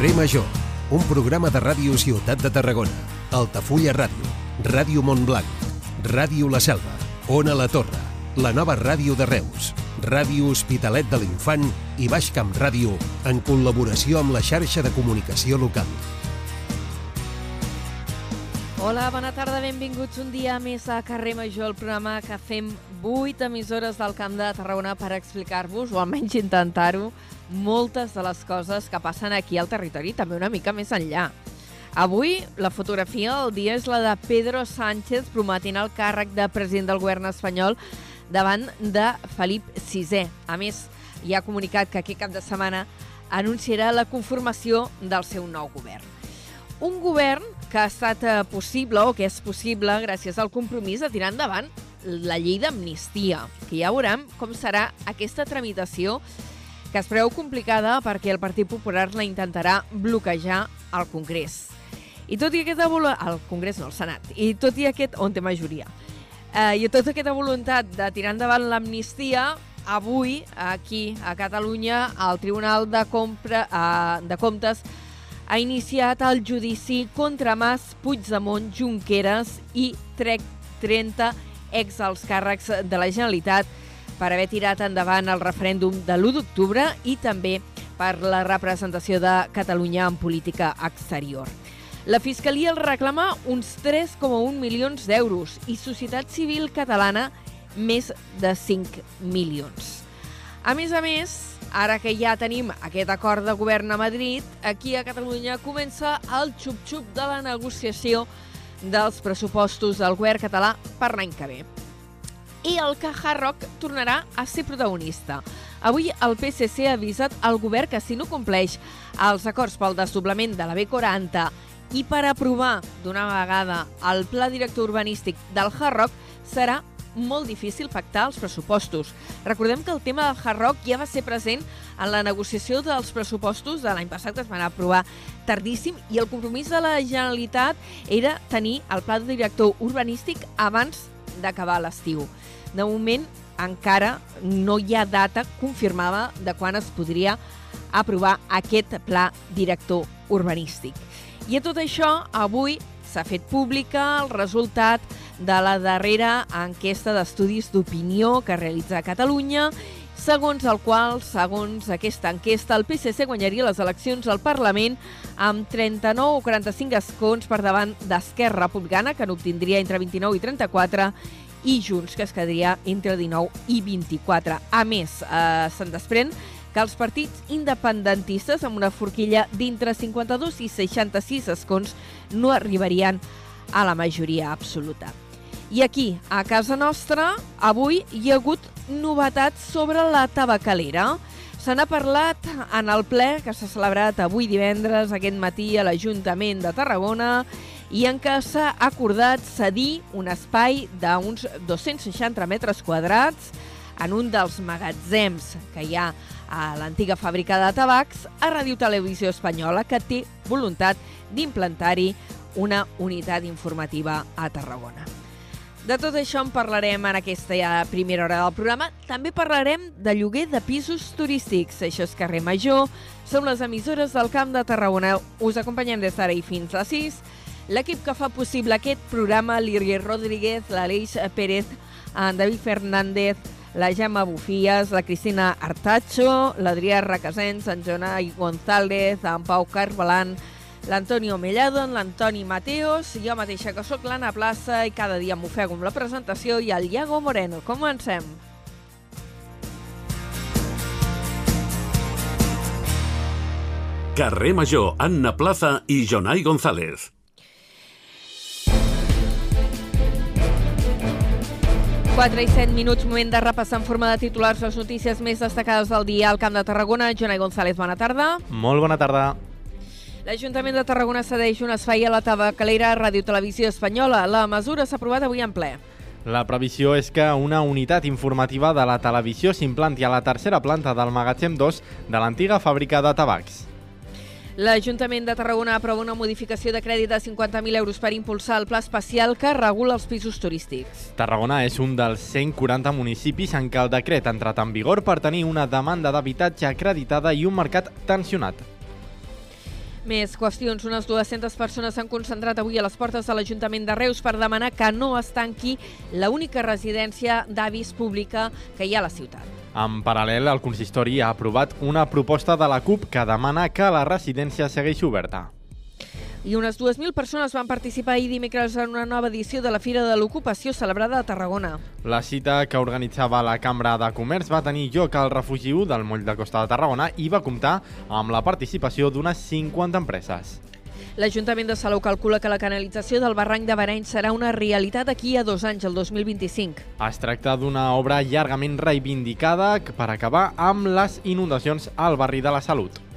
Carrer 0.00 0.16
Major, 0.16 0.44
un 0.96 1.02
programa 1.04 1.50
de 1.52 1.60
ràdio 1.60 1.92
Ciutat 2.00 2.40
de 2.40 2.48
Tarragona, 2.48 3.02
Altafulla 3.36 3.92
Ràdio, 3.92 4.30
Ràdio 4.64 5.02
Montblanc, 5.04 5.66
Ràdio 6.06 6.48
La 6.48 6.56
Selva, 6.64 6.94
Ona 7.28 7.52
La 7.52 7.66
Torre, 7.68 8.00
la 8.40 8.54
nova 8.56 8.78
ràdio 8.80 9.12
de 9.12 9.26
Reus, 9.28 9.74
Ràdio 10.00 10.48
Hospitalet 10.54 11.10
de 11.10 11.18
l'Infant 11.20 11.66
i 12.00 12.08
Baix 12.08 12.30
Camp 12.32 12.54
Ràdio 12.56 12.94
en 13.28 13.42
col·laboració 13.44 14.22
amb 14.22 14.32
la 14.32 14.40
xarxa 14.40 14.80
de 14.80 14.88
comunicació 14.96 15.58
local. 15.60 15.90
Hola, 18.80 19.10
bona 19.12 19.34
tarda, 19.36 19.60
benvinguts 19.60 20.22
un 20.24 20.30
dia 20.32 20.56
més 20.64 20.88
a 20.88 21.02
Carrer 21.04 21.34
Major, 21.36 21.74
el 21.74 21.76
programa 21.76 22.22
que 22.24 22.40
fem 22.40 22.72
8 23.02 23.50
emissores 23.50 24.00
del 24.00 24.16
Camp 24.16 24.40
de 24.40 24.48
Tarragona 24.56 24.96
per 24.96 25.12
explicar-vos, 25.18 25.92
o 25.92 26.00
almenys 26.00 26.40
intentar-ho, 26.40 27.12
moltes 27.50 28.14
de 28.14 28.22
les 28.24 28.44
coses 28.46 28.88
que 28.88 29.00
passen 29.02 29.34
aquí 29.34 29.58
al 29.58 29.68
territori, 29.68 30.14
també 30.14 30.38
una 30.38 30.50
mica 30.50 30.72
més 30.72 30.92
enllà. 30.94 31.30
Avui, 31.98 32.38
la 32.56 32.70
fotografia 32.70 33.34
del 33.42 33.54
dia 33.54 33.74
és 33.74 33.88
la 33.90 33.98
de 34.04 34.14
Pedro 34.28 34.62
Sánchez 34.64 35.32
prometint 35.34 35.76
el 35.76 35.90
càrrec 35.96 36.30
de 36.36 36.46
president 36.54 36.86
del 36.92 37.00
govern 37.02 37.26
espanyol 37.26 37.74
davant 38.30 38.68
de 38.78 39.08
Felip 39.34 39.66
VI. 39.90 40.28
A 40.46 40.56
més, 40.56 40.84
hi 41.26 41.34
ha 41.34 41.42
comunicat 41.42 41.90
que 41.90 41.98
aquest 41.98 42.20
cap 42.22 42.30
de 42.30 42.42
setmana 42.44 42.84
anunciarà 43.30 43.90
la 43.92 44.06
conformació 44.06 44.86
del 45.00 45.26
seu 45.26 45.46
nou 45.50 45.70
govern. 45.74 46.06
Un 46.80 47.00
govern 47.02 47.44
que 47.70 47.78
ha 47.78 47.88
estat 47.90 48.22
eh, 48.24 48.36
possible 48.50 49.02
o 49.04 49.12
que 49.12 49.26
és 49.26 49.40
possible 49.44 49.98
gràcies 50.06 50.38
al 50.38 50.48
compromís 50.50 51.02
de 51.04 51.10
tirar 51.12 51.34
endavant 51.34 51.68
la 52.06 52.38
llei 52.40 52.56
d'amnistia, 52.62 53.42
que 53.68 53.82
ja 53.82 53.90
veurem 53.92 54.24
com 54.38 54.54
serà 54.56 54.88
aquesta 55.10 55.44
tramitació 55.44 56.20
que 56.92 56.98
es 56.98 57.08
preveu 57.10 57.30
complicada 57.30 57.98
perquè 58.02 58.32
el 58.32 58.40
Partit 58.42 58.68
Popular 58.68 59.08
la 59.14 59.26
intentarà 59.26 59.80
bloquejar 59.90 60.64
al 60.90 61.06
Congrés. 61.10 61.68
I 62.30 62.38
tot 62.38 62.54
i 62.54 62.62
aquesta 62.62 62.86
voluntat... 62.90 63.22
Al 63.26 63.40
Congrés 63.48 63.78
no, 63.78 63.88
al 63.90 63.94
Senat. 63.94 64.30
I 64.36 64.54
tot 64.58 64.78
i 64.78 64.86
aquest... 64.90 65.18
on 65.18 65.34
té 65.34 65.42
majoria. 65.42 65.86
Eh, 66.50 66.82
I 66.82 66.88
tota 66.90 67.14
aquesta 67.14 67.34
voluntat 67.34 67.90
de 67.94 68.10
tirar 68.14 68.34
endavant 68.34 68.68
l'amnistia, 68.70 69.52
avui, 69.86 70.40
aquí 70.54 71.16
a 71.26 71.34
Catalunya, 71.38 72.10
el 72.28 72.40
Tribunal 72.42 72.88
de, 72.90 73.04
Compra, 73.10 73.66
eh, 73.66 74.26
de 74.26 74.38
Comptes 74.38 74.82
ha 75.50 75.58
iniciat 75.58 76.22
el 76.22 76.44
judici 76.46 77.08
contra 77.16 77.56
Mas, 77.58 77.96
Puigdemont, 78.02 78.70
Junqueras 78.70 79.58
i 79.74 79.90
30 80.18 81.32
ex 81.72 82.00
als 82.02 82.22
càrrecs 82.26 82.70
de 82.86 82.98
la 82.98 83.10
Generalitat 83.10 83.66
per 84.20 84.34
haver 84.34 84.50
tirat 84.52 84.82
endavant 84.84 85.32
el 85.32 85.40
referèndum 85.40 85.96
de 86.04 86.16
l'1 86.18 86.36
d'octubre 86.36 86.84
i 87.08 87.16
també 87.16 87.56
per 87.96 88.18
la 88.20 88.42
representació 88.44 89.16
de 89.20 89.32
Catalunya 89.56 90.04
en 90.06 90.20
política 90.20 90.74
exterior. 90.84 91.48
La 92.04 92.20
Fiscalia 92.20 92.70
el 92.72 92.80
reclama 92.80 93.30
uns 93.48 93.74
3,1 93.84 94.60
milions 94.60 95.08
d'euros 95.08 95.56
i 95.68 95.76
Societat 95.76 96.28
Civil 96.32 96.68
Catalana 96.72 97.30
més 97.76 98.12
de 98.40 98.54
5 98.56 99.02
milions. 99.20 100.00
A 100.64 100.74
més 100.76 100.92
a 100.92 101.00
més, 101.00 101.56
ara 101.72 101.96
que 102.00 102.12
ja 102.16 102.36
tenim 102.36 102.72
aquest 102.80 103.08
acord 103.12 103.44
de 103.46 103.56
govern 103.56 103.92
a 103.92 104.00
Madrid, 104.00 104.44
aquí 104.62 104.96
a 104.96 105.04
Catalunya 105.04 105.60
comença 105.64 106.18
el 106.40 106.52
xup-xup 106.60 107.14
de 107.16 107.28
la 107.28 107.40
negociació 107.44 108.26
dels 108.82 109.20
pressupostos 109.24 110.00
del 110.00 110.16
govern 110.16 110.40
català 110.40 110.74
per 111.00 111.14
l'any 111.16 111.32
que 111.36 111.48
ve. 111.48 111.62
I 112.62 112.76
el 112.76 112.96
que 113.00 113.08
Hard 113.08 113.40
Rock 113.40 113.64
tornarà 113.80 114.20
a 114.36 114.44
ser 114.44 114.66
protagonista. 114.68 115.40
Avui 115.80 116.10
el 116.12 116.36
PSC 116.36 116.90
ha 116.90 116.98
avisat 116.98 117.32
al 117.40 117.56
govern 117.58 117.88
que 117.88 118.00
si 118.04 118.18
no 118.20 118.28
compleix 118.28 118.76
els 119.16 119.46
acords 119.48 119.78
pel 119.80 119.96
desdoblament 119.96 120.58
de 120.58 120.66
la 120.68 120.76
B40 120.76 121.46
i 121.96 122.04
per 122.04 122.26
aprovar 122.28 122.82
d'una 123.02 123.24
vegada 123.30 123.86
el 124.12 124.26
pla 124.28 124.50
director 124.52 124.90
urbanístic 124.90 125.38
del 125.56 125.72
Hard 125.72 125.96
Rock 126.02 126.18
serà 126.46 126.82
molt 127.16 127.48
difícil 127.48 127.88
pactar 127.90 128.28
els 128.28 128.38
pressupostos. 128.38 129.14
Recordem 129.44 129.82
que 129.82 129.90
el 129.90 130.02
tema 130.04 130.28
del 130.28 130.42
Hard 130.44 130.60
Rock 130.60 130.84
ja 130.86 131.00
va 131.00 131.08
ser 131.08 131.24
present 131.26 131.64
en 131.98 132.12
la 132.12 132.22
negociació 132.22 132.84
dels 132.86 133.10
pressupostos 133.10 133.82
de 133.82 133.94
l'any 133.94 134.08
passat, 134.08 134.34
que 134.34 134.44
es 134.44 134.52
van 134.52 134.62
aprovar 134.62 135.02
tardíssim, 135.48 135.96
i 136.10 136.20
el 136.20 136.28
compromís 136.30 136.70
de 136.70 136.80
la 136.80 136.98
Generalitat 137.00 137.76
era 138.08 138.36
tenir 138.52 138.80
el 138.90 139.02
pla 139.02 139.18
director 139.18 139.74
urbanístic 139.80 140.44
abans 140.56 141.08
d'acabar 141.40 141.80
l'estiu. 141.82 142.26
De 142.74 142.84
moment, 142.84 143.24
encara 143.60 144.18
no 144.42 144.78
hi 144.78 144.94
ha 144.94 145.04
data 145.04 145.44
confirmada 145.60 146.30
de 146.44 146.54
quan 146.54 146.76
es 146.76 146.88
podria 146.96 147.36
aprovar 147.92 148.38
aquest 148.48 148.96
pla 149.06 149.30
director 149.56 150.06
urbanístic. 150.30 150.94
I 151.50 151.58
a 151.58 151.64
tot 151.64 151.80
això, 151.82 152.10
avui 152.32 152.78
s'ha 153.10 153.24
fet 153.26 153.42
pública 153.50 154.20
el 154.22 154.30
resultat 154.30 155.02
de 155.40 155.56
la 155.64 155.78
darrera 155.82 156.44
enquesta 156.54 157.14
d'estudis 157.16 157.72
d'opinió 157.72 158.38
que 158.46 158.58
realitza 158.60 159.02
Catalunya, 159.02 159.70
segons 160.20 160.66
el 160.68 160.76
qual, 160.84 161.22
segons 161.24 161.88
aquesta 161.88 162.30
enquesta, 162.30 162.76
el 162.76 162.84
PSC 162.84 163.24
guanyaria 163.24 163.64
les 163.64 163.80
eleccions 163.80 164.28
al 164.28 164.42
Parlament 164.44 164.98
amb 165.40 165.64
39 165.72 166.36
o 166.36 166.42
45 166.44 166.98
escons 167.00 167.48
per 167.48 167.62
davant 167.64 167.94
d'Esquerra 168.04 168.66
Republicana, 168.66 169.14
que 169.16 169.26
n'obtindria 169.26 169.80
entre 169.80 169.98
29 169.98 170.36
i 170.36 170.42
34, 170.44 171.10
i 171.64 171.80
Junts, 171.84 172.14
que 172.16 172.24
es 172.24 172.34
quedaria 172.36 172.76
entre 172.84 173.16
19 173.16 173.48
i 173.68 173.80
24. 173.84 174.60
A 174.70 174.84
més, 174.84 175.22
eh, 175.24 175.68
se'n 175.76 175.92
desprèn 175.92 176.30
que 176.74 176.80
els 176.80 176.94
partits 176.94 177.42
independentistes, 177.48 178.62
amb 178.64 178.76
una 178.76 178.92
forquilla 178.92 179.46
d'entre 179.52 179.94
52 179.94 180.60
i 180.60 180.68
66 180.68 181.48
escons, 181.56 181.94
no 182.30 182.52
arribarien 182.52 183.18
a 183.72 183.84
la 183.84 183.94
majoria 183.94 184.52
absoluta. 184.52 185.12
I 185.70 185.82
aquí, 185.82 186.18
a 186.28 186.42
casa 186.44 186.76
nostra, 186.76 187.36
avui 187.58 188.04
hi 188.12 188.30
ha 188.30 188.36
hagut 188.40 188.60
novetats 188.88 189.62
sobre 189.72 190.02
la 190.10 190.26
tabacalera. 190.28 191.16
Se 191.60 191.74
n'ha 191.76 191.84
parlat 191.84 192.46
en 192.72 192.88
el 192.88 193.02
ple 193.04 193.42
que 193.44 193.52
s'ha 193.52 193.66
celebrat 193.68 194.22
avui 194.24 194.46
divendres, 194.48 195.10
aquest 195.12 195.36
matí, 195.36 195.74
a 195.76 195.84
l'Ajuntament 195.84 196.62
de 196.64 196.72
Tarragona, 196.72 197.44
i 197.92 198.06
en 198.08 198.16
què 198.22 198.38
s'ha 198.40 198.70
acordat 198.80 199.44
cedir 199.44 200.00
un 200.16 200.32
espai 200.32 200.86
d'uns 201.02 201.44
260 201.68 202.48
metres 202.48 202.80
quadrats 202.86 203.52
en 204.00 204.16
un 204.16 204.32
dels 204.32 204.56
magatzems 204.64 205.52
que 205.74 205.84
hi 205.84 206.00
ha 206.00 206.08
a 206.48 206.72
l'antiga 206.80 207.20
fàbrica 207.20 207.60
de 207.60 207.74
tabacs 207.76 208.24
a 208.40 208.54
Ràdio 208.56 208.80
Televisió 208.80 209.28
Espanyola, 209.28 209.84
que 209.84 210.00
té 210.00 210.24
voluntat 210.48 210.96
d'implantar-hi 211.28 212.14
una 212.56 212.86
unitat 212.98 213.44
informativa 213.44 214.22
a 214.32 214.48
Tarragona. 214.48 215.19
De 215.88 215.96
tot 215.96 216.14
això 216.14 216.42
en 216.44 216.50
parlarem 216.52 217.06
en 217.08 217.16
aquesta 217.16 217.56
ja 217.56 217.70
primera 217.88 218.26
hora 218.26 218.42
del 218.42 218.54
programa. 218.54 218.90
També 219.08 219.32
parlarem 219.32 219.88
de 219.96 220.12
lloguer 220.18 220.44
de 220.52 220.60
pisos 220.60 221.08
turístics. 221.16 221.80
Això 221.86 222.04
és 222.04 222.16
Carrer 222.18 222.42
Major. 222.44 222.84
Som 223.26 223.48
les 223.48 223.62
emissores 223.64 224.12
del 224.12 224.28
Camp 224.30 224.52
de 224.52 224.62
Tarragona. 224.68 225.16
Us 225.40 225.56
acompanyem 225.56 226.02
des 226.02 226.18
d'ara 226.18 226.36
i 226.36 226.42
fins 226.44 226.76
a 226.76 226.84
6. 226.84 227.16
L'equip 227.72 228.04
que 228.04 228.14
fa 228.18 228.28
possible 228.28 228.76
aquest 228.76 229.00
programa, 229.10 229.60
l'Irgue 229.62 229.98
Rodríguez, 230.02 230.68
l'Aleix 230.68 231.16
Pérez, 231.36 231.66
en 232.18 232.36
David 232.36 232.60
Fernández, 232.60 233.50
la 233.74 233.92
Gemma 233.94 234.24
Bufies, 234.24 234.90
la 234.90 235.04
Cristina 235.06 235.52
Artacho, 235.60 236.54
l'Adrià 236.58 237.00
Requesens, 237.00 237.68
en 237.70 237.84
Jonai 237.86 238.32
González, 238.36 239.22
en 239.24 239.46
Pau 239.46 239.64
Carbalan, 239.70 240.34
l'Antonio 240.88 241.36
Mellado, 241.38 241.86
l'Antoni 241.86 242.44
Mateos, 242.44 243.16
jo 243.24 243.36
mateixa 243.36 243.74
que 243.76 243.84
sóc 243.84 244.04
l'Anna 244.04 244.32
Plaça 244.32 244.84
i 244.86 244.94
cada 244.94 245.18
dia 245.20 245.36
m'ofego 245.36 245.76
amb 245.76 245.84
la 245.84 245.92
presentació 245.94 246.60
i 246.60 246.72
el 246.72 246.88
Iago 246.92 247.20
Moreno. 247.20 247.60
Comencem. 247.66 248.24
Carrer 254.16 254.52
Major, 254.52 254.94
Anna 254.98 255.36
Plaza 255.36 255.82
i 255.88 256.04
Jonai 256.04 256.42
González. 256.42 257.10
Quatre 262.20 262.42
i 262.44 262.48
set 262.52 262.68
minuts, 262.76 263.06
moment 263.08 263.30
de 263.32 263.40
repassar 263.40 263.78
en 263.80 263.86
forma 263.86 264.10
de 264.10 264.18
titulars 264.26 264.60
les 264.60 264.76
notícies 264.76 265.22
més 265.24 265.40
destacades 265.40 265.88
del 265.88 266.04
dia 266.04 266.28
al 266.28 266.40
Camp 266.42 266.52
de 266.52 266.64
Tarragona. 266.68 267.14
Jonai 267.16 267.40
González, 267.40 267.78
bona 267.80 267.96
tarda. 267.96 268.34
Molt 268.50 268.84
bona 268.84 269.00
tarda. 269.00 269.30
L'Ajuntament 270.20 270.76
de 270.76 270.82
Tarragona 270.84 271.22
cedeix 271.24 271.62
un 271.64 271.70
espai 271.72 272.02
a 272.04 272.10
la 272.12 272.20
tabacalera 272.20 272.90
Ràdio 272.98 273.24
Televisió 273.24 273.70
Espanyola. 273.72 274.26
La 274.28 274.44
mesura 274.46 274.84
s'ha 274.84 274.98
aprovat 274.98 275.24
avui 275.24 275.40
en 275.40 275.52
ple. 275.56 275.70
La 276.28 276.42
previsió 276.44 276.92
és 276.92 277.08
que 277.08 277.24
una 277.32 277.62
unitat 277.64 278.04
informativa 278.04 278.74
de 278.76 278.84
la 278.84 278.98
televisió 279.00 279.54
s'implanti 279.56 280.04
a 280.04 280.10
la 280.12 280.20
tercera 280.20 280.60
planta 280.60 280.92
del 280.92 281.08
magatzem 281.10 281.56
2 281.56 281.80
de 282.12 282.20
l'antiga 282.20 282.58
fàbrica 282.60 283.00
de 283.00 283.14
tabacs. 283.16 283.62
L'Ajuntament 284.60 285.24
de 285.24 285.34
Tarragona 285.38 285.78
aprova 285.78 286.02
una 286.04 286.12
modificació 286.18 286.74
de 286.74 286.82
crèdit 286.84 287.08
de 287.08 287.16
50.000 287.16 287.80
euros 287.80 288.00
per 288.02 288.10
impulsar 288.12 288.58
el 288.60 288.66
pla 288.68 288.82
especial 288.84 289.38
que 289.40 289.54
regula 289.56 289.96
els 289.96 290.04
pisos 290.10 290.36
turístics. 290.42 291.14
Tarragona 291.16 291.62
és 291.64 291.78
un 291.80 291.94
dels 291.96 292.20
140 292.34 292.92
municipis 292.92 293.56
en 293.56 293.70
què 293.72 293.80
el 293.80 293.88
decret 293.88 294.28
ha 294.28 294.36
entrat 294.36 294.60
en 294.60 294.76
vigor 294.76 295.00
per 295.00 295.16
tenir 295.24 295.46
una 295.48 295.64
demanda 295.64 296.12
d'habitatge 296.12 296.68
acreditada 296.68 297.32
i 297.32 297.46
un 297.48 297.56
mercat 297.56 297.88
tensionat. 298.04 298.60
Més 300.08 300.32
qüestions. 300.38 300.84
Unes 300.88 301.04
200 301.08 301.56
persones 301.60 301.94
s'han 301.94 302.08
concentrat 302.08 302.58
avui 302.58 302.78
a 302.80 302.84
les 302.86 302.96
portes 302.96 303.26
de 303.26 303.36
l'Ajuntament 303.36 303.84
de 303.84 303.96
Reus 303.98 304.22
per 304.24 304.38
demanar 304.40 304.72
que 304.72 304.88
no 304.96 305.12
es 305.18 305.28
tanqui 305.36 305.76
l'única 306.12 306.64
residència 306.64 307.44
d'avis 307.48 307.92
pública 307.92 308.48
que 308.78 308.88
hi 308.88 308.96
ha 308.96 309.04
a 309.04 309.08
la 309.08 309.12
ciutat. 309.12 309.44
En 309.76 310.00
paral·lel, 310.02 310.48
el 310.50 310.64
consistori 310.64 311.20
ha 311.20 311.30
aprovat 311.30 311.76
una 311.80 312.08
proposta 312.10 312.56
de 312.56 312.68
la 312.68 312.80
CUP 312.80 313.06
que 313.12 313.28
demana 313.28 313.68
que 313.68 313.92
la 313.92 314.04
residència 314.08 314.72
segueixi 314.72 315.06
oberta. 315.06 315.50
I 316.42 316.54
unes 316.56 316.78
2.000 316.80 317.12
persones 317.12 317.52
van 317.52 317.66
participar 317.68 318.14
ahir 318.14 318.30
dimecres 318.30 318.74
en 318.80 318.94
una 318.94 319.04
nova 319.04 319.28
edició 319.28 319.60
de 319.60 319.70
la 319.70 319.78
Fira 319.78 320.06
de 320.06 320.14
l'Ocupació 320.16 320.72
celebrada 320.72 321.18
a 321.18 321.22
Tarragona. 321.22 321.74
La 322.02 322.22
cita 322.22 322.64
que 322.64 322.78
organitzava 322.80 323.42
la 323.44 323.58
Cambra 323.60 323.98
de 324.00 324.08
Comerç 324.16 324.48
va 324.48 324.62
tenir 324.64 324.86
lloc 324.90 325.18
al 325.20 325.28
refugi 325.30 325.74
1 325.76 325.84
del 325.90 326.04
moll 326.08 326.24
de 326.24 326.34
Costa 326.36 326.62
de 326.62 326.70
Tarragona 326.72 327.10
i 327.18 327.28
va 327.28 327.42
comptar 327.44 327.82
amb 328.08 328.32
la 328.32 328.40
participació 328.40 329.10
d'unes 329.10 329.36
50 329.50 330.00
empreses. 330.00 330.62
L'Ajuntament 331.20 331.68
de 331.68 331.76
Salou 331.76 332.00
calcula 332.00 332.40
que 332.40 332.48
la 332.48 332.58
canalització 332.58 333.20
del 333.20 333.36
barranc 333.36 333.68
de 333.68 333.76
Barany 333.76 334.08
serà 334.08 334.32
una 334.32 334.54
realitat 334.56 335.12
aquí 335.12 335.36
a 335.36 335.44
dos 335.44 335.64
anys, 335.68 335.84
el 335.84 335.92
2025. 335.92 336.88
Es 337.04 337.20
tracta 337.20 337.58
d'una 337.60 337.90
obra 338.00 338.22
llargament 338.22 338.80
reivindicada 338.80 339.74
per 339.92 340.08
acabar 340.08 340.54
amb 340.56 340.88
les 340.88 341.20
inundacions 341.24 341.90
al 341.96 342.16
barri 342.16 342.40
de 342.40 342.56
la 342.56 342.64
Salut. 342.64 343.09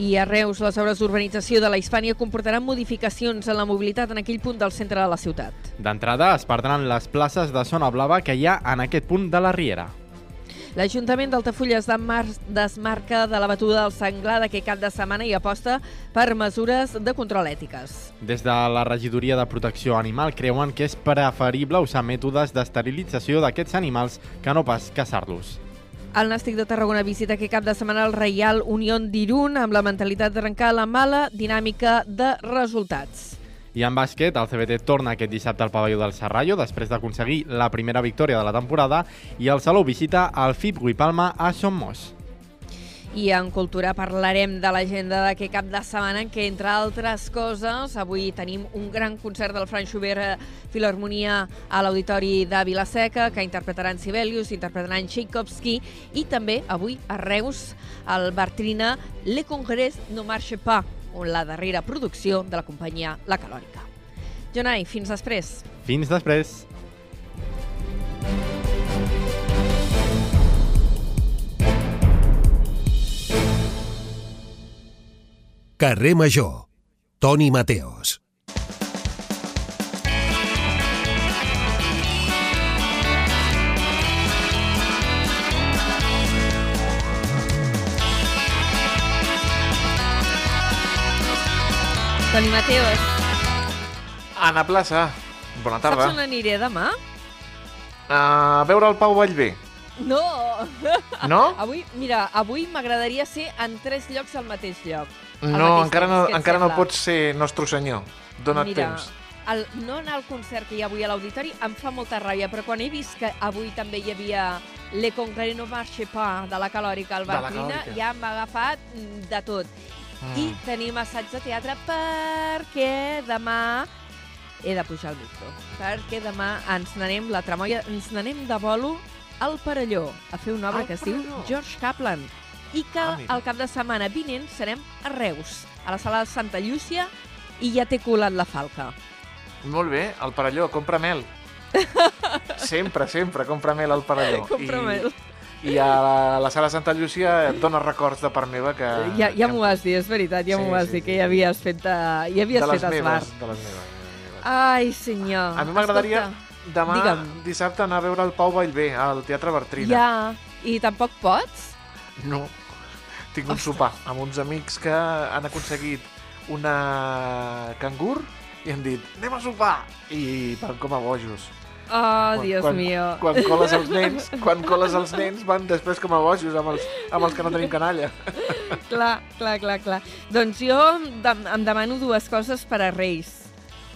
I 0.00 0.14
a 0.16 0.22
Reus, 0.24 0.62
les 0.64 0.78
obres 0.80 0.96
d'urbanització 0.96 1.58
de 1.60 1.68
la 1.68 1.76
Hispània 1.76 2.16
comportaran 2.16 2.64
modificacions 2.64 3.44
en 3.52 3.58
la 3.58 3.66
mobilitat 3.68 4.14
en 4.14 4.22
aquell 4.22 4.38
punt 4.40 4.56
del 4.56 4.72
centre 4.72 4.96
de 4.96 5.08
la 5.12 5.18
ciutat. 5.20 5.52
D'entrada, 5.76 6.30
es 6.38 6.46
perdran 6.48 6.86
les 6.88 7.08
places 7.12 7.52
de 7.52 7.64
zona 7.68 7.90
blava 7.92 8.22
que 8.24 8.32
hi 8.32 8.46
ha 8.48 8.56
en 8.72 8.80
aquest 8.86 9.04
punt 9.04 9.28
de 9.28 9.44
la 9.44 9.52
Riera. 9.52 9.90
L'Ajuntament 10.78 11.34
d'Altafulla 11.34 11.82
es 11.82 11.88
desmarca 12.48 13.26
de 13.28 13.44
la 13.44 13.52
batuda 13.52 13.82
del 13.82 13.92
senglar 13.92 14.40
d'aquest 14.40 14.70
cap 14.72 14.80
de 14.80 14.88
setmana 14.88 15.28
i 15.28 15.34
aposta 15.36 15.82
per 16.16 16.30
mesures 16.32 16.96
de 16.96 17.12
control 17.12 17.52
ètiques. 17.52 18.14
Des 18.24 18.40
de 18.40 18.58
la 18.72 18.88
regidoria 18.88 19.36
de 19.36 19.50
protecció 19.52 20.00
animal 20.00 20.32
creuen 20.32 20.72
que 20.72 20.88
és 20.88 20.96
preferible 20.96 21.84
usar 21.84 22.06
mètodes 22.06 22.56
d'esterilització 22.56 23.44
d'aquests 23.44 23.76
animals 23.76 24.16
que 24.40 24.54
no 24.54 24.64
pas 24.64 24.88
caçar-los. 24.96 25.58
El 26.10 26.26
Nàstic 26.26 26.56
de 26.58 26.64
Tarragona 26.66 27.04
visita 27.06 27.36
aquest 27.36 27.52
cap 27.52 27.62
de 27.62 27.70
setmana 27.70 28.02
el 28.08 28.16
Reial 28.16 28.64
Unión 28.66 29.12
d'Irun 29.12 29.54
amb 29.60 29.76
la 29.76 29.82
mentalitat 29.86 30.34
d'arrencar 30.34 30.72
la 30.74 30.82
mala 30.82 31.28
dinàmica 31.30 32.00
de 32.04 32.32
resultats. 32.42 33.36
I 33.78 33.86
en 33.86 33.94
bàsquet, 33.94 34.34
el 34.34 34.50
CBT 34.50 34.82
torna 34.82 35.14
aquest 35.14 35.30
dissabte 35.30 35.62
al 35.62 35.70
pavelló 35.70 36.00
del 36.02 36.16
Serrallo 36.16 36.58
després 36.58 36.90
d'aconseguir 36.90 37.44
la 37.46 37.70
primera 37.70 38.02
victòria 38.02 38.40
de 38.40 38.48
la 38.48 38.56
temporada 38.58 39.04
i 39.38 39.54
el 39.54 39.62
Salou 39.62 39.86
visita 39.86 40.32
el 40.34 40.58
FIP 40.58 40.82
Guipalma 40.82 41.30
a 41.38 41.52
Somos. 41.54 42.08
I 43.10 43.32
en 43.34 43.48
Cultura 43.50 43.90
parlarem 43.98 44.60
de 44.62 44.70
l'agenda 44.70 45.24
d'aquest 45.24 45.50
cap 45.50 45.66
de 45.66 45.80
setmana 45.82 46.20
en 46.22 46.28
què, 46.30 46.44
entre 46.46 46.68
altres 46.70 47.24
coses, 47.34 47.96
avui 47.98 48.28
tenim 48.30 48.68
un 48.78 48.86
gran 48.94 49.16
concert 49.18 49.50
del 49.56 49.66
Frank 49.66 49.90
Schubert 49.90 50.38
Filharmonia 50.70 51.40
a 51.66 51.82
l'Auditori 51.82 52.44
de 52.46 52.62
Vilaseca, 52.68 53.32
que 53.34 53.42
interpretaran 53.42 53.98
Sibelius, 53.98 54.54
interpretaran 54.54 55.10
Tchaikovsky, 55.10 55.80
i 56.14 56.24
també 56.30 56.60
avui 56.70 57.00
a 57.10 57.18
Reus, 57.18 57.74
al 58.06 58.30
Bartrina 58.30 58.94
Le 59.26 59.42
Congrès 59.42 59.98
no 60.14 60.22
marche 60.22 60.60
pas, 60.62 60.86
on 61.10 61.34
la 61.34 61.42
darrera 61.44 61.82
producció 61.82 62.44
de 62.46 62.62
la 62.62 62.62
companyia 62.62 63.18
La 63.26 63.42
Calòrica. 63.42 63.82
Jonai, 64.54 64.86
fins 64.86 65.10
després. 65.10 65.64
Fins 65.82 66.06
després. 66.06 66.60
Carrer 75.80 76.14
Major. 76.14 76.68
Toni 77.18 77.50
Mateos. 77.50 78.20
Toni 92.30 92.48
Mateos, 92.52 92.98
Anna 94.36 94.66
Plaça, 94.66 95.08
bona 95.64 95.80
tarda. 95.80 95.96
saps 95.96 96.12
on 96.12 96.20
aniré 96.20 96.58
demà? 96.60 96.90
A 98.12 98.20
veure 98.68 98.92
el 98.92 99.00
Pau 99.00 99.16
Vallvé. 99.16 99.54
No! 100.04 100.20
No? 101.24 101.42
Avui, 101.64 101.86
mira, 101.96 102.26
avui 102.34 102.68
m'agradaria 102.68 103.24
ser 103.24 103.48
en 103.56 103.80
tres 103.80 104.12
llocs 104.12 104.36
al 104.36 104.44
mateix 104.44 104.84
lloc. 104.84 105.08
No, 105.42 105.82
encara 105.84 106.06
no, 106.06 106.20
encara 106.28 106.58
no 106.58 106.68
sembla? 106.68 106.76
pots 106.76 107.04
ser 107.06 107.34
nostre 107.36 107.66
senyor. 107.66 108.02
Dona't 108.44 108.68
Mira, 108.68 108.90
temps. 108.90 109.10
el, 109.52 109.64
no 109.86 109.96
anar 110.00 110.18
al 110.18 110.24
concert 110.28 110.68
que 110.68 110.76
hi 110.76 110.82
ha 110.82 110.88
avui 110.88 111.04
a 111.04 111.08
l'auditori 111.08 111.52
em 111.64 111.74
fa 111.74 111.90
molta 111.90 112.20
ràbia, 112.20 112.48
però 112.52 112.64
quan 112.64 112.80
he 112.80 112.90
vist 112.92 113.16
que 113.18 113.32
avui 113.40 113.70
també 113.76 113.98
hi 114.00 114.12
havia 114.12 114.50
Le 114.92 115.12
Congrès 115.14 115.56
no 115.56 115.66
marche 115.70 116.06
pas 116.10 116.48
de 116.50 116.58
la 116.58 116.68
Calòrica 116.68 117.16
al 117.16 117.26
Calòrica. 117.26 117.84
ja 117.96 118.12
m'ha 118.12 118.32
agafat 118.36 118.78
mm, 118.94 119.28
de 119.30 119.42
tot. 119.46 119.66
Mm. 120.20 120.36
I 120.36 120.46
tenim 120.66 120.98
assaig 120.98 121.30
de 121.32 121.40
teatre 121.40 121.76
perquè 121.86 123.22
demà 123.26 123.86
he 124.64 124.74
de 124.74 124.84
pujar 124.84 125.14
al 125.14 125.16
micro, 125.16 125.48
perquè 125.78 126.20
demà 126.20 126.58
ens 126.74 126.92
n'anem, 126.96 127.30
la 127.32 127.40
tramoia, 127.40 127.80
ens 127.88 128.10
n'anem 128.12 128.44
de 128.46 128.58
bolo 128.60 128.98
al 129.40 129.56
Parelló 129.64 130.10
a 130.32 130.36
fer 130.36 130.52
una 130.52 130.68
obra 130.68 130.82
Al 130.82 130.86
que 130.86 130.98
es 130.98 131.04
diu? 131.06 131.22
George 131.48 131.78
Kaplan 131.80 132.20
i 132.74 132.82
que 132.84 132.98
Ah, 133.00 133.16
mira. 133.18 133.34
el 133.34 133.42
cap 133.42 133.56
de 133.56 133.66
setmana 133.68 134.08
vinent 134.08 134.48
serem 134.48 134.78
a 135.04 135.08
Reus, 135.08 135.64
a 135.86 135.90
la 135.92 135.98
sala 135.98 136.20
de 136.20 136.26
Santa 136.26 136.60
Llúcia, 136.60 137.08
i 137.60 137.72
ja 137.74 137.84
té 137.86 137.98
colat 137.98 138.32
la 138.32 138.44
falca. 138.44 138.92
Molt 139.64 139.90
bé, 139.90 140.14
el 140.22 140.32
Parelló, 140.32 140.70
compra 140.70 140.98
mel. 140.98 141.24
sempre, 142.56 143.06
sempre, 143.08 143.44
compra 143.44 143.74
mel 143.74 143.90
al 143.92 144.02
Parelló. 144.02 144.46
Compra 144.48 144.78
I, 144.78 144.84
mel. 144.86 145.12
I 145.62 145.76
a 145.76 145.86
la, 145.86 146.40
la 146.40 146.50
sala 146.50 146.70
Santa 146.70 146.94
Llúcia 146.96 147.50
et 147.50 147.58
dona 147.60 147.78
records 147.82 148.22
de 148.24 148.30
part 148.32 148.48
meva 148.48 148.72
que... 148.74 148.86
ja 149.18 149.28
ja 149.28 149.46
que- 149.46 149.48
m'ho 149.52 149.60
vas 149.60 149.82
dir, 149.84 149.98
és 149.98 150.08
veritat, 150.08 150.46
ja 150.48 150.56
Sí, 150.56 150.62
m'ho 150.62 150.70
vas 150.72 150.86
sí, 150.88 150.92
dir, 150.94 151.00
sí. 151.02 151.06
que 151.06 151.16
ja 151.18 151.24
havies 151.28 151.58
fet, 151.60 151.82
uh, 151.84 152.24
ja 152.32 152.42
havies 152.46 152.62
de 152.64 152.70
les 152.72 152.80
fet 152.80 152.90
meves, 152.90 153.04
esbar. 153.04 153.20
de 153.20 153.20
les 153.20 153.26
meves. 153.26 153.40
de 153.40 153.46
les 153.46 153.58
meves. 153.66 154.44
Ai, 154.44 154.92
senyor. 154.96 155.58
A 155.60 155.64
mi 155.68 155.72
m'agradaria 155.76 156.22
demà, 156.72 156.94
digue'm. 156.96 157.26
dissabte, 157.44 157.82
anar 157.84 157.98
a 158.00 158.06
veure 158.06 158.24
el 158.24 158.32
Pau 158.32 158.52
Vallvé 158.56 158.94
al 158.96 159.20
Teatre 159.28 159.50
Bartrina. 159.52 159.92
Ja, 159.92 160.34
i 160.64 160.78
tampoc 160.80 161.12
pots? 161.20 161.74
No. 162.24 162.46
Tinc 163.34 163.46
un 163.46 163.54
Ostres. 163.54 163.68
sopar 163.68 163.92
amb 164.10 164.24
uns 164.24 164.40
amics 164.42 164.78
que 164.82 164.92
han 164.92 165.46
aconseguit 165.46 166.02
una 166.50 167.74
cangur 167.78 168.18
i 168.66 168.74
han 168.74 168.82
dit, 168.84 169.00
anem 169.20 169.38
a 169.38 169.40
sopar! 169.40 169.76
I 170.10 170.56
van 170.60 170.76
com 170.82 170.92
a 170.92 171.00
bojos. 171.00 171.48
Oh, 171.90 172.40
Dios 172.42 172.62
quan, 172.62 172.76
mío. 172.76 173.04
Quan 173.18 173.38
coles 173.42 173.72
els 173.74 173.90
nens, 173.90 174.28
quan 174.42 174.62
coles 174.62 174.94
els 174.94 175.12
nens 175.18 175.42
van 175.46 175.66
després 175.66 175.98
com 176.02 176.12
a 176.14 176.20
bojos 176.22 176.54
amb 176.54 176.74
els, 176.74 176.84
amb 177.10 177.26
els 177.26 177.34
que 177.34 177.46
no 177.46 177.50
tenim 177.54 177.70
canalla. 177.72 178.10
Clar, 178.90 179.16
clar, 179.38 179.56
clar, 179.62 179.78
clar. 179.82 180.00
Doncs 180.30 180.62
jo 180.62 180.78
em 181.02 181.64
demano 181.66 181.98
dues 181.98 182.28
coses 182.30 182.62
per 182.66 182.82
a 182.86 182.90
Reis. 182.94 183.32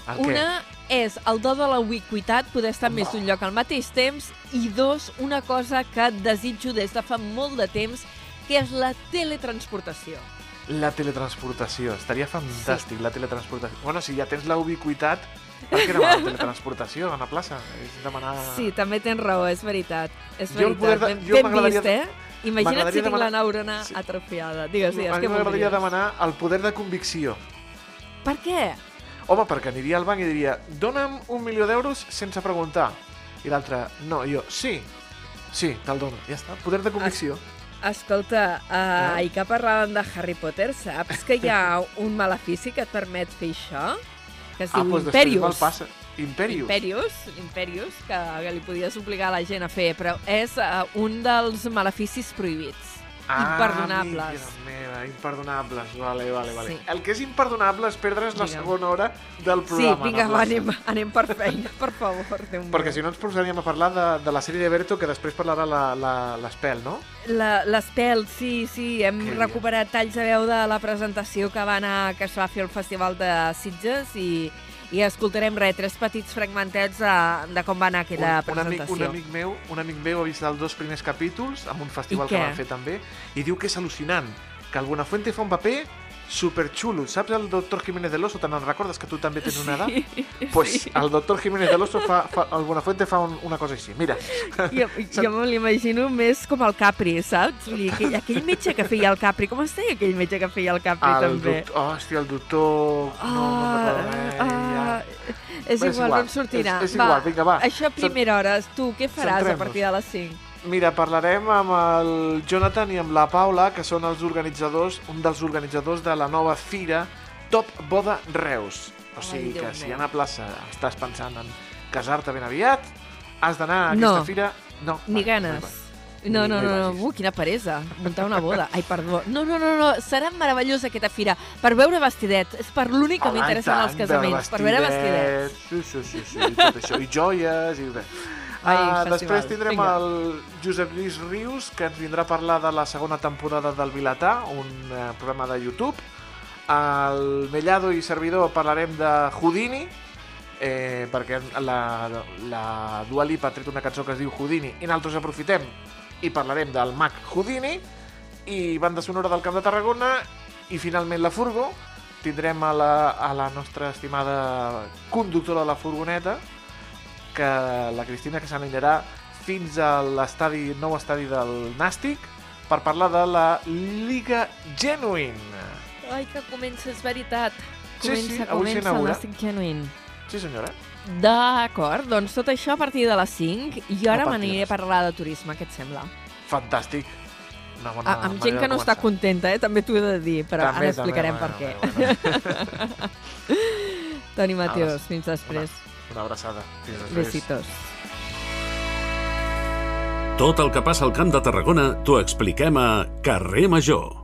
El 0.09 0.19
què? 0.19 0.33
Una 0.33 0.49
és 0.93 1.17
el 1.31 1.39
do 1.41 1.55
de 1.57 1.69
la 1.71 1.79
ubiquitat, 1.81 2.51
poder 2.53 2.75
estar 2.75 2.91
en 2.91 2.99
més 2.99 3.13
d'un 3.13 3.25
lloc 3.29 3.43
al 3.43 3.55
mateix 3.57 3.89
temps, 3.95 4.33
i 4.53 4.69
dos, 4.75 5.13
una 5.23 5.41
cosa 5.43 5.85
que 5.95 6.11
desitjo 6.25 6.75
des 6.77 6.93
de 6.93 7.03
fa 7.03 7.17
molt 7.19 7.57
de 7.63 7.69
temps, 7.71 8.05
que 8.49 8.59
és 8.59 8.71
la 8.73 8.93
teletransportació. 9.13 10.19
La 10.69 10.91
teletransportació. 10.97 11.93
Estaria 11.95 12.27
fantàstic, 12.27 13.01
la 13.05 13.11
teletransportació. 13.13 13.77
Bueno, 13.83 14.01
si 14.01 14.15
ja 14.17 14.27
tens 14.27 14.47
la 14.49 14.57
ubiquitat, 14.57 15.21
per 15.71 15.81
què 15.81 15.93
demanar 15.93 16.19
la 16.19 16.25
teletransportació 16.31 17.13
a 17.13 17.17
la 17.21 17.27
plaça? 17.29 17.59
És 17.85 17.99
demanar... 18.05 18.35
Sí, 18.57 18.71
també 18.73 19.01
tens 19.05 19.21
raó, 19.21 19.47
és 19.49 19.63
veritat. 19.65 20.11
És 20.39 20.51
Jo 20.53 20.71
veritat. 20.71 20.79
poder 20.81 20.99
de- 20.99 21.07
ben, 21.15 21.27
jo 21.29 21.43
ben 21.43 21.65
vist, 21.65 21.87
eh? 21.87 22.05
Imagina't 22.45 22.89
si 22.93 22.99
tinc 22.99 23.07
demanar- 23.09 23.31
la 23.31 23.39
neurona 23.39 23.79
Sí. 23.85 23.95
atrofiada. 23.97 24.67
Digues, 24.69 24.97
digues, 24.97 25.17
què 25.17 25.29
m'agradaria 25.29 25.71
demanar 25.71 26.15
el 26.21 26.33
poder 26.35 26.61
de 26.63 26.73
convicció. 26.77 27.37
Per 28.25 28.37
què? 28.45 28.75
Home, 29.27 29.45
perquè 29.49 29.69
aniria 29.73 29.97
al 29.97 30.05
banc 30.05 30.21
i 30.21 30.25
diria 30.29 30.59
dona'm 30.69 31.21
un 31.29 31.45
milió 31.45 31.67
d'euros 31.67 32.05
sense 32.09 32.41
preguntar. 32.45 32.91
I 33.45 33.49
l'altre, 33.53 33.87
no, 34.09 34.23
i 34.25 34.33
jo, 34.35 34.43
sí, 34.49 34.81
sí, 35.53 35.75
te'l 35.85 35.99
dono. 35.99 36.17
Ja 36.29 36.37
està, 36.37 36.57
poder 36.65 36.83
de 36.83 36.91
convicció. 36.93 37.39
Escolta, 37.85 38.63
uh, 38.65 38.73
Ah. 38.73 39.15
ahir 39.17 39.31
que 39.31 39.45
parlàvem 39.45 39.93
de 39.93 40.01
Harry 40.17 40.35
Potter, 40.35 40.73
saps 40.75 41.23
que 41.25 41.37
hi 41.37 41.49
ha 41.53 41.83
un 42.01 42.17
malefici 42.17 42.73
que 42.73 42.81
et 42.83 42.89
permet 42.89 43.29
fer 43.29 43.51
això? 43.53 43.97
Que 44.57 44.65
es 44.65 44.71
Ah, 44.73 44.81
diu 44.83 44.91
doncs 44.91 45.05
després 45.05 45.27
Imperius. 45.27 45.57
passa. 45.59 45.87
Imperius. 46.17 46.61
Imperius, 46.63 47.13
Imperius, 47.39 47.95
que, 48.07 48.19
que 48.45 48.53
li 48.53 48.61
podies 48.61 48.97
obligar 48.97 49.33
la 49.33 49.43
gent 49.45 49.65
a 49.65 49.69
fer, 49.69 49.97
però 49.97 50.17
és 50.27 50.57
uh, 50.57 50.85
un 50.95 51.23
dels 51.25 51.67
maleficis 51.67 52.33
prohibits. 52.33 52.94
Ah, 53.29 53.57
imperdonables. 53.57 54.41
meva, 54.67 55.07
imperdonables. 55.07 55.97
Vale, 55.99 56.31
vale, 56.31 56.53
vale. 56.53 56.69
Sí. 56.71 56.79
El 56.87 57.03
que 57.03 57.13
és 57.13 57.21
imperdonable 57.21 57.89
és 57.89 57.97
perdre's 57.97 58.37
la 58.37 58.47
segona 58.47 58.89
hora 58.89 59.13
del 59.45 59.61
Sí, 59.61 59.67
programa. 59.69 60.05
vinga, 60.05 60.25
no, 60.25 60.33
va, 60.33 60.39
plaça. 60.45 60.53
anem, 60.53 60.71
anem 60.87 61.11
per 61.11 61.27
feina, 61.35 61.71
per 61.79 61.91
favor. 61.93 62.45
Déu 62.51 62.63
Perquè 62.71 62.93
si 62.93 63.01
no 63.03 63.09
ens 63.09 63.17
posaríem 63.19 63.59
a 63.59 63.63
parlar 63.63 63.93
de, 63.95 64.25
de 64.25 64.33
la 64.33 64.43
sèrie 64.43 64.61
de 64.61 64.69
Berto, 64.69 64.99
que 64.99 65.07
després 65.07 65.35
parlarà 65.35 65.65
la- 65.67 65.95
la- 65.95 66.37
l'Espel, 66.37 66.83
no? 66.85 66.99
La- 67.27 67.65
L'Espel, 67.65 68.27
sí, 68.29 68.67
sí, 68.67 69.03
hem 69.03 69.25
Que 69.25 69.35
recuperat 69.35 69.89
talls 69.91 70.15
de 70.15 70.23
veu 70.25 70.45
de 70.47 70.67
la 70.67 70.79
presentació 70.79 71.51
que 71.51 71.65
va 71.65 71.77
anar, 71.77 72.15
que 72.17 72.25
es 72.25 72.39
va 72.39 72.47
fer 72.49 72.63
al 72.63 72.69
Festival 72.69 73.17
de 73.17 73.55
Sitges 73.55 74.15
i, 74.17 74.53
i 74.95 75.03
escoltarem 75.03 75.57
res, 75.59 75.75
tres 75.75 75.97
petits 75.99 76.35
fragmentets 76.37 77.01
de, 77.03 77.15
de 77.57 77.65
com 77.67 77.81
va 77.81 77.89
anar 77.91 78.05
aquella 78.05 78.37
un, 78.45 78.53
un, 78.55 78.63
amic, 78.63 78.85
presentació. 78.85 78.97
un 78.97 79.07
amic 79.09 79.31
meu 79.35 79.55
un 79.75 79.83
amic 79.83 79.99
meu 80.05 80.23
ha 80.23 80.29
vist 80.29 80.47
els 80.47 80.61
dos 80.61 80.77
primers 80.79 81.03
capítols 81.03 81.67
amb 81.73 81.83
un 81.83 81.91
festival 81.91 82.31
que 82.31 82.39
van 82.39 82.55
fer 82.55 82.69
també 82.71 83.01
i 83.35 83.43
diu 83.43 83.59
que 83.59 83.67
és 83.71 83.77
al·lucinant, 83.81 84.29
que 84.71 84.79
el 84.79 84.87
Buenafuente 84.91 85.35
fa 85.35 85.43
un 85.43 85.51
paper 85.51 85.79
superxulo. 86.29 87.07
Saps 87.07 87.31
el 87.31 87.49
doctor 87.51 87.81
Jiménez 87.85 88.11
del 88.13 88.25
Oso? 88.25 88.39
Te'n 88.39 88.55
recordes 88.65 88.99
que 88.99 89.07
tu 89.07 89.19
també 89.19 89.41
tens 89.45 89.59
una 89.63 89.75
edat? 89.77 89.91
pues 90.53 90.87
el 90.95 91.11
doctor 91.11 91.39
Jiménez 91.39 91.71
del 91.71 91.83
Oso 91.83 92.01
fa, 92.01 92.23
fa, 92.31 92.47
el 92.57 92.65
Buenafuente 92.65 93.07
fa 93.07 93.19
un, 93.21 93.39
una 93.43 93.59
cosa 93.59 93.75
així. 93.75 93.93
Mira, 93.99 94.17
Jo, 94.73 94.89
jo 95.23 95.31
me 95.31 95.47
l'imagino 95.47 96.09
més 96.11 96.47
com 96.51 96.63
el 96.67 96.75
Capri, 96.75 97.17
saps? 97.23 97.69
Vull 97.71 97.85
dir, 97.87 97.93
aquell, 97.93 98.15
aquell 98.21 98.43
metge 98.45 98.75
que 98.75 98.85
feia 98.89 99.11
el 99.13 99.19
Capri, 99.21 99.49
com 99.51 99.63
es 99.63 99.75
deia 99.77 99.95
aquell 99.99 100.15
metge 100.19 100.39
que 100.43 100.49
feia 100.49 100.75
el 100.75 100.83
Capri 100.83 101.11
el 101.11 101.29
també? 101.29 101.59
doctor... 101.61 101.77
Oh, 101.81 101.87
hòstia, 101.95 102.19
el 102.25 102.29
doctor... 102.29 103.13
No, 103.23 103.35
no 103.35 103.75
me'n 103.75 104.25
recordo. 104.33 104.61
ah, 104.85 105.03
és 105.65 105.81
Va, 105.81 105.87
és 105.89 105.95
igual, 105.97 106.09
igual, 106.09 106.11
no 106.11 106.25
en 106.25 106.33
sortirà. 106.33 106.75
és- 106.83 106.91
és 106.91 106.95
igual, 106.99 107.23
vinga, 107.25 107.45
va. 107.47 107.61
Això 107.65 107.87
a 107.89 107.91
primera 107.95 108.35
hora. 108.39 108.59
Tu 108.77 108.91
què 108.99 109.09
faràs 109.09 109.47
a 109.53 109.57
partir 109.57 109.85
de 109.87 109.93
les 109.97 110.11
5? 110.13 110.44
Mira, 110.65 110.95
parlarem 110.97 111.45
amb 111.53 111.73
el 111.77 112.11
Jonathan 112.49 112.91
i 112.95 112.97
amb 113.03 113.13
la 113.13 113.27
Paula, 113.29 113.67
que 113.77 113.85
són 113.85 114.05
els 114.09 114.23
organitzadors, 114.25 114.97
un 115.13 115.21
dels 115.23 115.43
organitzadors 115.45 116.01
de 116.05 116.15
la 116.17 116.29
nova 116.33 116.55
fira 116.57 117.03
Top 117.53 117.69
Boda 117.91 118.17
Reus. 118.33 118.87
O 119.19 119.23
sigui 119.23 119.51
Ai, 119.53 119.59
Déu 119.59 119.65
que 119.69 119.75
si 119.77 119.91
meu. 119.93 120.01
a 120.01 120.09
plaça 120.09 120.47
estàs 120.73 120.97
pensant 120.99 121.37
en 121.39 121.51
casar-te 121.93 122.33
ben 122.33 122.43
aviat, 122.49 122.81
has 123.45 123.59
d'anar 123.61 123.81
a 123.83 123.91
aquesta 123.93 124.19
No. 124.19 124.25
fira... 124.25 124.53
No. 124.85 124.97
Ni 125.07 125.21
va, 125.23 125.27
ganes. 125.35 125.63
va. 125.63 125.69
No, 126.25 126.47
Ni- 126.47 126.49
no, 126.49 126.49
no 126.49 126.63
hi 126.63 126.65
no, 126.65 126.93
no, 126.95 127.05
uh, 127.05 127.13
quina 127.13 127.31
peresa, 127.31 127.83
muntar 128.01 128.25
una 128.25 128.41
boda. 128.41 128.71
Ai, 128.73 128.81
perdó. 128.83 129.21
No, 129.27 129.45
no, 129.45 129.59
no, 129.61 129.75
no, 129.77 129.91
serà 130.01 130.31
meravellosa 130.33 130.89
aquesta 130.89 131.11
fira. 131.13 131.37
Per 131.61 131.75
veure 131.77 132.01
vestidet, 132.01 132.55
és 132.59 132.71
per 132.73 132.89
l'únic 132.89 133.21
que 133.21 133.29
Home, 133.29 133.39
m'interessen 133.43 133.77
els 133.85 133.95
casaments, 134.01 134.49
per 134.49 134.63
veure 134.65 134.81
vestidet. 134.81 135.53
Sí, 135.69 135.83
sí, 135.85 136.03
sí, 136.03 136.25
sí, 136.25 136.39
i 136.41 136.55
tot 136.57 136.81
això, 136.81 136.97
i 137.05 137.07
joies, 137.13 137.79
i 137.85 137.91
bé. 137.93 138.03
Ai, 138.65 138.77
festival. 138.77 139.13
després 139.13 139.49
tindrem 139.51 139.77
Vinga. 139.77 139.97
el 139.97 140.43
Josep 140.65 140.93
Lluís 140.97 141.19
Rius, 141.29 141.71
que 141.77 141.85
ens 141.91 141.99
vindrà 142.01 142.25
a 142.25 142.29
parlar 142.29 142.61
de 142.63 142.73
la 142.73 142.87
segona 142.89 143.19
temporada 143.21 143.75
del 143.77 143.93
Vilatà, 143.93 144.45
un 144.49 144.71
eh, 144.91 145.11
programa 145.19 145.47
de 145.53 145.61
YouTube. 145.63 145.95
Al 146.73 147.51
Mellado 147.53 147.93
i 147.93 148.01
servidor 148.01 148.49
parlarem 148.55 148.97
de 148.97 149.13
Houdini, 149.37 149.83
eh, 150.61 151.05
perquè 151.13 151.43
la, 151.61 152.09
la 152.49 153.05
Dua 153.11 153.27
Lipa 153.29 153.51
ha 153.51 153.53
tret 153.53 153.69
una 153.69 153.83
cançó 153.85 154.05
que 154.05 154.17
es 154.17 154.23
diu 154.23 154.33
Houdini, 154.33 154.73
i 154.81 154.89
nosaltres 154.89 155.21
aprofitem 155.21 155.67
i 156.25 156.31
parlarem 156.33 156.73
del 156.73 156.95
mag 156.97 157.13
Houdini, 157.35 157.77
i 158.49 158.79
banda 158.79 159.05
sonora 159.05 159.29
del 159.29 159.45
Camp 159.45 159.61
de 159.61 159.65
Tarragona, 159.67 160.15
i 160.73 160.81
finalment 160.81 161.21
la 161.21 161.31
Furgo, 161.31 161.69
tindrem 162.25 162.63
a 162.65 162.73
la, 162.73 162.93
a 163.11 163.35
la 163.37 163.51
nostra 163.53 163.91
estimada 163.91 164.87
conductora 165.11 165.61
de 165.61 165.67
la 165.67 165.77
furgoneta, 165.77 166.39
que 167.35 167.51
la 167.97 168.05
Cristina 168.09 168.41
que 168.41 168.47
s'anirà 168.51 169.01
fins 169.45 169.77
a 169.83 169.99
l'estadi 170.03 170.71
nou 170.81 170.95
estadi 170.97 171.27
del 171.29 171.73
Nàstic 171.79 172.19
per 172.69 172.79
parlar 172.87 173.11
de 173.13 173.25
la 173.29 173.47
Liga 173.67 174.47
Genuine. 174.81 175.37
Ai, 176.13 176.25
que 176.33 176.41
comença, 176.51 176.89
és 176.93 177.03
veritat. 177.05 177.53
Sí, 178.01 178.09
Comença, 178.09 178.29
sí, 178.29 178.43
avui 178.49 178.73
comença 178.75 178.95
el. 178.97 179.05
Nàstic 179.11 179.37
Genuine. 179.41 179.85
Sí, 180.29 180.41
senyora. 180.41 180.71
D'acord, 181.21 182.07
doncs 182.09 182.33
tot 182.33 182.49
això 182.49 182.73
a 182.75 182.81
partir 182.81 183.05
de 183.09 183.17
les 183.17 183.31
5 183.37 183.83
i 183.93 184.07
ara 184.09 184.25
A 184.25 184.31
m'aniré 184.33 184.63
a 184.65 184.67
parlar 184.71 185.03
de 185.05 185.13
turisme, 185.13 185.53
què 185.57 185.67
et 185.69 185.73
sembla? 185.77 186.07
Fantàstic. 186.49 187.05
Una 187.83 187.93
bona 187.93 188.11
Ah, 188.15 188.27
amb 188.31 188.41
gent 188.41 188.57
que 188.61 188.69
no 188.69 188.79
està 188.81 188.95
contenta, 188.97 189.51
eh? 189.53 189.59
també 189.61 189.83
t'ho 189.85 189.97
he 189.99 190.01
de 190.01 190.19
dir, 190.25 190.39
però 190.49 190.71
També, 190.71 190.87
ara 190.89 190.95
explicarem 190.95 191.37
també, 191.37 191.45
per 191.45 191.51
què. 191.61 191.75
bueno, 191.83 192.17
bueno, 192.23 192.87
bueno. 192.89 193.11
Toni 194.35 194.55
Mateos, 194.59 194.95
Ara, 194.97 195.03
fins 195.09 195.27
després. 195.29 195.71
Una 196.15 196.25
abraçada. 196.25 196.63
Fins 196.87 197.03
després. 197.03 197.27
Besitos. 197.27 197.67
Tot 200.39 200.59
el 200.63 200.71
que 200.75 200.83
passa 200.83 201.05
al 201.07 201.15
Camp 201.15 201.31
de 201.35 201.43
Tarragona 201.43 201.93
t'ho 202.07 202.19
expliquem 202.23 202.79
a 202.79 202.89
Carrer 203.27 203.69
Major. 203.71 204.24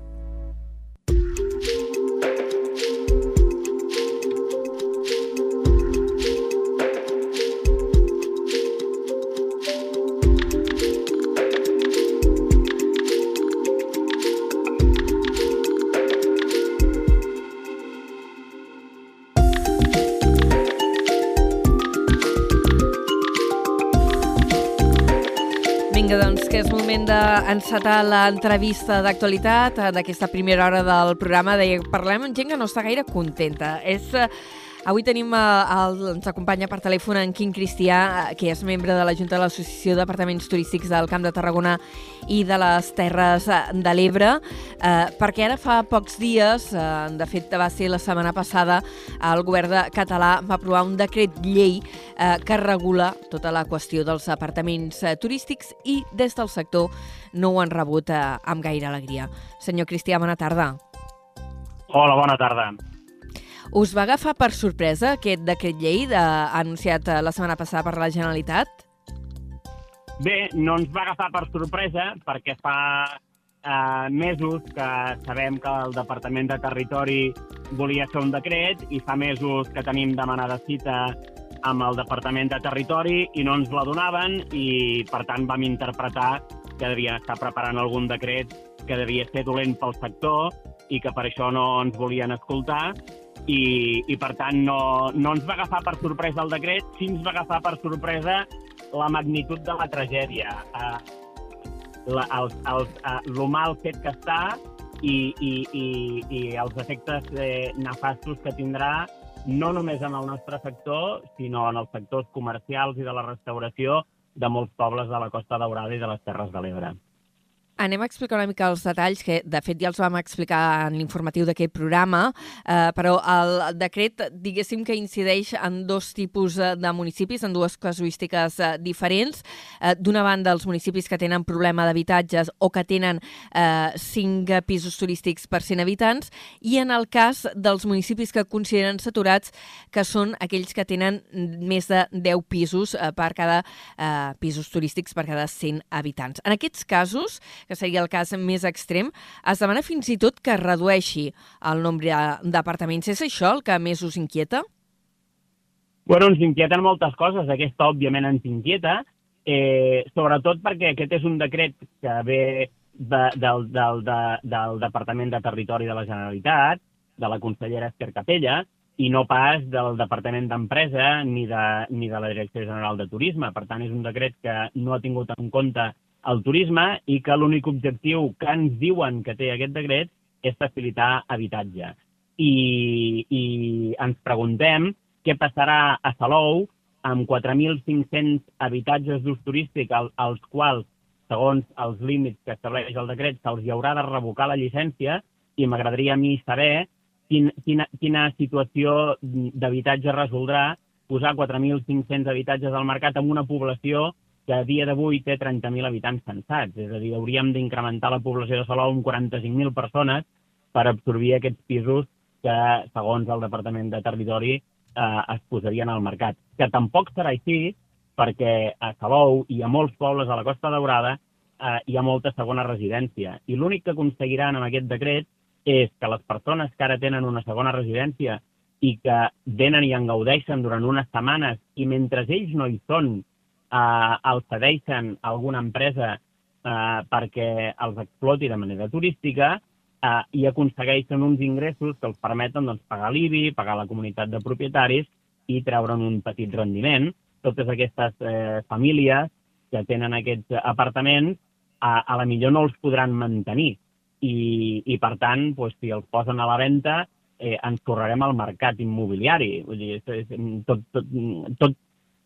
Moment 27.50 27.62
d'encetar 27.64 28.04
l'entrevista 28.06 29.00
d'actualitat 29.02 29.78
eh, 29.78 29.90
d'aquesta 29.90 30.28
primera 30.30 30.66
hora 30.66 30.82
del 30.86 31.16
programa. 31.18 31.56
Deia, 31.58 31.80
parlem 31.90 32.28
amb 32.28 32.36
gent 32.36 32.50
que 32.50 32.56
no 32.56 32.68
està 32.70 32.82
gaire 32.82 33.04
contenta. 33.04 33.80
És... 33.82 34.14
Avui 34.88 35.02
tenim, 35.04 35.28
eh, 35.34 35.64
el, 35.76 35.98
ens 36.14 36.26
acompanya 36.30 36.64
per 36.68 36.78
telèfon 36.80 37.18
en 37.20 37.34
Quim 37.36 37.50
Cristià, 37.52 38.30
eh, 38.30 38.34
que 38.34 38.48
és 38.48 38.62
membre 38.64 38.94
de 38.96 39.04
la 39.04 39.12
Junta 39.12 39.36
de 39.36 39.42
l'Associació 39.42 39.94
d'Apartaments 39.94 40.48
Turístics 40.48 40.88
del 40.88 41.08
Camp 41.08 41.22
de 41.22 41.32
Tarragona 41.36 41.74
i 42.28 42.44
de 42.48 42.56
les 42.56 42.88
Terres 42.96 43.48
eh, 43.48 43.60
de 43.76 43.92
l'Ebre, 43.94 44.30
eh, 44.80 45.06
perquè 45.20 45.44
ara 45.44 45.58
fa 45.60 45.82
pocs 45.84 46.16
dies, 46.18 46.70
eh, 46.72 47.08
de 47.12 47.26
fet 47.28 47.52
va 47.60 47.68
ser 47.68 47.90
la 47.92 47.98
setmana 48.00 48.32
passada, 48.32 48.80
el 49.20 49.44
govern 49.44 49.68
de 49.68 49.82
català 49.92 50.38
va 50.40 50.56
aprovar 50.56 50.86
un 50.88 50.96
decret 50.96 51.36
llei 51.44 51.82
eh, 52.16 52.38
que 52.40 52.56
regula 52.56 53.12
tota 53.30 53.52
la 53.52 53.66
qüestió 53.68 54.06
dels 54.08 54.30
apartaments 54.32 55.02
eh, 55.02 55.16
turístics 55.20 55.74
i 55.84 56.00
des 56.16 56.34
del 56.34 56.48
sector 56.48 56.88
no 57.34 57.52
ho 57.52 57.60
han 57.60 57.70
rebut 57.70 58.08
eh, 58.08 58.22
amb 58.44 58.64
gaire 58.64 58.88
alegria. 58.88 59.28
Senyor 59.60 59.86
Cristià, 59.86 60.18
bona 60.18 60.38
tarda. 60.40 60.72
Hola, 61.92 62.16
bona 62.16 62.38
tarda. 62.40 62.70
Us 63.70 63.92
va 63.94 64.02
agafar 64.02 64.32
per 64.34 64.50
sorpresa 64.50 65.12
aquest 65.14 65.44
decret 65.46 65.76
llei 65.78 66.00
de, 66.10 66.18
anunciat 66.18 67.06
eh, 67.06 67.20
la 67.22 67.30
setmana 67.30 67.54
passada 67.54 67.84
per 67.86 68.00
la 68.02 68.08
Generalitat? 68.10 68.66
Bé, 70.26 70.48
no 70.58 70.74
ens 70.80 70.90
va 70.90 71.04
agafar 71.04 71.28
per 71.30 71.44
sorpresa 71.52 72.08
perquè 72.26 72.56
fa 72.58 72.74
eh, 73.06 74.08
mesos 74.10 74.66
que 74.74 74.88
sabem 75.22 75.60
que 75.62 75.74
el 75.84 75.94
Departament 75.94 76.50
de 76.50 76.58
Territori 76.66 77.20
volia 77.78 78.08
fer 78.10 78.24
un 78.24 78.34
decret 78.34 78.82
i 78.90 78.98
fa 79.06 79.14
mesos 79.14 79.70
que 79.70 79.86
tenim 79.86 80.16
demanada 80.18 80.58
cita 80.66 81.06
amb 81.62 81.86
el 81.86 82.02
Departament 82.02 82.50
de 82.50 82.58
Territori 82.66 83.22
i 83.38 83.46
no 83.46 83.54
ens 83.60 83.70
la 83.70 83.86
donaven 83.86 84.40
i, 84.50 85.06
per 85.12 85.22
tant, 85.30 85.46
vam 85.46 85.62
interpretar 85.62 86.40
que 86.74 86.88
devien 86.88 87.22
estar 87.22 87.38
preparant 87.38 87.78
algun 87.78 88.10
decret 88.10 88.50
que 88.82 88.98
devia 88.98 89.30
ser 89.30 89.46
dolent 89.46 89.78
pel 89.78 89.94
sector 90.02 90.50
i 90.90 90.98
que 90.98 91.14
per 91.14 91.28
això 91.28 91.52
no 91.54 91.84
ens 91.84 91.94
volien 91.94 92.34
escoltar 92.34 92.96
i, 93.50 93.60
i 94.06 94.16
per 94.20 94.32
tant 94.38 94.58
no, 94.66 94.80
no 95.14 95.34
ens 95.36 95.46
va 95.48 95.56
agafar 95.58 95.82
per 95.86 95.96
sorpresa 96.02 96.44
el 96.44 96.52
decret, 96.54 96.86
sí 96.98 97.10
ens 97.10 97.22
va 97.26 97.34
agafar 97.34 97.60
per 97.64 97.76
sorpresa 97.82 98.42
la 98.92 99.08
magnitud 99.12 99.62
de 99.66 99.76
la 99.78 99.86
tragèdia, 99.90 100.54
eh, 100.74 100.98
la, 102.10 102.26
el, 102.40 102.52
el, 102.72 102.86
eh, 103.06 103.16
lo 103.38 103.46
mal 103.50 103.76
fet 103.84 104.00
que 104.04 104.12
està 104.12 104.40
i, 105.00 105.32
i, 105.40 105.52
i, 105.72 105.86
i 106.28 106.40
els 106.60 106.76
efectes 106.82 107.26
eh, 107.38 107.70
nefastos 107.78 108.40
que 108.44 108.54
tindrà 108.58 108.92
no 109.46 109.70
només 109.72 110.02
en 110.04 110.14
el 110.14 110.26
nostre 110.28 110.58
sector, 110.64 111.22
sinó 111.38 111.68
en 111.70 111.80
els 111.80 111.92
sectors 111.94 112.28
comercials 112.34 112.98
i 113.00 113.06
de 113.06 113.14
la 113.16 113.24
restauració 113.24 114.02
de 114.34 114.50
molts 114.52 114.74
pobles 114.76 115.08
de 115.08 115.20
la 115.22 115.30
Costa 115.32 115.58
Daurada 115.58 115.96
i 115.96 116.02
de 116.02 116.10
les 116.10 116.20
Terres 116.26 116.52
de 116.52 116.60
l'Ebre. 116.60 116.92
Anem 117.80 118.02
a 118.02 118.04
explicar 118.04 118.36
una 118.36 118.44
mica 118.44 118.66
els 118.68 118.82
detalls, 118.84 119.22
que 119.24 119.38
de 119.40 119.60
fet 119.64 119.78
ja 119.80 119.88
els 119.88 119.98
vam 120.02 120.18
explicar 120.18 120.60
en 120.84 120.98
l'informatiu 120.98 121.46
d'aquest 121.48 121.72
programa, 121.72 122.26
eh, 122.68 122.90
però 122.92 123.14
el 123.24 123.78
decret, 123.80 124.26
diguéssim 124.36 124.82
que 124.84 124.92
incideix 124.98 125.54
en 125.56 125.86
dos 125.88 126.10
tipus 126.12 126.58
eh, 126.60 126.74
de 126.76 126.92
municipis, 126.92 127.40
en 127.46 127.54
dues 127.56 127.78
casuístiques 127.80 128.58
eh, 128.60 128.74
diferents. 128.84 129.40
Eh, 129.80 129.94
D'una 129.96 130.20
banda, 130.26 130.52
els 130.52 130.66
municipis 130.68 131.08
que 131.08 131.16
tenen 131.16 131.46
problema 131.48 131.86
d'habitatges 131.88 132.50
o 132.58 132.68
que 132.68 132.84
tenen 132.84 133.22
eh, 133.54 133.96
cinc 133.96 134.52
pisos 134.68 135.00
turístics 135.00 135.48
per 135.48 135.62
100 135.64 135.80
habitants, 135.80 136.28
i 136.60 136.76
en 136.84 136.92
el 136.92 137.08
cas 137.08 137.46
dels 137.56 137.88
municipis 137.88 138.36
que 138.36 138.44
consideren 138.44 139.00
saturats, 139.00 139.54
que 139.88 140.04
són 140.04 140.36
aquells 140.36 140.76
que 140.76 140.84
tenen 140.84 141.22
més 141.64 141.88
de 141.88 142.04
10 142.12 142.44
pisos 142.44 142.92
eh, 142.92 143.08
per 143.16 143.32
cada 143.40 143.62
eh, 143.64 144.36
pisos 144.36 144.68
turístics 144.68 145.16
per 145.16 145.24
cada 145.32 145.48
100 145.48 145.80
habitants. 145.88 146.44
En 146.44 146.52
aquests 146.58 146.84
casos, 146.84 147.40
que 147.70 147.78
seria 147.78 148.02
el 148.02 148.10
cas 148.10 148.34
més 148.34 148.66
extrem, 148.66 149.12
es 149.46 149.62
demana 149.62 149.84
fins 149.86 150.10
i 150.10 150.18
tot 150.18 150.42
que 150.42 150.56
es 150.56 150.60
redueixi 150.62 151.28
el 151.70 151.86
nombre 151.86 152.18
d'apartaments. 152.42 153.12
És 153.14 153.22
això 153.22 153.54
el 153.54 153.62
que 153.66 153.78
més 153.78 154.02
us 154.02 154.18
inquieta? 154.18 154.64
Bueno, 156.10 156.26
ens 156.32 156.42
inquieten 156.42 156.82
moltes 156.82 157.14
coses. 157.14 157.46
Aquesta, 157.46 157.86
òbviament, 157.92 158.26
ens 158.26 158.46
inquieta, 158.50 158.98
eh, 159.46 160.02
sobretot 160.16 160.58
perquè 160.64 160.90
aquest 160.90 161.14
és 161.20 161.28
un 161.28 161.38
decret 161.38 161.76
que 162.02 162.16
ve 162.26 162.42
de, 162.92 163.22
del, 163.38 163.68
del, 163.70 164.02
de, 164.04 164.18
del 164.42 164.82
Departament 164.82 165.30
de 165.30 165.40
Territori 165.44 165.86
de 165.86 165.94
la 165.94 166.04
Generalitat, 166.08 166.82
de 167.20 167.28
la 167.30 167.38
consellera 167.38 167.92
Esther 167.92 168.10
Capella, 168.16 168.60
i 169.00 169.08
no 169.08 169.22
pas 169.28 169.62
del 169.72 169.96
Departament 169.96 170.50
d'Empresa 170.50 171.22
ni, 171.24 171.46
de, 171.48 171.64
ni 171.94 172.10
de 172.10 172.20
la 172.20 172.28
Direcció 172.32 172.66
General 172.66 172.98
de 172.98 173.06
Turisme. 173.08 173.52
Per 173.54 173.64
tant, 173.70 173.86
és 173.86 173.94
un 173.94 174.02
decret 174.04 174.34
que 174.42 174.56
no 174.74 174.92
ha 174.96 175.00
tingut 175.00 175.30
en 175.38 175.48
compte 175.54 175.92
el 176.28 176.42
turisme 176.44 177.00
i 177.08 177.20
que 177.24 177.36
l'únic 177.36 177.66
objectiu 177.70 178.30
que 178.40 178.52
ens 178.52 178.76
diuen 178.80 179.22
que 179.24 179.34
té 179.38 179.50
aquest 179.52 179.72
decret 179.76 180.10
és 180.44 180.56
facilitar 180.60 181.24
habitatge. 181.28 181.94
I, 182.40 182.52
i 183.28 183.42
ens 184.00 184.16
preguntem 184.24 184.90
què 185.24 185.36
passarà 185.40 185.96
a 186.00 186.12
Salou 186.18 186.64
amb 187.04 187.26
4.500 187.28 188.40
habitatges 188.60 189.22
d'ús 189.24 189.40
turístic 189.44 189.92
als, 189.92 190.12
als 190.16 190.40
quals, 190.52 190.86
segons 191.30 191.64
els 191.84 192.00
límits 192.04 192.40
que 192.44 192.56
estableix 192.56 192.96
el 192.96 193.12
decret, 193.12 193.38
se'ls 193.40 193.68
haurà 193.70 193.94
de 193.96 194.04
revocar 194.06 194.48
la 194.50 194.58
llicència 194.60 195.20
i 195.56 195.68
m'agradaria 195.68 196.16
a 196.16 196.20
mi 196.20 196.36
saber 196.44 196.86
quin, 197.30 197.50
quina, 197.64 197.86
quina 198.00 198.28
situació 198.36 199.16
d'habitatge 199.22 200.16
resoldrà 200.16 200.64
posar 201.10 201.34
4.500 201.38 202.28
habitatges 202.30 202.74
al 202.74 202.88
mercat 202.88 203.16
amb 203.18 203.30
una 203.30 203.46
població 203.46 204.10
que 204.50 204.56
a 204.58 204.64
dia 204.66 204.82
d'avui 204.82 205.20
té 205.22 205.36
30.000 205.38 205.86
habitants 205.86 206.24
censats. 206.26 206.74
És 206.74 206.90
a 206.90 206.98
dir, 206.98 207.12
hauríem 207.14 207.52
d'incrementar 207.54 208.10
la 208.10 208.18
població 208.18 208.58
de 208.58 208.66
Salou 208.66 208.90
amb 208.90 209.04
45.000 209.06 209.70
persones 209.76 210.24
per 210.74 210.88
absorbir 210.90 211.36
aquests 211.36 211.62
pisos 211.70 212.08
que, 212.42 212.56
segons 212.90 213.30
el 213.30 213.44
Departament 213.46 213.92
de 213.92 214.00
Territori, 214.02 214.56
eh, 214.58 215.22
es 215.36 215.44
posarien 215.46 215.92
al 215.94 216.02
mercat. 216.02 216.34
Que 216.58 216.66
tampoc 216.74 217.12
serà 217.14 217.30
així 217.30 217.76
perquè 218.18 218.74
a 218.74 218.90
Salou 218.98 219.44
i 219.46 219.62
a 219.62 219.70
molts 219.70 219.94
pobles 219.94 220.26
a 220.26 220.40
la 220.40 220.48
Costa 220.50 220.74
Daurada 220.74 221.14
eh, 221.14 221.78
hi 221.86 221.96
ha 221.96 222.02
molta 222.02 222.34
segona 222.34 222.66
residència. 222.66 223.38
I 223.46 223.54
l'únic 223.54 223.86
que 223.86 223.94
aconseguiran 223.94 224.58
amb 224.58 224.66
aquest 224.66 224.90
decret 224.90 225.30
és 225.62 225.94
que 225.94 226.10
les 226.10 226.26
persones 226.26 226.74
que 226.74 226.90
ara 226.90 226.98
tenen 226.98 227.22
una 227.22 227.46
segona 227.46 227.70
residència 227.78 228.40
i 228.82 228.96
que 228.98 229.24
venen 229.44 229.86
i 229.86 229.94
en 229.94 230.10
gaudeixen 230.10 230.66
durant 230.66 230.82
unes 230.82 231.06
setmanes 231.12 231.62
i 231.76 231.86
mentre 231.86 232.26
ells 232.26 232.56
no 232.58 232.66
hi 232.66 232.80
són 232.90 233.20
eh, 233.72 234.14
els 234.32 234.46
cedeixen 234.50 235.14
a 235.20 235.32
alguna 235.32 235.62
empresa 235.64 236.14
eh, 236.14 237.00
perquè 237.10 237.50
els 237.72 237.98
exploti 238.04 238.48
de 238.48 238.58
manera 238.60 238.88
turística, 238.92 239.56
eh, 240.02 240.22
i 240.32 240.46
aconsegueixen 240.46 241.22
uns 241.22 241.40
ingressos 241.44 241.96
que 241.98 242.08
els 242.10 242.18
permeten 242.22 242.68
doncs, 242.68 242.82
pagar 242.88 243.12
l'IBI, 243.14 243.52
pagar 243.56 243.76
la 243.78 243.88
comunitat 243.90 244.32
de 244.32 244.42
propietaris 244.44 245.06
i 245.50 245.62
treure'n 245.66 246.06
un 246.06 246.20
petit 246.24 246.52
rendiment. 246.54 247.10
Totes 247.44 247.68
aquestes 247.68 248.16
eh, 248.20 248.60
famílies 248.68 249.30
que 249.70 249.84
tenen 249.88 250.16
aquests 250.16 250.58
apartaments 250.62 251.38
a, 251.80 252.00
a 252.02 252.18
la 252.20 252.26
millor 252.28 252.52
no 252.52 252.66
els 252.66 252.76
podran 252.82 253.14
mantenir 253.16 253.72
i, 254.20 254.34
i 254.84 254.98
per 255.00 255.14
tant, 255.20 255.50
doncs, 255.56 255.76
si 255.80 255.92
els 255.94 256.04
posen 256.12 256.40
a 256.40 256.48
la 256.48 256.58
venda, 256.60 257.00
eh, 257.40 257.56
ens 257.56 257.80
tornarem 257.86 258.22
al 258.22 258.36
mercat 258.36 258.80
immobiliari. 258.84 259.62
Vull 259.66 259.80
dir, 259.80 259.94
és, 260.00 260.10
és, 260.20 260.34
tot, 260.68 260.84
tot, 260.92 261.14
tot, 261.62 261.76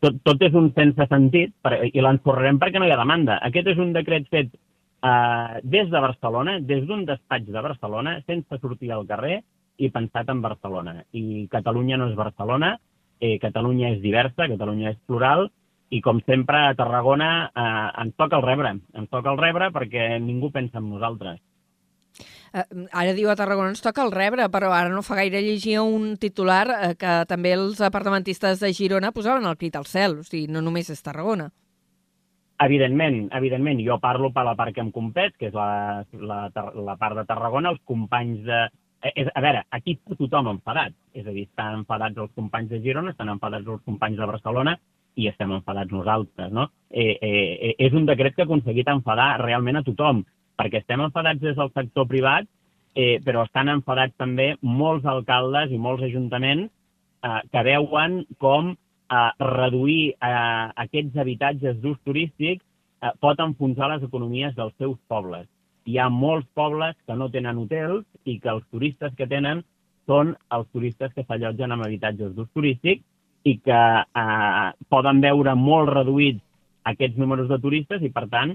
tot, 0.03 0.17
tot 0.23 0.41
és 0.45 0.53
un 0.57 0.71
sense 0.75 1.07
sentit 1.09 1.53
per, 1.63 1.77
i 1.87 2.03
l'ensorrarem 2.03 2.59
perquè 2.61 2.81
no 2.81 2.87
hi 2.87 2.93
ha 2.93 3.01
demanda. 3.01 3.39
Aquest 3.47 3.73
és 3.73 3.81
un 3.81 3.93
decret 3.95 4.27
fet 4.33 4.51
eh, 4.53 5.59
des 5.63 5.91
de 5.91 6.01
Barcelona, 6.07 6.59
des 6.59 6.85
d'un 6.87 7.05
despatx 7.05 7.51
de 7.51 7.61
Barcelona, 7.61 8.17
sense 8.25 8.59
sortir 8.61 8.91
al 8.91 9.07
carrer 9.07 9.41
i 9.77 9.91
pensat 9.91 10.29
en 10.31 10.41
Barcelona. 10.41 11.01
I 11.11 11.47
Catalunya 11.51 11.99
no 11.99 12.09
és 12.11 12.17
Barcelona, 12.17 12.75
eh, 13.19 13.37
Catalunya 13.39 13.95
és 13.95 14.01
diversa, 14.03 14.49
Catalunya 14.51 14.93
és 14.93 15.01
plural, 15.07 15.49
i 15.93 16.01
com 16.01 16.19
sempre 16.25 16.59
a 16.65 16.75
Tarragona 16.77 17.31
eh, 17.47 17.89
ens 18.03 18.15
toca 18.17 18.39
el 18.39 18.45
rebre, 18.45 18.73
ens 18.97 19.11
toca 19.11 19.31
el 19.31 19.41
rebre 19.41 19.69
perquè 19.75 20.15
ningú 20.19 20.51
pensa 20.51 20.81
en 20.81 20.89
nosaltres. 20.89 21.39
Eh, 22.53 22.63
ara 22.91 23.13
diu 23.17 23.29
a 23.31 23.35
Tarragona 23.35 23.73
ens 23.73 23.83
toca 23.83 24.03
el 24.05 24.13
rebre, 24.13 24.47
però 24.53 24.71
ara 24.75 24.93
no 24.93 25.03
fa 25.03 25.17
gaire 25.19 25.43
llegia 25.43 25.83
un 25.83 26.15
titular 26.21 26.65
eh, 26.71 26.93
que 26.99 27.17
també 27.29 27.53
els 27.57 27.81
apartamentistes 27.83 28.63
de 28.63 28.71
Girona 28.73 29.13
posaven 29.15 29.45
el 29.45 29.57
crit 29.59 29.75
al 29.75 29.87
cel, 29.89 30.19
o 30.21 30.27
sigui, 30.27 30.47
no 30.51 30.63
només 30.63 30.89
és 30.93 31.03
Tarragona. 31.03 31.49
Evidentment, 32.63 33.25
evidentment, 33.35 33.81
jo 33.83 33.99
parlo 33.99 34.31
per 34.31 34.45
la 34.47 34.55
part 34.55 34.71
que 34.75 34.83
em 34.83 34.91
compet, 34.95 35.35
que 35.35 35.49
és 35.49 35.55
la, 35.55 36.05
la, 36.15 36.39
la 36.87 36.95
part 36.95 37.19
de 37.19 37.25
Tarragona, 37.27 37.75
els 37.75 37.83
companys 37.83 38.45
de... 38.47 38.61
Eh, 39.03 39.11
és, 39.11 39.31
a 39.35 39.43
veure, 39.43 39.65
aquí 39.75 39.97
tothom 40.15 40.53
enfadat. 40.53 40.95
És 41.13 41.27
a 41.27 41.33
dir, 41.35 41.49
estan 41.49 41.81
enfadats 41.81 42.23
els 42.23 42.31
companys 42.37 42.71
de 42.71 42.79
Girona, 42.85 43.11
estan 43.11 43.33
enfadats 43.33 43.67
els 43.67 43.83
companys 43.83 44.21
de 44.21 44.29
Barcelona 44.31 44.77
i 45.15 45.27
estem 45.31 45.51
enfadats 45.55 45.91
nosaltres, 45.91 46.51
no? 46.51 46.69
Eh, 46.89 47.15
eh, 47.21 47.51
eh, 47.69 47.75
és 47.87 47.93
un 47.95 48.07
decret 48.07 48.35
que 48.35 48.43
ha 48.43 48.47
aconseguit 48.47 48.87
enfadar 48.91 49.29
realment 49.41 49.79
a 49.79 49.83
tothom, 49.83 50.23
perquè 50.59 50.81
estem 50.81 51.03
enfadats 51.05 51.41
des 51.41 51.55
del 51.57 51.71
sector 51.73 52.07
privat, 52.07 52.47
eh, 52.95 53.19
però 53.25 53.43
estan 53.45 53.69
enfadats 53.69 54.15
també 54.17 54.53
molts 54.61 55.05
alcaldes 55.05 55.71
i 55.71 55.81
molts 55.81 56.05
ajuntaments 56.07 56.71
eh, 56.71 57.41
que 57.51 57.63
veuen 57.67 58.21
com 58.39 58.71
eh, 58.71 59.31
reduir 59.39 60.13
eh, 60.13 60.65
aquests 60.85 61.19
habitatges 61.25 61.81
d'ús 61.83 61.99
turístic 62.07 62.61
eh, 62.61 63.11
pot 63.19 63.39
enfonsar 63.43 63.91
les 63.91 64.05
economies 64.07 64.55
dels 64.55 64.73
seus 64.79 64.97
pobles. 65.11 65.47
Hi 65.85 65.99
ha 65.99 66.09
molts 66.09 66.47
pobles 66.57 66.95
que 67.05 67.15
no 67.19 67.29
tenen 67.29 67.59
hotels 67.61 68.05
i 68.25 68.39
que 68.39 68.49
els 68.49 68.65
turistes 68.71 69.13
que 69.17 69.27
tenen 69.29 69.61
són 70.09 70.33
els 70.55 70.69
turistes 70.73 71.13
que 71.13 71.25
s'allotgen 71.25 71.73
en 71.73 71.83
habitatges 71.85 72.33
d'ús 72.33 72.49
turístic 72.53 73.03
i 73.45 73.57
que 73.61 73.81
eh, 74.01 74.69
poden 74.89 75.21
veure 75.21 75.53
molt 75.59 75.91
reduïts 75.93 76.41
aquests 76.85 77.17
números 77.17 77.49
de 77.49 77.59
turistes 77.61 78.01
i, 78.05 78.09
per 78.13 78.27
tant, 78.29 78.53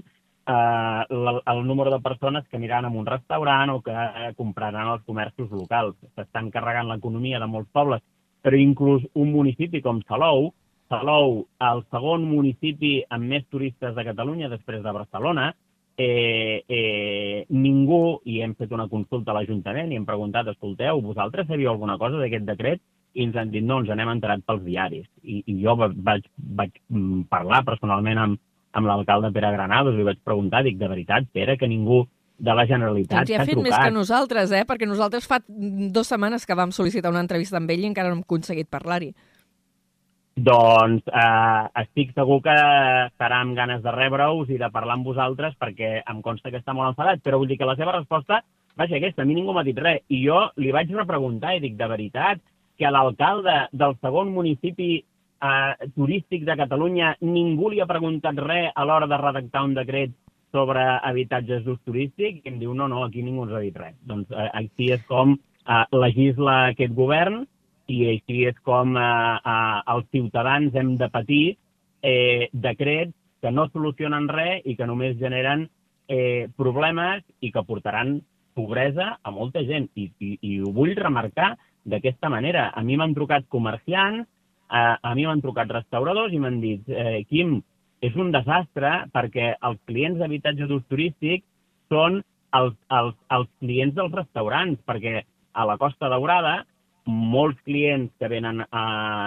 eh, 0.51 1.03
el, 1.09 1.41
el 1.55 1.67
número 1.67 1.91
de 1.95 2.01
persones 2.03 2.47
que 2.47 2.59
aniran 2.59 2.85
a 2.85 2.93
un 3.03 3.05
restaurant 3.05 3.75
o 3.75 3.81
que 3.81 3.95
compraran 4.37 4.87
als 4.87 5.05
comerços 5.07 5.51
locals. 5.51 5.95
S'estan 6.15 6.51
carregant 6.51 6.91
l'economia 6.91 7.39
de 7.39 7.49
molts 7.49 7.71
pobles 7.71 8.03
però 8.41 8.57
inclús 8.57 9.05
un 9.13 9.31
municipi 9.31 9.81
com 9.81 10.01
Salou, 10.09 10.51
Salou, 10.91 11.45
el 11.63 11.83
segon 11.93 12.25
municipi 12.27 12.97
amb 13.15 13.29
més 13.31 13.45
turistes 13.53 13.93
de 13.95 14.03
Catalunya 14.03 14.49
després 14.51 14.81
de 14.83 14.91
Barcelona, 14.91 15.51
eh, 15.97 16.63
eh, 16.67 17.45
ningú, 17.49 18.19
i 18.25 18.41
hem 18.41 18.55
fet 18.59 18.73
una 18.75 18.89
consulta 18.91 19.31
a 19.31 19.37
l'Ajuntament 19.37 19.91
i 19.91 19.99
hem 19.99 20.07
preguntat, 20.09 20.49
escolteu, 20.51 20.99
vosaltres 21.05 21.47
sabíeu 21.47 21.71
alguna 21.71 21.97
cosa 22.01 22.19
d'aquest 22.19 22.47
decret? 22.49 22.83
I 23.13 23.25
ens 23.27 23.35
han 23.35 23.51
dit, 23.51 23.63
no, 23.63 23.81
ens 23.81 23.91
n'hem 23.91 24.09
enterat 24.09 24.43
pels 24.47 24.63
diaris. 24.63 25.07
I, 25.23 25.41
i 25.51 25.57
jo 25.63 25.75
vaig, 25.79 26.27
vaig 26.59 26.75
mm, 26.89 27.25
parlar 27.31 27.63
personalment 27.67 28.21
amb, 28.25 28.41
amb 28.77 28.87
l'alcalde 28.87 29.31
Pere 29.35 29.51
Granados 29.55 29.97
i 29.99 30.07
vaig 30.07 30.21
preguntar, 30.23 30.63
dic, 30.65 30.77
de 30.79 30.89
veritat, 30.91 31.27
Pere, 31.33 31.57
que 31.59 31.69
ningú 31.69 32.05
de 32.41 32.53
la 32.57 32.65
Generalitat 32.65 33.27
doncs 33.27 33.37
ha 33.37 33.45
fet 33.45 33.59
més 33.61 33.75
que 33.75 33.91
nosaltres, 33.93 34.53
eh? 34.55 34.63
perquè 34.67 34.87
nosaltres 34.89 35.27
fa 35.29 35.41
dues 35.47 36.09
setmanes 36.09 36.47
que 36.47 36.57
vam 36.57 36.73
sol·licitar 36.73 37.11
una 37.13 37.21
entrevista 37.21 37.59
amb 37.59 37.69
ell 37.69 37.83
i 37.85 37.91
encara 37.91 38.09
no 38.09 38.17
hem 38.17 38.25
aconseguit 38.25 38.69
parlar-hi. 38.71 39.11
Doncs 40.41 41.05
eh, 41.11 41.63
estic 41.83 42.15
segur 42.15 42.39
que 42.45 42.55
estarà 42.55 43.41
amb 43.43 43.53
ganes 43.57 43.83
de 43.83 43.93
rebre-us 43.93 44.49
i 44.49 44.57
de 44.57 44.71
parlar 44.73 44.95
amb 44.97 45.05
vosaltres 45.05 45.53
perquè 45.59 45.99
em 46.01 46.23
consta 46.25 46.49
que 46.49 46.61
està 46.63 46.73
molt 46.73 46.93
enfadat, 46.93 47.21
però 47.21 47.37
vull 47.37 47.51
dir 47.51 47.59
que 47.59 47.67
la 47.67 47.77
seva 47.77 47.97
resposta 47.99 48.39
va 48.79 48.87
ser 48.87 48.97
aquesta, 48.97 49.21
a 49.21 49.27
mi 49.27 49.35
ningú 49.37 49.53
m'ha 49.53 49.67
dit 49.67 49.77
res. 49.77 50.01
I 50.09 50.23
jo 50.23 50.39
li 50.57 50.71
vaig 50.73 50.89
repreguntar 50.95 51.53
i 51.57 51.61
dic, 51.61 51.75
de 51.77 51.89
veritat, 51.91 52.41
que 52.79 52.89
l'alcalde 52.89 53.67
del 53.77 53.93
segon 54.01 54.31
municipi 54.33 54.95
eh, 55.41 55.89
turístic 55.95 56.45
de 56.47 56.57
Catalunya 56.57 57.15
ningú 57.21 57.71
li 57.71 57.81
ha 57.81 57.89
preguntat 57.89 58.39
res 58.39 58.71
a 58.75 58.85
l'hora 58.85 59.07
de 59.07 59.17
redactar 59.21 59.63
un 59.67 59.73
decret 59.77 60.13
sobre 60.51 60.83
habitatges 60.83 61.63
d'ús 61.63 61.79
turístic 61.87 62.41
i 62.43 62.51
em 62.51 62.59
diu 62.59 62.73
no, 62.75 62.87
no, 62.91 63.05
aquí 63.05 63.23
ningú 63.23 63.47
ens 63.47 63.55
ha 63.55 63.63
dit 63.63 63.77
res. 63.77 63.95
Doncs 64.07 64.31
eh, 64.31 64.49
així 64.61 64.91
és 64.95 65.03
com 65.09 65.35
eh, 65.35 65.85
legisla 65.95 66.57
aquest 66.71 66.93
govern 66.97 67.43
i 67.91 68.03
així 68.13 68.45
és 68.49 68.57
com 68.67 68.97
eh, 68.97 69.03
eh, 69.53 69.79
els 69.95 70.07
ciutadans 70.11 70.75
hem 70.75 70.95
de 70.99 71.09
patir 71.11 71.43
eh, 72.01 72.49
decrets 72.53 73.15
que 73.41 73.51
no 73.51 73.67
solucionen 73.71 74.27
res 74.29 74.61
i 74.65 74.75
que 74.77 74.87
només 74.87 75.17
generen 75.19 75.65
eh, 76.07 76.47
problemes 76.57 77.23
i 77.41 77.51
que 77.51 77.63
portaran 77.65 78.19
pobresa 78.53 79.15
a 79.23 79.31
molta 79.31 79.63
gent. 79.65 79.89
I, 79.95 80.11
i, 80.19 80.37
i 80.41 80.59
ho 80.61 80.73
vull 80.75 80.93
remarcar 80.97 81.55
d'aquesta 81.87 82.29
manera. 82.29 82.69
A 82.75 82.83
mi 82.85 82.97
m'han 82.99 83.15
trucat 83.17 83.47
comerciants, 83.49 84.27
eh, 84.71 84.95
a 85.01 85.13
mi 85.15 85.27
m'han 85.27 85.43
trucat 85.43 85.71
restauradors 85.71 86.33
i 86.33 86.39
m'han 86.39 86.59
dit, 86.63 86.87
eh, 86.89 87.23
Quim, 87.29 87.59
és 88.01 88.15
un 88.17 88.31
desastre 88.33 88.91
perquè 89.13 89.55
els 89.61 89.79
clients 89.85 90.19
d'habitatge 90.19 90.67
d'ús 90.67 90.83
turístic 90.89 91.43
són 91.91 92.21
els, 92.57 92.75
els, 92.89 93.15
els 93.29 93.49
clients 93.59 93.95
dels 93.95 94.15
restaurants, 94.15 94.79
perquè 94.87 95.21
a 95.53 95.65
la 95.67 95.77
Costa 95.77 96.09
Daurada 96.09 96.61
molts 97.05 97.59
clients 97.65 98.11
que 98.19 98.29
venen 98.29 98.61
a, 98.61 98.85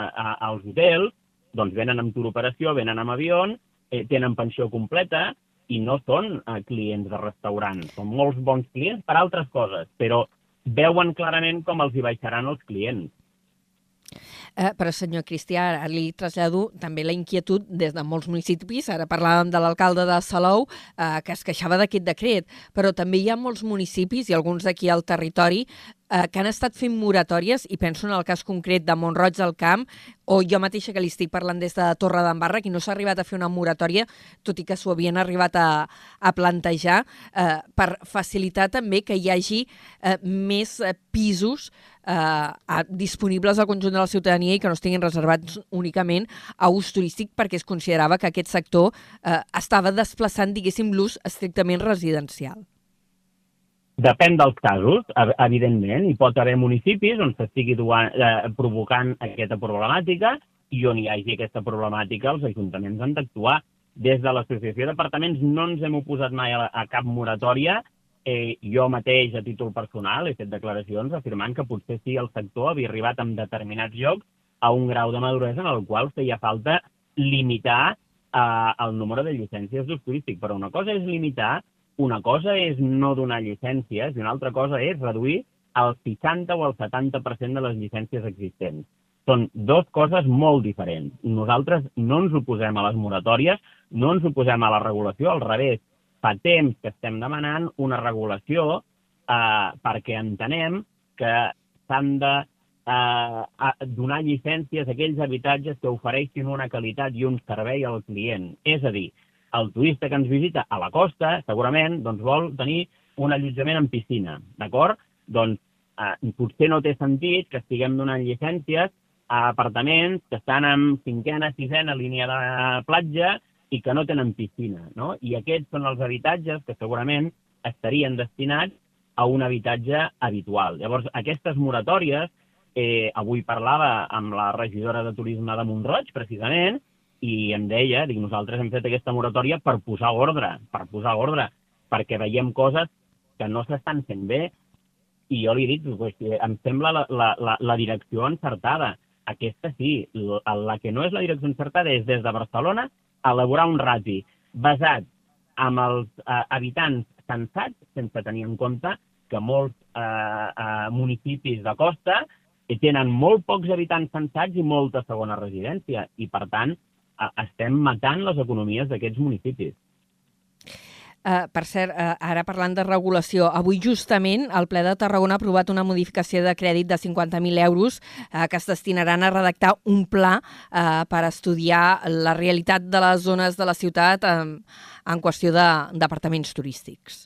a, 0.09 0.27
als 0.49 0.65
hotels 0.67 1.13
doncs 1.55 1.75
venen 1.75 2.03
amb 2.03 2.15
tour 2.15 2.29
operació, 2.31 2.75
venen 2.75 2.99
amb 2.99 3.15
avió, 3.15 3.45
eh, 3.91 4.05
tenen 4.11 4.35
pensió 4.35 4.69
completa 4.71 5.33
i 5.73 5.81
no 5.81 6.01
són 6.05 6.41
eh, 6.41 6.61
clients 6.69 7.09
de 7.11 7.21
restaurant. 7.21 7.83
Són 7.95 8.11
molts 8.11 8.41
bons 8.49 8.67
clients 8.75 9.05
per 9.07 9.17
altres 9.21 9.49
coses, 9.55 9.89
però 10.01 10.25
veuen 10.65 11.15
clarament 11.15 11.63
com 11.65 11.83
els 11.85 11.95
hi 11.95 12.05
baixaran 12.05 12.51
els 12.51 12.63
clients. 12.69 13.13
Eh, 14.57 14.71
però, 14.79 14.93
senyor 14.93 15.25
Cristià, 15.27 15.69
ara 15.73 15.89
li 15.91 16.13
trasllado 16.13 16.69
també 16.81 17.05
la 17.05 17.15
inquietud 17.17 17.67
des 17.69 17.95
de 17.95 18.05
molts 18.07 18.29
municipis. 18.31 18.89
Ara 18.89 19.09
parlàvem 19.11 19.51
de 19.51 19.63
l'alcalde 19.63 20.07
de 20.07 20.21
Salou, 20.23 20.69
eh, 20.97 21.21
que 21.25 21.33
es 21.33 21.45
queixava 21.45 21.79
d'aquest 21.81 22.07
decret, 22.07 22.47
però 22.75 22.93
també 22.95 23.19
hi 23.19 23.31
ha 23.31 23.37
molts 23.37 23.65
municipis, 23.67 24.31
i 24.31 24.35
alguns 24.35 24.65
d'aquí 24.65 24.91
al 24.91 25.05
territori, 25.05 25.67
eh, 26.15 26.29
que 26.31 26.41
han 26.41 26.47
estat 26.47 26.77
fent 26.79 26.95
moratòries, 26.95 27.67
i 27.71 27.79
penso 27.81 28.07
en 28.07 28.15
el 28.15 28.25
cas 28.27 28.45
concret 28.47 28.85
de 28.87 28.95
Montroig 28.95 29.35
del 29.37 29.55
Camp, 29.59 29.87
o 30.25 30.41
jo 30.47 30.61
mateixa 30.63 30.95
que 30.95 31.03
li 31.03 31.11
estic 31.11 31.33
parlant 31.33 31.59
des 31.61 31.75
de 31.77 31.89
Torre 32.01 32.23
d'Embarra, 32.25 32.63
que 32.63 32.71
no 32.73 32.81
s'ha 32.81 32.93
arribat 32.95 33.19
a 33.19 33.27
fer 33.27 33.37
una 33.37 33.51
moratòria, 33.53 34.07
tot 34.47 34.61
i 34.61 34.67
que 34.69 34.77
s'ho 34.79 34.95
havien 34.95 35.19
arribat 35.19 35.59
a, 35.59 35.69
a 36.21 36.33
plantejar, 36.37 37.03
eh, 37.35 37.59
per 37.75 37.91
facilitar 38.07 38.71
també 38.71 39.03
que 39.03 39.19
hi 39.19 39.31
hagi 39.35 39.65
eh, 39.67 40.17
més 40.23 40.79
pisos 41.13 41.71
eh, 42.07 42.83
disponibles 42.89 43.59
al 43.59 43.69
conjunt 43.71 43.95
de 43.95 44.03
la 44.03 44.11
ciutadania 44.11 44.55
i 44.55 44.61
que 44.63 44.71
no 44.71 44.79
estiguin 44.79 45.03
reservats 45.03 45.59
únicament 45.71 46.29
a 46.57 46.71
ús 46.71 46.93
turístic 46.95 47.33
perquè 47.37 47.59
es 47.61 47.67
considerava 47.67 48.19
que 48.19 48.31
aquest 48.31 48.53
sector 48.53 48.93
eh, 49.23 49.41
estava 49.57 49.93
desplaçant, 49.93 50.55
diguéssim, 50.55 50.95
l'ús 50.95 51.19
estrictament 51.25 51.83
residencial. 51.83 52.63
Depèn 53.95 54.35
dels 54.35 54.57
casos, 54.59 55.05
evidentment. 55.39 56.09
Hi 56.09 56.17
pot 56.19 56.39
haver 56.43 56.57
municipis 56.59 57.21
on 57.23 57.31
s'estigui 57.39 57.77
eh, 57.79 58.51
provocant 58.57 59.15
aquesta 59.23 59.57
problemàtica 59.57 60.35
i 60.75 60.85
on 60.91 60.99
hi 60.99 61.07
hagi 61.09 61.37
aquesta 61.37 61.63
problemàtica 61.63 62.33
els 62.33 62.45
ajuntaments 62.45 63.01
han 63.01 63.15
d'actuar. 63.15 63.61
Des 63.95 64.21
de 64.21 64.33
l'Associació 64.33 64.87
d'Apartaments 64.87 65.39
no 65.41 65.69
ens 65.69 65.83
hem 65.83 65.95
oposat 65.95 66.33
mai 66.33 66.53
a, 66.53 66.67
a 66.67 66.87
cap 66.91 67.05
moratòria 67.05 67.85
eh, 68.25 68.57
jo 68.63 68.89
mateix, 68.89 69.35
a 69.35 69.43
títol 69.47 69.71
personal, 69.73 70.27
he 70.27 70.35
fet 70.35 70.51
declaracions 70.51 71.13
afirmant 71.15 71.55
que 71.55 71.67
potser 71.69 72.01
sí 72.03 72.17
el 72.17 72.31
sector 72.35 72.73
havia 72.73 72.89
arribat 72.91 73.21
en 73.23 73.37
determinats 73.37 73.95
llocs 73.95 74.27
a 74.59 74.73
un 74.73 74.89
grau 74.89 75.13
de 75.13 75.21
maduresa 75.21 75.61
en 75.61 75.71
el 75.71 75.85
qual 75.87 76.11
feia 76.17 76.41
falta 76.43 76.81
limitar 77.15 77.95
eh, 77.95 78.73
el 78.87 78.99
número 78.99 79.23
de 79.23 79.37
llicències 79.39 79.87
d'ús 79.87 80.03
turístic. 80.03 80.41
Però 80.41 80.59
una 80.59 80.73
cosa 80.75 80.91
és 80.97 81.07
limitar, 81.07 81.61
una 81.97 82.21
cosa 82.23 82.57
és 82.59 82.79
no 82.81 83.15
donar 83.15 83.41
llicències 83.43 84.15
i 84.15 84.23
una 84.23 84.33
altra 84.35 84.53
cosa 84.53 84.81
és 84.83 84.99
reduir 85.01 85.43
el 85.81 85.97
60 86.07 86.55
o 86.55 86.67
el 86.69 86.77
70% 86.79 87.59
de 87.59 87.65
les 87.67 87.77
llicències 87.79 88.27
existents. 88.31 88.87
Són 89.25 89.47
dues 89.55 89.87
coses 89.97 90.27
molt 90.29 90.65
diferents. 90.67 91.15
Nosaltres 91.25 91.87
no 91.97 92.21
ens 92.25 92.35
oposem 92.37 92.77
a 92.77 92.87
les 92.89 92.99
moratòries, 93.01 93.61
no 93.91 94.13
ens 94.15 94.25
oposem 94.29 94.63
a 94.63 94.73
la 94.75 94.83
regulació, 94.85 95.31
al 95.31 95.41
revés, 95.41 95.81
fa 96.21 96.35
temps 96.41 96.77
que 96.81 96.93
estem 96.93 97.21
demanant 97.21 97.71
una 97.77 98.01
regulació 98.01 98.83
eh, 99.29 99.71
perquè 99.85 100.19
entenem 100.21 100.83
que 101.21 101.33
s'han 101.89 102.19
de 102.21 102.35
eh, 102.45 103.73
donar 103.97 104.21
llicències 104.25 104.89
a 104.89 104.95
aquells 104.95 105.21
habitatges 105.21 105.81
que 105.81 105.93
ofereixin 105.93 106.51
una 106.51 106.69
qualitat 106.73 107.17
i 107.17 107.27
un 107.29 107.39
servei 107.49 107.85
al 107.89 108.03
client. 108.05 108.53
És 108.65 108.85
a 108.85 108.93
dir, 108.95 109.11
el 109.59 109.71
turista 109.73 110.09
que 110.09 110.19
ens 110.19 110.29
visita 110.29 110.67
a 110.69 110.81
la 110.83 110.91
costa, 110.95 111.37
segurament, 111.47 112.01
doncs 112.03 112.23
vol 112.25 112.51
tenir 112.59 112.85
un 113.23 113.33
allotjament 113.33 113.79
en 113.79 113.89
piscina, 113.93 114.39
d'acord? 114.59 114.99
Doncs 115.27 115.61
eh, 116.01 116.33
potser 116.37 116.69
no 116.71 116.83
té 116.83 116.95
sentit 116.99 117.49
que 117.51 117.63
estiguem 117.63 117.97
donant 117.99 118.25
llicències 118.25 118.93
a 119.29 119.49
apartaments 119.49 120.23
que 120.29 120.41
estan 120.41 120.67
en 120.69 120.87
cinquena, 121.05 121.53
sisena 121.57 121.95
línia 121.95 122.29
de 122.29 122.41
platja 122.89 123.37
i 123.71 123.81
que 123.83 123.95
no 123.95 124.05
tenen 124.07 124.35
piscina. 124.35 124.89
No? 124.95 125.15
I 125.21 125.39
aquests 125.41 125.71
són 125.73 125.87
els 125.91 126.01
habitatges 126.05 126.63
que 126.67 126.77
segurament 126.79 127.31
estarien 127.65 128.19
destinats 128.19 128.75
a 129.17 129.27
un 129.31 129.43
habitatge 129.43 130.09
habitual. 130.21 130.79
Llavors, 130.79 131.07
aquestes 131.15 131.57
moratòries, 131.57 132.31
eh, 132.75 133.11
avui 133.15 133.45
parlava 133.47 134.07
amb 134.11 134.35
la 134.35 134.51
regidora 134.53 135.05
de 135.07 135.15
turisme 135.15 135.57
de 135.57 135.65
Montroig, 135.65 136.11
precisament, 136.13 136.81
i 137.25 137.53
em 137.57 137.69
deia, 137.71 138.05
dic, 138.09 138.19
nosaltres 138.21 138.61
hem 138.61 138.71
fet 138.73 138.85
aquesta 138.85 139.15
moratòria 139.17 139.61
per 139.65 139.79
posar 139.87 140.13
ordre, 140.13 140.51
per 140.75 140.85
posar 140.91 141.15
ordre, 141.17 141.49
perquè 141.93 142.19
veiem 142.21 142.53
coses 142.57 142.91
que 143.39 143.49
no 143.49 143.65
s'estan 143.65 144.03
fent 144.09 144.27
bé, 144.29 144.43
i 145.33 145.41
jo 145.47 145.55
li 145.57 145.65
dic, 145.71 145.87
pues, 145.99 146.15
em 146.21 146.59
sembla 146.67 146.93
la, 146.93 147.07
la, 147.09 147.31
la, 147.41 147.57
la 147.61 147.79
direcció 147.81 148.29
encertada. 148.29 148.93
Aquesta 149.31 149.71
sí, 149.79 150.05
la, 150.13 150.55
la 150.69 150.77
que 150.83 150.93
no 150.93 151.07
és 151.07 151.15
la 151.17 151.25
direcció 151.25 151.49
encertada 151.49 151.93
és 151.97 152.05
des 152.05 152.21
de 152.23 152.33
Barcelona 152.37 152.91
elaborar 153.25 153.67
un 153.71 153.79
rati 153.81 154.19
basat 154.53 155.07
en 155.65 155.81
els 155.81 156.09
eh, 156.27 156.43
habitants 156.53 157.07
censats, 157.31 157.77
sense 157.97 158.23
tenir 158.27 158.45
en 158.45 158.59
compte 158.61 158.93
que 159.33 159.41
molts 159.41 159.75
eh, 159.97 160.03
eh, 160.03 160.89
municipis 160.93 161.63
de 161.65 161.75
costa 161.79 162.25
tenen 162.81 163.09
molt 163.09 163.45
pocs 163.49 163.71
habitants 163.73 164.13
censats 164.13 164.57
i 164.57 164.65
molta 164.65 165.03
segona 165.09 165.39
residència, 165.41 166.05
i 166.21 166.29
per 166.29 166.45
tant 166.53 166.75
eh, 166.75 166.94
estem 167.43 167.77
matant 167.87 168.23
les 168.27 168.39
economies 168.43 168.89
d'aquests 168.91 169.21
municipis. 169.23 169.75
Uh, 171.25 171.47
per 171.49 171.63
cert, 171.65 171.89
uh, 171.97 172.19
ara 172.21 172.43
parlant 172.45 172.75
de 172.77 172.83
regulació, 172.85 173.47
avui 173.49 173.79
justament 173.81 174.43
el 174.53 174.67
ple 174.69 174.83
de 174.85 174.91
Tarragona 175.01 175.39
ha 175.39 175.41
aprovat 175.41 175.71
una 175.73 175.81
modificació 175.89 176.43
de 176.45 176.53
crèdit 176.53 176.91
de 176.91 176.99
50.000 177.01 177.63
euros 177.65 177.97
uh, 178.03 178.45
que 178.45 178.61
es 178.61 178.67
destinaran 178.69 179.25
a 179.25 179.31
redactar 179.33 179.71
un 179.89 180.03
pla 180.05 180.35
uh, 180.43 181.07
per 181.09 181.23
estudiar 181.25 182.05
la 182.13 182.35
realitat 182.37 182.85
de 182.93 183.01
les 183.07 183.25
zones 183.25 183.57
de 183.57 183.65
la 183.65 183.73
ciutat 183.73 184.29
um, 184.29 184.59
en 185.09 185.25
qüestió 185.25 185.55
d'apartaments 185.57 186.53
turístics. 186.53 187.23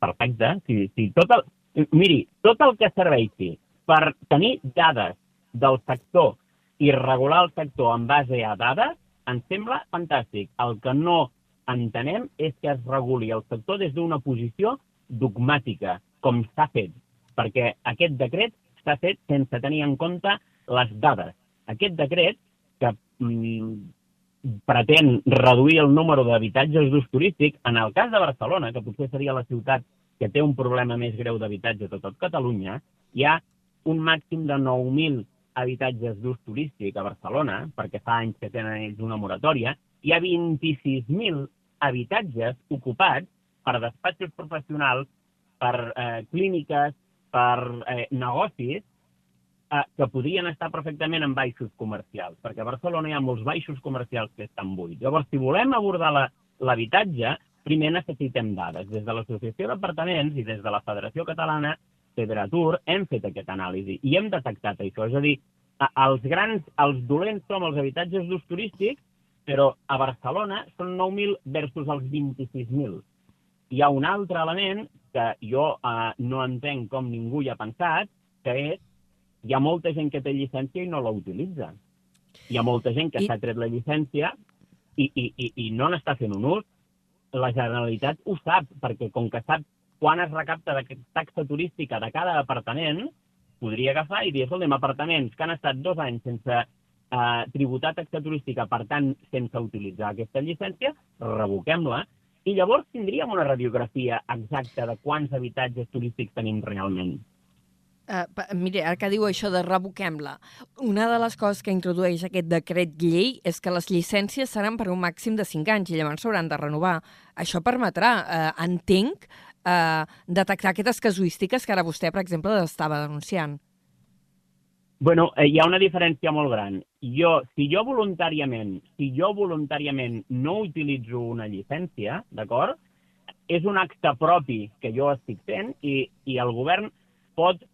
Perfecte. 0.00 0.54
Sí, 0.64 0.88
sí, 0.96 1.10
tot 1.12 1.36
el, 1.36 1.44
miri, 1.92 2.22
tot 2.40 2.64
el 2.64 2.72
que 2.80 2.88
serveixi 2.96 3.52
per 3.84 4.14
tenir 4.32 4.56
dades 4.64 5.18
del 5.52 5.76
sector 5.84 6.38
i 6.80 6.90
regular 6.96 7.44
el 7.44 7.52
sector 7.52 7.94
en 7.94 8.06
base 8.08 8.40
a 8.44 8.54
dades 8.56 8.96
em 9.30 9.40
sembla 9.52 9.82
fantàstic. 9.92 10.48
El 10.64 10.78
que 10.80 10.94
no 10.96 11.30
entenem 11.68 12.26
és 12.38 12.54
que 12.62 12.72
es 12.72 12.80
reguli 12.88 13.30
el 13.36 13.44
sector 13.52 13.78
des 13.78 13.92
d'una 13.94 14.18
posició 14.24 14.78
dogmàtica, 15.22 15.98
com 16.24 16.42
s'ha 16.54 16.68
fet, 16.72 16.92
perquè 17.36 17.74
aquest 17.92 18.16
decret 18.18 18.54
s'ha 18.84 18.96
fet 19.02 19.20
sense 19.28 19.60
tenir 19.60 19.82
en 19.84 19.96
compte 20.00 20.32
les 20.78 20.92
dades. 21.04 21.34
Aquest 21.68 21.96
decret, 21.98 22.38
que 22.80 22.94
mm, 23.20 24.60
pretén 24.64 25.20
reduir 25.26 25.80
el 25.82 25.92
número 25.94 26.24
d'habitatges 26.24 26.88
d'ús 26.90 27.08
turístic, 27.12 27.58
en 27.68 27.76
el 27.76 27.92
cas 27.92 28.10
de 28.10 28.22
Barcelona, 28.22 28.72
que 28.72 28.82
potser 28.82 29.10
seria 29.10 29.36
la 29.36 29.44
ciutat 29.44 29.84
que 30.18 30.28
té 30.28 30.40
un 30.42 30.54
problema 30.56 30.96
més 31.00 31.16
greu 31.16 31.38
d'habitatge 31.38 31.90
a 31.90 32.00
tot 32.00 32.16
Catalunya, 32.20 32.80
hi 33.12 33.24
ha 33.24 33.36
un 33.84 34.00
màxim 34.04 34.46
de 34.48 34.56
9.000 34.56 35.24
habitatges 35.60 36.18
d'ús 36.20 36.38
turístic 36.46 36.96
a 36.96 37.04
Barcelona, 37.06 37.62
perquè 37.76 38.00
fa 38.04 38.20
anys 38.24 38.38
que 38.40 38.50
tenen 38.52 38.84
ells 38.86 39.00
una 39.04 39.18
moratòria, 39.20 39.74
hi 40.02 40.12
ha 40.12 40.20
26.000 40.22 41.46
habitatges 41.86 42.56
ocupats 42.76 43.28
per 43.64 43.80
despatxos 43.80 44.32
professionals, 44.36 45.08
per 45.60 45.74
eh, 45.92 46.22
clíniques, 46.32 46.94
per 47.30 47.58
eh, 47.86 48.06
negocis, 48.10 48.80
eh, 48.82 49.84
que 49.96 50.08
podrien 50.12 50.48
estar 50.50 50.70
perfectament 50.72 51.26
en 51.26 51.36
baixos 51.36 51.70
comercials, 51.80 52.38
perquè 52.42 52.64
a 52.64 52.70
Barcelona 52.70 53.10
hi 53.10 53.16
ha 53.16 53.22
molts 53.24 53.44
baixos 53.46 53.80
comercials 53.84 54.32
que 54.36 54.48
estan 54.48 54.74
buits. 54.76 55.00
Llavors, 55.02 55.28
si 55.30 55.40
volem 55.40 55.76
abordar 55.76 56.12
l'habitatge, 56.16 57.36
primer 57.64 57.92
necessitem 57.92 58.54
dades. 58.56 58.88
Des 58.90 59.04
de 59.04 59.14
l'Associació 59.14 59.68
d'Apartaments 59.68 60.36
i 60.36 60.46
des 60.46 60.62
de 60.64 60.72
la 60.72 60.80
Federació 60.86 61.26
Catalana 61.28 61.76
Federatur 62.18 62.80
hem 62.86 63.06
fet 63.10 63.24
aquest 63.28 63.48
anàlisi 63.52 63.98
i 64.02 64.16
hem 64.18 64.30
detectat 64.32 64.80
això. 64.80 65.06
És 65.06 65.14
a 65.14 65.22
dir, 65.24 65.36
els 66.06 66.26
grans, 66.28 66.66
els 66.84 66.98
dolents 67.08 67.46
som 67.48 67.64
els 67.64 67.78
habitatges 67.80 68.26
d'ús 68.28 68.42
turístic 68.48 68.98
però 69.50 69.72
a 69.90 69.96
Barcelona 69.98 70.64
són 70.76 70.94
9.000 70.98 71.38
versus 71.56 71.88
els 71.90 72.04
26.000. 72.12 73.00
Hi 73.70 73.82
ha 73.82 73.88
un 73.90 74.06
altre 74.06 74.38
element 74.38 74.84
que 75.14 75.26
jo 75.42 75.66
eh, 75.74 76.10
no 76.22 76.42
entenc 76.44 76.90
com 76.92 77.08
ningú 77.10 77.42
hi 77.42 77.50
ha 77.50 77.58
pensat, 77.58 78.10
que 78.44 78.54
és 78.74 78.80
hi 79.46 79.54
ha 79.54 79.62
molta 79.62 79.92
gent 79.96 80.10
que 80.12 80.22
té 80.22 80.34
llicència 80.36 80.84
i 80.84 80.90
no 80.90 81.00
la 81.02 81.14
utilitza. 81.16 81.72
Hi 82.50 82.58
ha 82.58 82.66
molta 82.66 82.92
gent 82.94 83.10
que 83.10 83.24
s'ha 83.24 83.38
tret 83.42 83.58
la 83.58 83.70
llicència 83.70 84.30
i, 84.96 85.08
i, 85.08 85.26
i, 85.34 85.50
i 85.66 85.70
no 85.74 85.90
n'està 85.90 86.14
fent 86.20 86.36
un 86.36 86.46
ús. 86.58 86.66
La 87.34 87.52
Generalitat 87.54 88.18
ho 88.26 88.36
sap, 88.44 88.66
perquè 88.82 89.10
com 89.14 89.28
que 89.30 89.42
sap 89.46 89.66
quan 90.00 90.20
es 90.24 90.30
recapta 90.32 90.74
de 90.78 90.98
taxa 91.12 91.44
turística 91.44 92.00
de 92.00 92.10
cada 92.10 92.38
apartament, 92.40 93.04
podria 93.60 93.92
agafar 93.92 94.24
i 94.24 94.32
dir, 94.32 94.46
escolta'm, 94.46 94.72
apartaments 94.72 95.36
que 95.36 95.44
han 95.44 95.52
estat 95.54 95.82
dos 95.84 96.00
anys 96.00 96.24
sense 96.24 96.60
eh, 96.60 97.42
tributar 97.52 97.92
taxa 97.98 98.22
turística, 98.24 98.64
per 98.70 98.86
tant, 98.88 99.12
sense 99.30 99.66
utilitzar 99.68 100.14
aquesta 100.14 100.42
llicència, 100.46 100.94
revoquem-la, 101.20 102.06
i 102.48 102.54
llavors 102.56 102.88
tindríem 102.94 103.34
una 103.34 103.44
radiografia 103.44 104.22
exacta 104.32 104.88
de 104.88 104.96
quants 105.04 105.36
habitatges 105.36 105.90
turístics 105.92 106.32
tenim 106.32 106.64
realment. 106.64 107.18
Uh, 108.10 108.24
mire, 108.58 108.80
ara 108.82 108.96
que 108.98 109.06
diu 109.12 109.22
això 109.28 109.52
de 109.54 109.60
revoquem-la, 109.62 110.32
una 110.82 111.04
de 111.12 111.18
les 111.22 111.36
coses 111.38 111.60
que 111.62 111.70
introdueix 111.70 112.24
aquest 112.26 112.48
decret 112.50 112.96
llei 112.98 113.36
és 113.46 113.60
que 113.62 113.70
les 113.70 113.86
llicències 113.92 114.50
seran 114.50 114.80
per 114.80 114.88
un 114.90 114.98
màxim 115.04 115.36
de 115.38 115.46
5 115.46 115.70
anys 115.76 115.92
i 115.92 116.00
llavors 116.00 116.24
s'hauran 116.24 116.48
de 116.50 116.58
renovar. 116.58 116.96
Això 117.38 117.60
permetrà, 117.62 118.10
uh, 118.24 118.50
entenc, 118.64 119.28
uh, 119.64 120.04
detectar 120.26 120.72
aquestes 120.72 121.00
casuístiques 121.00 121.66
que 121.66 121.74
ara 121.74 121.86
vostè, 121.86 122.12
per 122.12 122.22
exemple, 122.22 122.56
estava 122.64 123.00
denunciant. 123.06 123.58
Bueno, 125.00 125.30
eh, 125.36 125.46
hi 125.48 125.58
ha 125.58 125.64
una 125.64 125.80
diferència 125.80 126.32
molt 126.36 126.50
gran. 126.52 126.74
Jo, 127.16 127.38
si 127.56 127.70
jo 127.72 127.80
voluntàriament, 127.88 128.74
si 129.00 129.08
jo 129.16 129.30
voluntàriament 129.32 130.18
no 130.44 130.58
utilitzo 130.66 131.22
una 131.32 131.46
llicència, 131.48 132.20
d'acord? 132.36 132.76
És 133.48 133.64
un 133.64 133.80
acte 133.80 134.12
propi 134.20 134.66
que 134.82 134.92
jo 134.92 135.08
estic 135.14 135.40
fent 135.48 135.72
i, 135.80 136.02
i 136.28 136.36
el 136.38 136.52
govern 136.52 136.90
pot 137.34 137.64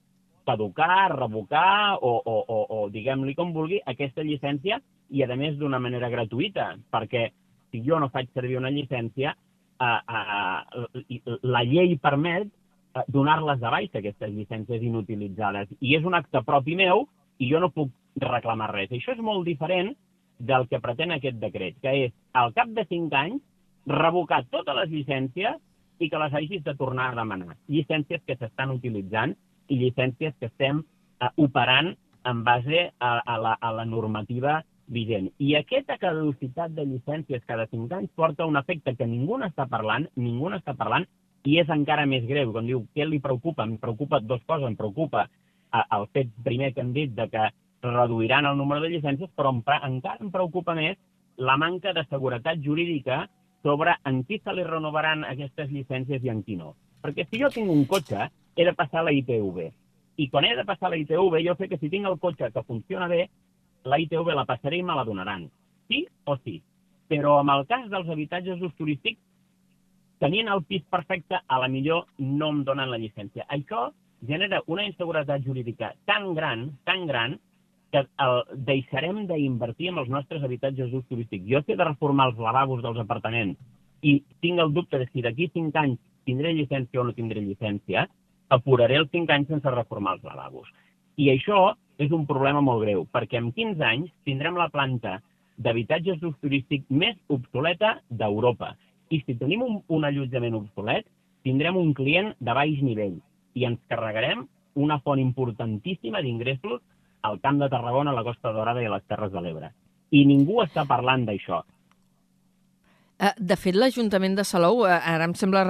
caducar, 0.47 1.17
revocar 1.17 1.99
o, 1.99 2.13
o, 2.15 2.37
o, 2.47 2.61
o 2.77 2.79
diguem-li 2.95 3.35
com 3.35 3.51
vulgui, 3.53 3.83
aquesta 3.83 4.23
llicència 4.23 4.79
i, 5.11 5.25
a 5.27 5.35
més, 5.35 5.59
d'una 5.59 5.83
manera 5.83 6.09
gratuïta, 6.13 6.77
perquè 6.95 7.27
si 7.73 7.83
jo 7.83 7.99
no 7.99 8.13
faig 8.15 8.31
servir 8.35 8.61
una 8.61 8.71
llicència, 8.71 9.35
eh, 9.81 10.01
eh, 11.09 11.37
la 11.43 11.63
llei 11.65 11.97
permet 12.03 12.49
eh, 12.49 13.05
donar-les 13.13 13.61
de 13.61 13.73
baixa, 13.73 13.99
aquestes 14.01 14.33
llicències 14.33 14.83
inutilitzades. 14.83 15.71
I 15.81 15.97
és 15.99 16.05
un 16.05 16.17
acte 16.19 16.43
propi 16.47 16.77
meu 16.79 17.07
i 17.39 17.51
jo 17.51 17.61
no 17.61 17.73
puc 17.75 17.93
reclamar 18.23 18.73
res. 18.73 18.93
Això 18.93 19.15
és 19.15 19.23
molt 19.23 19.45
diferent 19.47 19.93
del 20.39 20.67
que 20.69 20.81
pretén 20.81 21.15
aquest 21.15 21.39
decret, 21.41 21.77
que 21.83 21.93
és, 22.07 22.17
al 22.37 22.53
cap 22.57 22.69
de 22.77 22.85
cinc 22.89 23.15
anys, 23.17 23.41
revocar 23.87 24.43
totes 24.51 24.77
les 24.77 24.91
llicències 24.93 25.61
i 25.99 26.11
que 26.11 26.21
les 26.21 26.35
hagis 26.35 26.65
de 26.65 26.75
tornar 26.77 27.13
a 27.13 27.17
demanar. 27.17 27.57
Llicències 27.73 28.21
que 28.27 28.37
s'estan 28.37 28.75
utilitzant 28.75 29.37
i 29.69 29.79
llicències 29.81 30.35
que 30.41 30.51
estem 30.51 30.83
eh, 30.83 31.31
operant 31.37 31.95
en 32.27 32.43
base 32.45 32.91
a, 32.99 33.13
a, 33.23 33.37
la, 33.39 33.55
a 33.61 33.73
la 33.73 33.85
normativa 33.87 34.59
vigent. 34.93 35.31
I 35.43 35.55
aquesta 35.59 35.99
caducitat 35.99 36.75
de 36.77 36.87
llicències 36.87 37.45
cada 37.47 37.67
5 37.71 37.95
anys 37.97 38.13
porta 38.15 38.47
un 38.47 38.59
efecte 38.61 38.95
que 38.97 39.07
ningú 39.07 39.39
n'està 39.39 39.67
parlant, 39.71 40.07
ningú 40.17 40.51
n'està 40.51 40.77
parlant, 40.79 41.07
i 41.47 41.59
és 41.63 41.71
encara 41.71 42.07
més 42.11 42.27
greu. 42.27 42.53
Quan 42.53 42.67
diu 42.67 42.85
què 42.95 43.07
li 43.07 43.21
preocupa, 43.23 43.67
em 43.67 43.77
preocupa 43.83 44.21
dos 44.21 44.43
coses. 44.47 44.67
Em 44.69 44.77
preocupa 44.79 45.27
eh, 45.27 45.85
el 45.99 46.09
fet 46.13 46.33
primer 46.45 46.73
que 46.75 46.83
hem 46.83 46.93
dit 46.97 47.15
de 47.15 47.29
que 47.31 47.51
reduiran 47.87 48.47
el 48.47 48.57
número 48.59 48.83
de 48.83 48.91
llicències, 48.95 49.31
però 49.37 49.53
em, 49.55 49.63
encara 49.91 50.25
em 50.25 50.33
preocupa 50.35 50.75
més 50.75 50.99
la 51.37 51.57
manca 51.61 51.93
de 51.93 52.05
seguretat 52.11 52.63
jurídica 52.65 53.27
sobre 53.63 53.95
en 54.05 54.23
qui 54.25 54.41
se 54.41 54.53
li 54.55 54.65
renovaran 54.65 55.25
aquestes 55.25 55.71
llicències 55.71 56.25
i 56.25 56.33
en 56.33 56.43
qui 56.43 56.57
no. 56.57 56.75
Perquè 57.03 57.27
si 57.29 57.41
jo 57.43 57.51
tinc 57.53 57.71
un 57.71 57.85
cotxe 57.87 58.29
he 58.57 58.65
de 58.65 58.75
passar 58.75 59.05
la 59.05 59.13
ITV. 59.13 59.67
I 60.17 60.29
quan 60.33 60.47
he 60.49 60.55
de 60.57 60.65
passar 60.65 60.91
la 60.91 60.97
ITV, 60.97 61.43
jo 61.45 61.55
sé 61.59 61.69
que 61.69 61.79
si 61.79 61.91
tinc 61.93 62.09
el 62.09 62.19
cotxe 62.19 62.51
que 62.53 62.63
funciona 62.65 63.09
bé, 63.11 63.27
la 63.87 63.99
ITV 64.03 64.33
la 64.35 64.47
passaré 64.49 64.81
i 64.81 64.87
me 64.87 64.97
la 64.99 65.05
donaran. 65.07 65.47
Sí 65.89 66.05
o 66.25 66.37
sí. 66.43 66.61
Però 67.09 67.39
en 67.41 67.53
el 67.55 67.65
cas 67.71 67.87
dels 67.93 68.09
habitatges 68.11 68.59
d'ús 68.59 68.75
turístic, 68.79 69.19
tenint 70.23 70.51
el 70.51 70.65
pis 70.67 70.83
perfecte, 70.91 71.39
a 71.39 71.61
la 71.63 71.69
millor 71.71 72.07
no 72.19 72.51
em 72.55 72.63
donen 72.67 72.91
la 72.91 72.99
llicència. 72.99 73.47
Això 73.49 73.91
genera 74.27 74.63
una 74.67 74.87
inseguretat 74.89 75.45
jurídica 75.45 75.93
tan 76.09 76.33
gran, 76.35 76.71
tan 76.85 77.07
gran, 77.07 77.39
que 77.93 78.03
el, 78.03 78.43
deixarem 78.67 79.23
d'invertir 79.29 79.93
en 79.93 80.03
els 80.03 80.11
nostres 80.11 80.43
habitatges 80.43 80.91
d'ús 80.91 81.07
turístic. 81.09 81.47
Jo 81.47 81.63
sé 81.63 81.77
de 81.79 81.87
reformar 81.87 82.33
els 82.33 82.41
lavabos 82.43 82.83
dels 82.83 82.99
apartaments 82.99 83.61
i 84.03 84.19
tinc 84.43 84.61
el 84.61 84.75
dubte 84.75 84.99
de 84.99 85.07
si 85.13 85.23
d'aquí 85.23 85.49
cinc 85.55 85.77
anys 85.79 86.01
tindré 86.27 86.53
llicència 86.53 87.01
o 87.01 87.07
no 87.07 87.15
tindré 87.15 87.41
llicència, 87.41 88.09
apuraré 88.51 88.99
els 89.01 89.11
5 89.13 89.33
anys 89.33 89.49
sense 89.53 89.73
reformar 89.75 90.17
els 90.17 90.27
lavabos. 90.27 90.69
I 91.17 91.31
això 91.33 91.77
és 91.99 92.13
un 92.13 92.27
problema 92.29 92.61
molt 92.65 92.83
greu, 92.85 93.05
perquè 93.13 93.41
en 93.41 93.53
15 93.57 93.85
anys 93.85 94.13
tindrem 94.29 94.59
la 94.59 94.69
planta 94.73 95.19
d'habitatges 95.57 96.19
d'ús 96.21 96.37
turístic 96.43 96.85
més 96.91 97.17
obsoleta 97.33 97.97
d'Europa. 98.11 98.75
I 99.11 99.23
si 99.23 99.37
tenim 99.41 99.63
un, 99.65 99.79
un 99.89 100.05
allotjament 100.05 100.59
obsolet, 100.59 101.07
tindrem 101.47 101.79
un 101.81 101.95
client 101.95 102.35
de 102.41 102.57
baix 102.59 102.83
nivell 102.83 103.17
i 103.57 103.65
ens 103.69 103.81
carregarem 103.89 104.45
una 104.77 104.99
font 105.01 105.23
importantíssima 105.23 106.21
d'ingressos 106.21 106.83
al 107.27 107.41
Camp 107.41 107.63
de 107.63 107.71
Tarragona, 107.73 108.13
a 108.13 108.19
la 108.19 108.25
Costa 108.27 108.53
Dorada 108.53 108.83
i 108.83 108.91
a 108.91 108.93
les 108.93 109.07
Terres 109.09 109.33
de 109.33 109.41
l'Ebre. 109.43 109.73
I 110.13 110.27
ningú 110.29 110.61
està 110.63 110.85
parlant 110.87 111.25
d'això. 111.27 111.63
Eh, 113.19 113.31
de 113.41 113.57
fet, 113.57 113.73
l'Ajuntament 113.73 114.35
de 114.37 114.45
Salou, 114.45 114.83
eh, 114.85 114.93
ara 114.93 115.25
em 115.25 115.33
sembla 115.33 115.63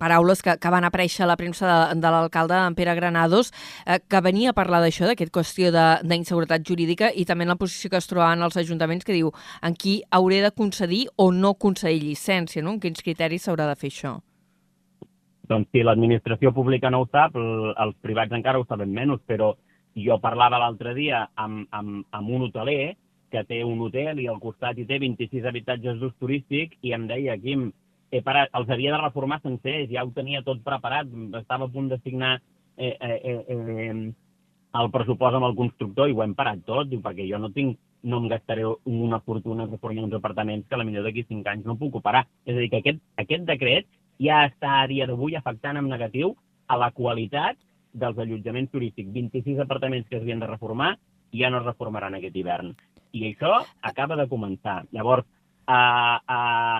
paraules 0.00 0.40
que, 0.40 0.54
que 0.56 0.70
van 0.72 0.86
aparèixer 0.88 1.26
a 1.26 1.28
la 1.28 1.36
premsa 1.36 1.68
de, 1.68 2.00
de 2.00 2.12
l'alcalde 2.14 2.56
en 2.56 2.76
Pere 2.78 2.94
Granados, 2.96 3.50
eh, 3.84 3.98
que 4.00 4.20
venia 4.24 4.54
a 4.54 4.56
parlar 4.56 4.80
d'això, 4.80 5.04
d'aquest 5.10 5.32
qüestió 5.34 5.68
d'inseguretat 6.00 6.64
jurídica 6.64 7.10
i 7.12 7.26
també 7.28 7.44
en 7.44 7.52
la 7.52 7.58
posició 7.60 7.92
que 7.92 8.00
es 8.00 8.08
trobaven 8.08 8.40
els 8.46 8.56
ajuntaments 8.56 9.04
que 9.04 9.12
diu 9.18 9.28
en 9.60 9.76
qui 9.76 9.98
hauré 10.10 10.40
de 10.40 10.54
concedir 10.56 11.04
o 11.16 11.28
no 11.36 11.52
concedir 11.52 12.00
llicència, 12.00 12.64
no? 12.64 12.78
en 12.78 12.80
quins 12.80 13.04
criteris 13.04 13.44
s'haurà 13.44 13.68
de 13.68 13.76
fer 13.76 13.92
això. 13.92 14.16
Doncs 15.52 15.68
si 15.68 15.84
l'administració 15.84 16.54
pública 16.56 16.88
no 16.88 17.02
ho 17.02 17.10
sap, 17.12 17.36
els 17.36 17.96
privats 18.00 18.32
encara 18.32 18.56
ho 18.62 18.64
saben 18.64 18.94
menys, 18.94 19.20
però 19.28 19.52
jo 20.00 20.16
parlava 20.22 20.56
l'altre 20.62 20.94
dia 20.96 21.26
amb, 21.36 21.66
amb, 21.76 22.06
amb 22.08 22.32
un 22.32 22.48
hoteler 22.48 22.94
que 23.32 23.44
té 23.48 23.62
un 23.64 23.80
hotel 23.80 24.20
i 24.20 24.28
al 24.30 24.40
costat 24.42 24.78
hi 24.78 24.86
té 24.88 24.98
26 25.02 25.46
habitatges 25.48 26.00
d'ús 26.00 26.14
turístic 26.20 26.76
i 26.82 26.92
em 26.96 27.06
deia, 27.10 27.38
Quim, 27.40 27.70
he 28.12 28.20
parat, 28.24 28.52
els 28.58 28.68
havia 28.70 28.92
de 28.94 29.00
reformar 29.00 29.40
sencers, 29.42 29.88
ja 29.90 30.04
ho 30.04 30.12
tenia 30.14 30.44
tot 30.46 30.60
preparat, 30.64 31.08
estava 31.40 31.68
a 31.68 31.72
punt 31.72 31.88
de 31.88 31.98
signar 32.02 32.34
eh, 32.76 32.92
eh, 32.92 33.18
eh, 33.32 33.40
eh, 33.56 34.12
el 34.80 34.90
pressupost 34.92 35.36
amb 35.38 35.48
el 35.48 35.56
constructor 35.56 36.08
i 36.10 36.16
ho 36.16 36.22
hem 36.24 36.36
parat 36.36 36.60
tot, 36.68 36.90
diu, 36.90 37.00
perquè 37.04 37.26
jo 37.28 37.40
no 37.40 37.50
tinc 37.56 37.80
no 38.02 38.18
em 38.18 38.28
gastaré 38.28 38.64
una 38.66 39.20
fortuna 39.20 39.64
en 39.64 39.70
reformar 39.70 40.04
uns 40.04 40.14
apartaments 40.18 40.66
que 40.68 40.74
a 40.74 40.78
la 40.78 40.84
millor 40.84 41.04
d'aquí 41.06 41.22
5 41.28 41.48
anys 41.48 41.66
no 41.66 41.78
puc 41.78 41.94
operar. 42.00 42.24
És 42.44 42.56
a 42.56 42.58
dir, 42.58 42.68
que 42.70 42.80
aquest, 42.82 42.98
aquest 43.22 43.44
decret 43.46 43.86
ja 44.18 44.42
està 44.48 44.80
a 44.80 44.88
dia 44.90 45.06
d'avui 45.06 45.36
afectant 45.38 45.78
en 45.78 45.88
negatiu 45.88 46.34
a 46.66 46.78
la 46.80 46.90
qualitat 46.90 47.58
dels 47.92 48.18
allotjaments 48.18 48.72
turístics. 48.72 49.12
26 49.12 49.62
apartaments 49.62 50.08
que 50.08 50.16
es 50.16 50.22
havien 50.22 50.42
de 50.42 50.50
reformar 50.50 50.96
ja 51.32 51.50
no 51.50 51.60
es 51.60 51.68
reformaran 51.68 52.18
aquest 52.18 52.36
hivern. 52.36 52.74
I 53.12 53.26
això 53.28 53.60
acaba 53.82 54.16
de 54.16 54.28
començar. 54.28 54.82
Llavors, 54.92 55.26
eh, 55.68 56.18
eh, 56.36 56.78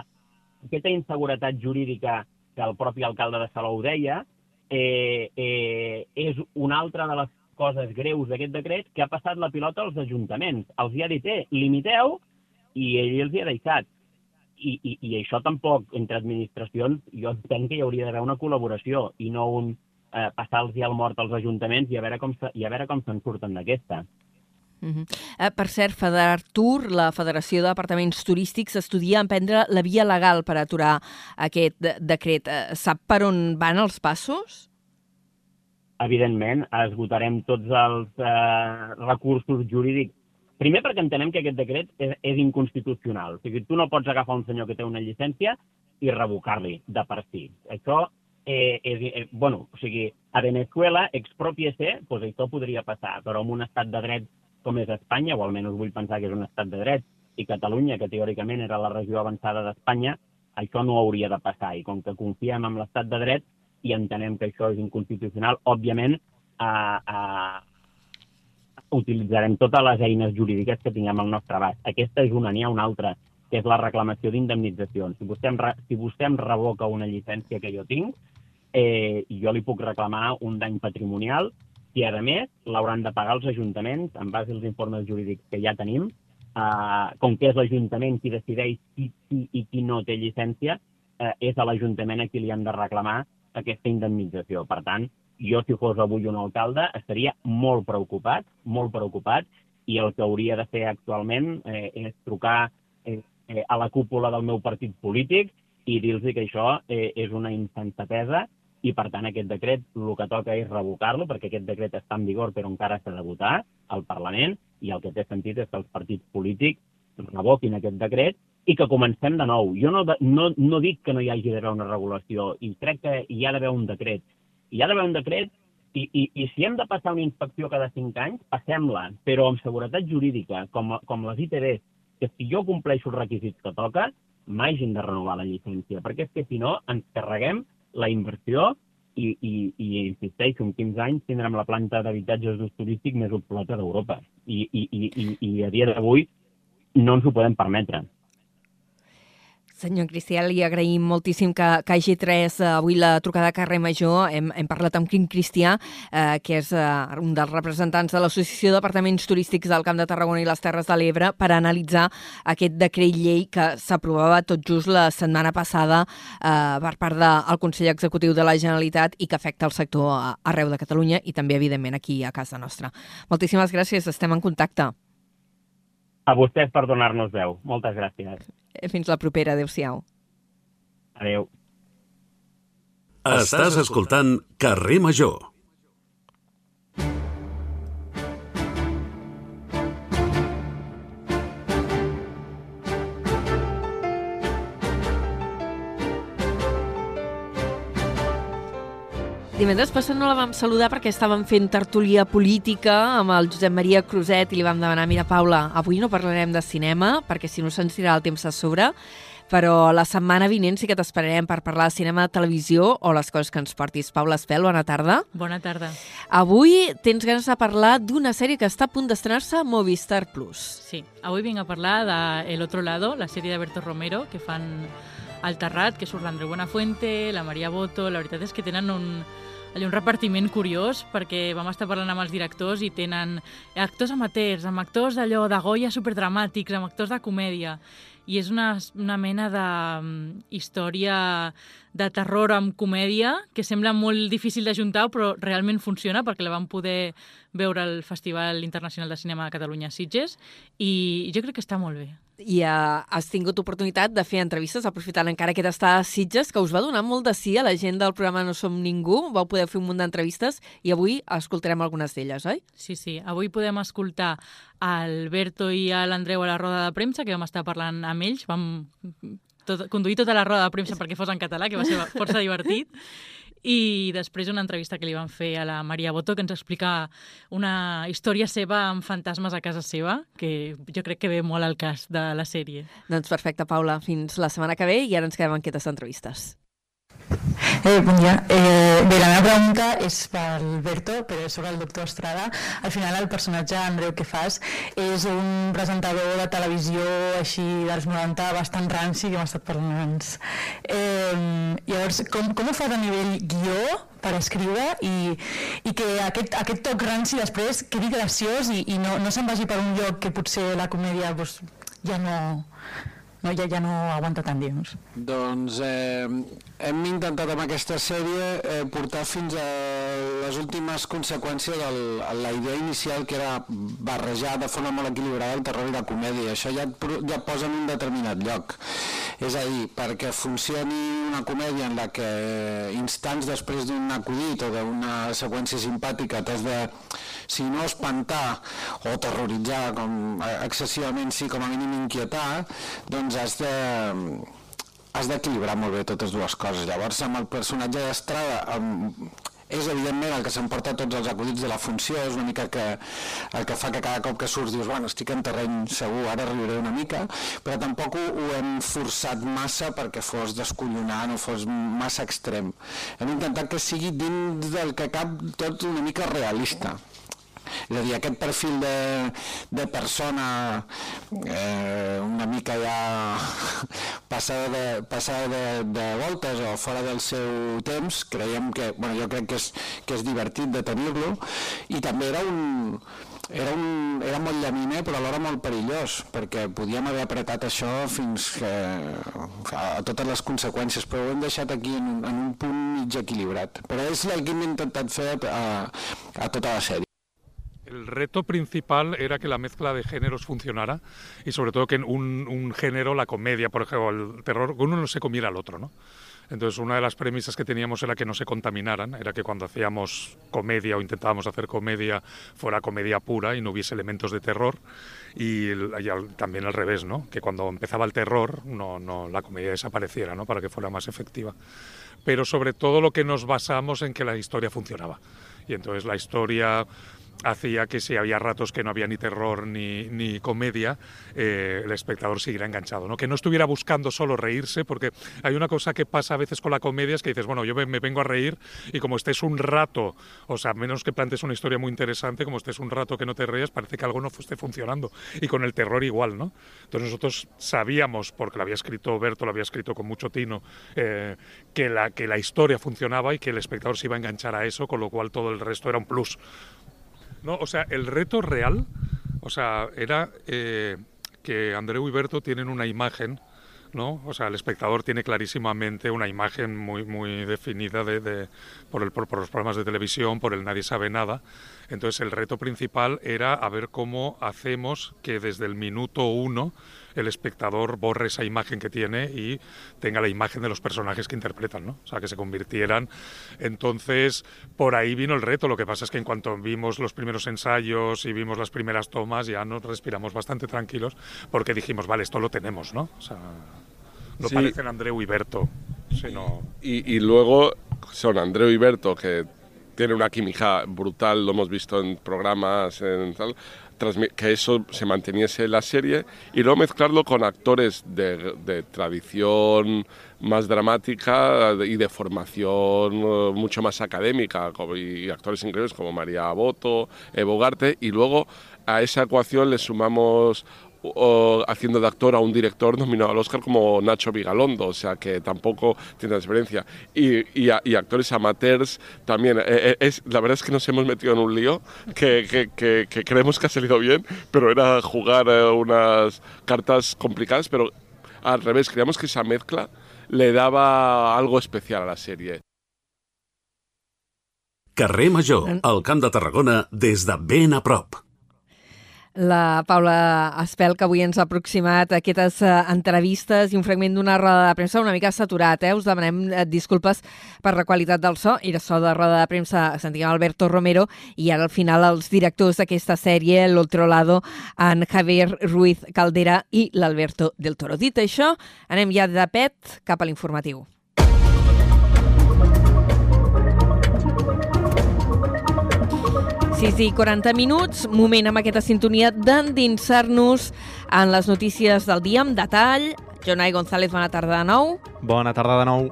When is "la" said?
9.38-9.50, 26.90-27.12, 29.68-29.82, 58.81-58.92, 73.68-73.81, 103.81-103.88, 135.38-135.46, 137.94-138.09, 141.59-141.66, 152.94-153.16, 164.92-165.08, 168.46-168.54, 179.08-179.18, 200.30-200.34, 209.92-210.06, 223.20-223.28, 227.35-227.42, 228.09-228.22, 246.44-246.55, 257.62-257.74, 266.50-266.59, 270.37-270.44, 275.66-275.83, 282.35-282.46, 284.42-284.51, 289.18-289.28, 310.78-310.86, 322.42-322.55, 325.94-326.07, 331.98-332.08, 351.70-351.78, 396.77-396.85, 399.48-399.58, 403.14-403.26, 419.28-419.40, 424.24-424.36, 426.04-426.16, 436.70-436.80, 451.88-452.10, 452.26-452.38, 480.21-480.29, 505.71-505.83, 530.27-530.40, 542.07-542.17, 549.35-549.83, 557.78-557.87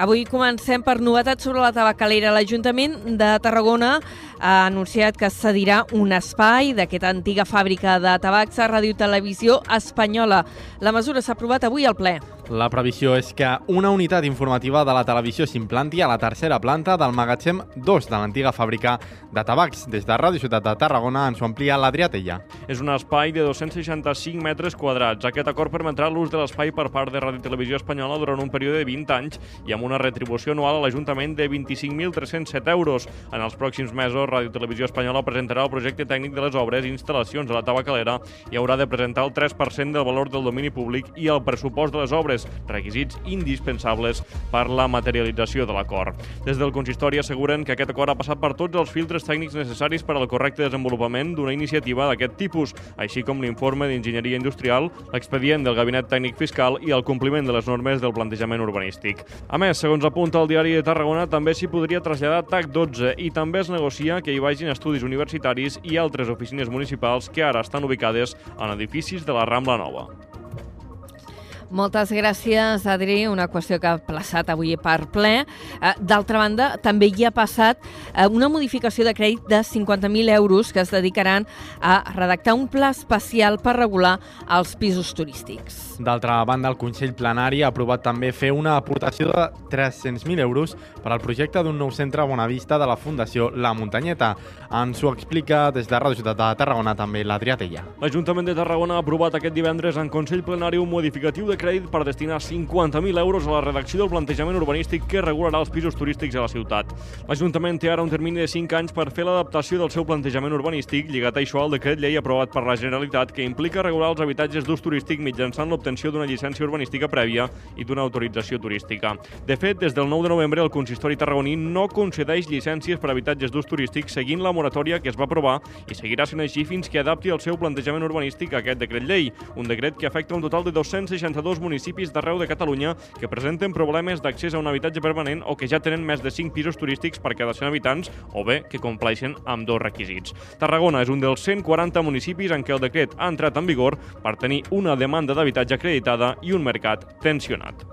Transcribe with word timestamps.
Avui 0.00 0.24
comencem 0.24 0.80
per 0.80 0.96
novetats 1.04 1.44
sobre 1.44 1.60
la 1.60 1.74
tabacalera. 1.76 2.32
L'Ajuntament 2.32 2.96
de 3.20 3.34
Tarragona 3.44 3.98
ha 4.42 4.66
anunciat 4.66 5.16
que 5.16 5.30
cedirà 5.30 5.84
un 5.94 6.10
espai 6.12 6.72
d'aquesta 6.74 7.12
antiga 7.14 7.46
fàbrica 7.46 8.00
de 8.02 8.16
tabacs 8.18 8.58
a 8.58 8.66
Ràdio 8.66 8.96
Televisió 8.98 9.60
Espanyola. 9.70 10.42
La 10.82 10.92
mesura 10.92 11.22
s'ha 11.22 11.36
aprovat 11.36 11.62
avui 11.64 11.86
al 11.86 11.94
ple. 11.94 12.18
La 12.50 12.66
previsió 12.68 13.14
és 13.14 13.30
que 13.38 13.46
una 13.70 13.92
unitat 13.94 14.26
informativa 14.26 14.82
de 14.84 14.92
la 14.92 15.04
televisió 15.06 15.46
s'implanti 15.46 16.02
a 16.02 16.08
la 16.10 16.18
tercera 16.18 16.58
planta 16.60 16.96
del 16.98 17.14
magatzem 17.14 17.60
2 17.76 18.08
de 18.10 18.16
l'antiga 18.16 18.50
fàbrica 18.52 18.96
de 19.32 19.44
tabacs. 19.46 19.86
Des 19.88 20.02
de 20.04 20.16
Ràdio 20.18 20.42
Ciutat 20.42 20.66
de 20.66 20.74
Tarragona 20.76 21.28
ens 21.30 21.40
ho 21.40 21.46
amplia 21.46 21.78
l'Adrià 21.78 22.10
Tella. 22.10 22.40
És 22.66 22.82
un 22.82 22.90
espai 22.90 23.30
de 23.32 23.46
265 23.46 24.42
metres 24.42 24.74
quadrats. 24.74 25.24
Aquest 25.24 25.48
acord 25.48 25.70
permetrà 25.70 26.10
l'ús 26.10 26.34
de 26.34 26.42
l'espai 26.42 26.74
per 26.74 26.88
part 26.90 27.14
de 27.14 27.22
Ràdio 27.22 27.40
Televisió 27.46 27.78
Espanyola 27.78 28.18
durant 28.18 28.42
un 28.42 28.50
període 28.50 28.82
de 28.82 28.90
20 28.90 29.14
anys 29.14 29.38
i 29.70 29.72
amb 29.72 29.86
una 29.86 30.02
retribució 30.02 30.52
anual 30.52 30.80
a 30.80 30.84
l'Ajuntament 30.84 31.38
de 31.38 31.46
25.307 31.48 32.74
euros. 32.74 33.06
En 33.30 33.40
els 33.40 33.54
pròxims 33.54 33.94
mesos, 33.94 34.28
Ràdio 34.32 34.52
Televisió 34.54 34.86
Espanyola 34.88 35.20
presentarà 35.26 35.66
el 35.66 35.72
projecte 35.72 36.06
tècnic 36.08 36.32
de 36.32 36.42
les 36.46 36.56
obres 36.56 36.86
i 36.86 36.92
instal·lacions 36.92 37.50
a 37.50 37.58
la 37.58 37.64
tabacalera 37.66 38.16
i 38.50 38.56
haurà 38.56 38.78
de 38.80 38.86
presentar 38.88 39.26
el 39.26 39.34
3% 39.36 39.92
del 39.92 40.06
valor 40.08 40.30
del 40.32 40.46
domini 40.48 40.70
públic 40.72 41.10
i 41.20 41.28
el 41.32 41.42
pressupost 41.44 41.92
de 41.92 42.00
les 42.00 42.14
obres, 42.16 42.46
requisits 42.70 43.18
indispensables 43.28 44.22
per 44.52 44.64
la 44.72 44.88
materialització 44.88 45.66
de 45.68 45.76
l'acord. 45.76 46.16
Des 46.46 46.56
del 46.60 46.72
consistori 46.72 47.20
asseguren 47.20 47.66
que 47.66 47.76
aquest 47.76 47.92
acord 47.92 48.14
ha 48.14 48.18
passat 48.18 48.40
per 48.40 48.54
tots 48.56 48.78
els 48.80 48.92
filtres 48.92 49.26
tècnics 49.28 49.56
necessaris 49.58 50.04
per 50.06 50.16
al 50.16 50.28
correcte 50.30 50.64
desenvolupament 50.64 51.34
d'una 51.36 51.52
iniciativa 51.52 52.08
d'aquest 52.08 52.38
tipus, 52.40 52.72
així 52.96 53.22
com 53.26 53.42
l'informe 53.44 53.90
d'enginyeria 53.90 54.40
industrial, 54.40 54.88
l'expedient 55.12 55.66
del 55.66 55.76
Gabinet 55.76 56.08
Tècnic 56.08 56.40
Fiscal 56.40 56.80
i 56.80 56.94
el 56.96 57.04
compliment 57.04 57.46
de 57.46 57.56
les 57.56 57.68
normes 57.68 58.00
del 58.00 58.14
plantejament 58.16 58.64
urbanístic. 58.64 59.20
A 59.48 59.60
més, 59.60 59.76
segons 59.82 60.04
apunta 60.08 60.40
el 60.40 60.48
diari 60.48 60.72
de 60.78 60.86
Tarragona, 60.86 61.28
també 61.28 61.52
s'hi 61.54 61.68
podria 61.68 62.00
traslladar 62.00 62.46
TAC 62.48 62.72
12 62.72 63.14
i 63.20 63.30
també 63.34 63.60
es 63.60 63.70
negocia 63.72 64.21
que 64.22 64.34
hi 64.34 64.42
vagin 64.42 64.70
estudis 64.72 65.04
universitaris 65.06 65.80
i 65.82 65.98
altres 66.00 66.30
oficines 66.32 66.70
municipals 66.70 67.28
que 67.28 67.44
ara 67.44 67.64
estan 67.66 67.84
ubicades 67.84 68.36
en 68.58 68.76
edificis 68.76 69.26
de 69.26 69.36
la 69.36 69.44
Rambla 69.48 69.78
Nova. 69.82 70.06
Moltes 71.72 72.10
gràcies, 72.12 72.84
Adri. 72.84 73.22
Una 73.32 73.46
qüestió 73.48 73.78
que 73.80 73.88
ha 73.88 73.96
plaçat 73.96 74.50
avui 74.52 74.74
per 74.76 75.06
ple. 75.08 75.30
Eh, 75.80 75.92
D'altra 76.04 76.42
banda, 76.42 76.66
també 76.84 77.08
hi 77.08 77.24
ha 77.24 77.30
passat 77.32 77.80
eh, 78.12 78.26
una 78.28 78.50
modificació 78.52 79.06
de 79.06 79.14
crèdit 79.16 79.46
de 79.48 79.62
50.000 79.64 80.34
euros 80.36 80.72
que 80.72 80.82
es 80.84 80.92
dedicaran 80.92 81.46
a 81.80 82.02
redactar 82.12 82.52
un 82.54 82.66
pla 82.68 82.90
especial 82.92 83.56
per 83.58 83.78
regular 83.78 84.18
els 84.52 84.74
pisos 84.76 85.14
turístics. 85.16 85.96
D'altra 86.02 86.42
banda, 86.44 86.68
el 86.68 86.76
Consell 86.76 87.14
Plenari 87.16 87.62
ha 87.62 87.70
aprovat 87.72 88.04
també 88.04 88.34
fer 88.36 88.52
una 88.52 88.76
aportació 88.76 89.30
de 89.32 89.48
300.000 89.72 90.44
euros 90.44 90.76
per 91.02 91.14
al 91.14 91.24
projecte 91.24 91.62
d'un 91.64 91.78
nou 91.78 91.90
centre 91.90 92.20
a 92.20 92.28
Bonavista 92.28 92.76
de 92.76 92.90
la 92.90 92.98
Fundació 93.00 93.48
La 93.56 93.72
Muntanyeta. 93.72 94.34
Ens 94.82 95.00
ho 95.00 95.14
explica 95.14 95.70
des 95.72 95.88
de 95.88 95.96
Ràdio 95.96 96.20
Ciutat 96.20 96.36
de 96.36 96.52
Tarragona 96.60 96.92
també 96.98 97.24
l'Adrià 97.24 97.56
Tella. 97.56 97.86
L'Ajuntament 98.02 98.50
de 98.50 98.58
Tarragona 98.60 99.00
ha 99.00 99.06
aprovat 99.06 99.40
aquest 99.40 99.56
divendres 99.56 99.96
en 99.96 100.12
Consell 100.12 100.44
Plenari 100.44 100.76
un 100.76 100.90
modificatiu 100.90 101.48
de 101.48 101.56
crèdit 101.62 101.86
per 101.92 102.02
destinar 102.04 102.40
50.000 102.42 103.22
euros 103.22 103.46
a 103.46 103.54
la 103.54 103.60
redacció 103.62 104.00
del 104.00 104.10
plantejament 104.10 104.58
urbanístic 104.58 105.06
que 105.08 105.22
regularà 105.22 105.60
els 105.62 105.70
pisos 105.70 105.94
turístics 105.94 106.34
a 106.36 106.46
la 106.46 106.50
ciutat. 106.50 106.90
L'Ajuntament 107.28 107.78
té 107.78 107.90
ara 107.92 108.02
un 108.02 108.10
termini 108.10 108.42
de 108.42 108.48
5 108.50 108.78
anys 108.78 108.94
per 108.96 109.08
fer 109.14 109.26
l'adaptació 109.28 109.78
del 109.78 109.92
seu 109.94 110.06
plantejament 110.08 110.56
urbanístic 110.56 111.10
lligat 111.12 111.38
a 111.38 111.44
això 111.44 111.62
al 111.62 111.76
decret 111.76 112.02
llei 112.02 112.18
aprovat 112.18 112.50
per 112.52 112.64
la 112.66 112.76
Generalitat 112.76 113.32
que 113.36 113.46
implica 113.46 113.84
regular 113.86 114.10
els 114.12 114.22
habitatges 114.24 114.66
d'ús 114.66 114.82
turístic 114.82 115.22
mitjançant 115.22 115.70
l'obtenció 115.70 116.10
d'una 116.10 116.26
llicència 116.26 116.66
urbanística 116.66 117.08
prèvia 117.08 117.46
i 117.76 117.86
d'una 117.86 118.02
autorització 118.02 118.58
turística. 118.58 119.14
De 119.46 119.56
fet, 119.56 119.78
des 119.78 119.94
del 119.94 120.10
9 120.10 120.26
de 120.26 120.34
novembre 120.34 120.62
el 120.62 120.70
consistori 120.70 121.16
tarragoní 121.16 121.54
no 121.56 121.86
concedeix 121.88 122.50
llicències 122.50 122.98
per 122.98 123.12
habitatges 123.12 123.52
d'ús 123.52 123.68
turístic 123.70 124.10
seguint 124.10 124.42
la 124.42 124.52
moratòria 124.52 125.00
que 125.00 125.10
es 125.12 125.18
va 125.18 125.28
aprovar 125.28 125.60
i 125.86 125.94
seguirà 125.94 126.26
sent 126.26 126.42
així 126.42 126.64
fins 126.66 126.90
que 126.90 127.00
adapti 127.02 127.30
el 127.30 127.40
seu 127.40 127.58
plantejament 127.60 128.04
urbanístic 128.08 128.54
a 128.54 128.62
aquest 128.62 128.80
decret 128.82 129.06
llei, 129.06 129.30
un 129.56 129.68
decret 129.68 129.98
que 129.98 130.08
afecta 130.08 130.34
un 130.34 130.42
total 130.42 130.64
de 130.64 130.72
262 130.72 131.51
municipis 131.60 132.12
d'arreu 132.12 132.38
de 132.40 132.48
Catalunya 132.48 132.94
que 133.18 133.28
presenten 133.28 133.74
problemes 133.76 134.22
d'accés 134.22 134.54
a 134.54 134.60
un 134.60 134.70
habitatge 134.70 135.02
permanent 135.04 135.42
o 135.44 135.56
que 135.56 135.68
ja 135.68 135.80
tenen 135.80 136.04
més 136.06 136.22
de 136.22 136.30
5 136.30 136.54
pisos 136.54 136.78
turístics 136.80 137.20
per 137.20 137.34
cada 137.36 137.52
100 137.52 137.68
habitants 137.68 138.12
o 138.32 138.44
bé 138.44 138.62
que 138.70 138.80
compleixen 138.80 139.36
amb 139.44 139.66
dos 139.68 139.82
requisits. 139.82 140.32
Tarragona 140.58 141.02
és 141.02 141.12
un 141.12 141.20
dels 141.20 141.44
140 141.44 142.02
municipis 142.02 142.52
en 142.54 142.64
què 142.64 142.76
el 142.76 142.84
decret 142.84 143.16
ha 143.18 143.28
entrat 143.28 143.58
en 143.58 143.66
vigor 143.66 143.98
per 144.22 144.38
tenir 144.40 144.62
una 144.70 144.96
demanda 144.96 145.34
d'habitatge 145.34 145.76
acreditada 145.76 146.36
i 146.42 146.56
un 146.56 146.64
mercat 146.64 147.04
tensionat. 147.20 147.91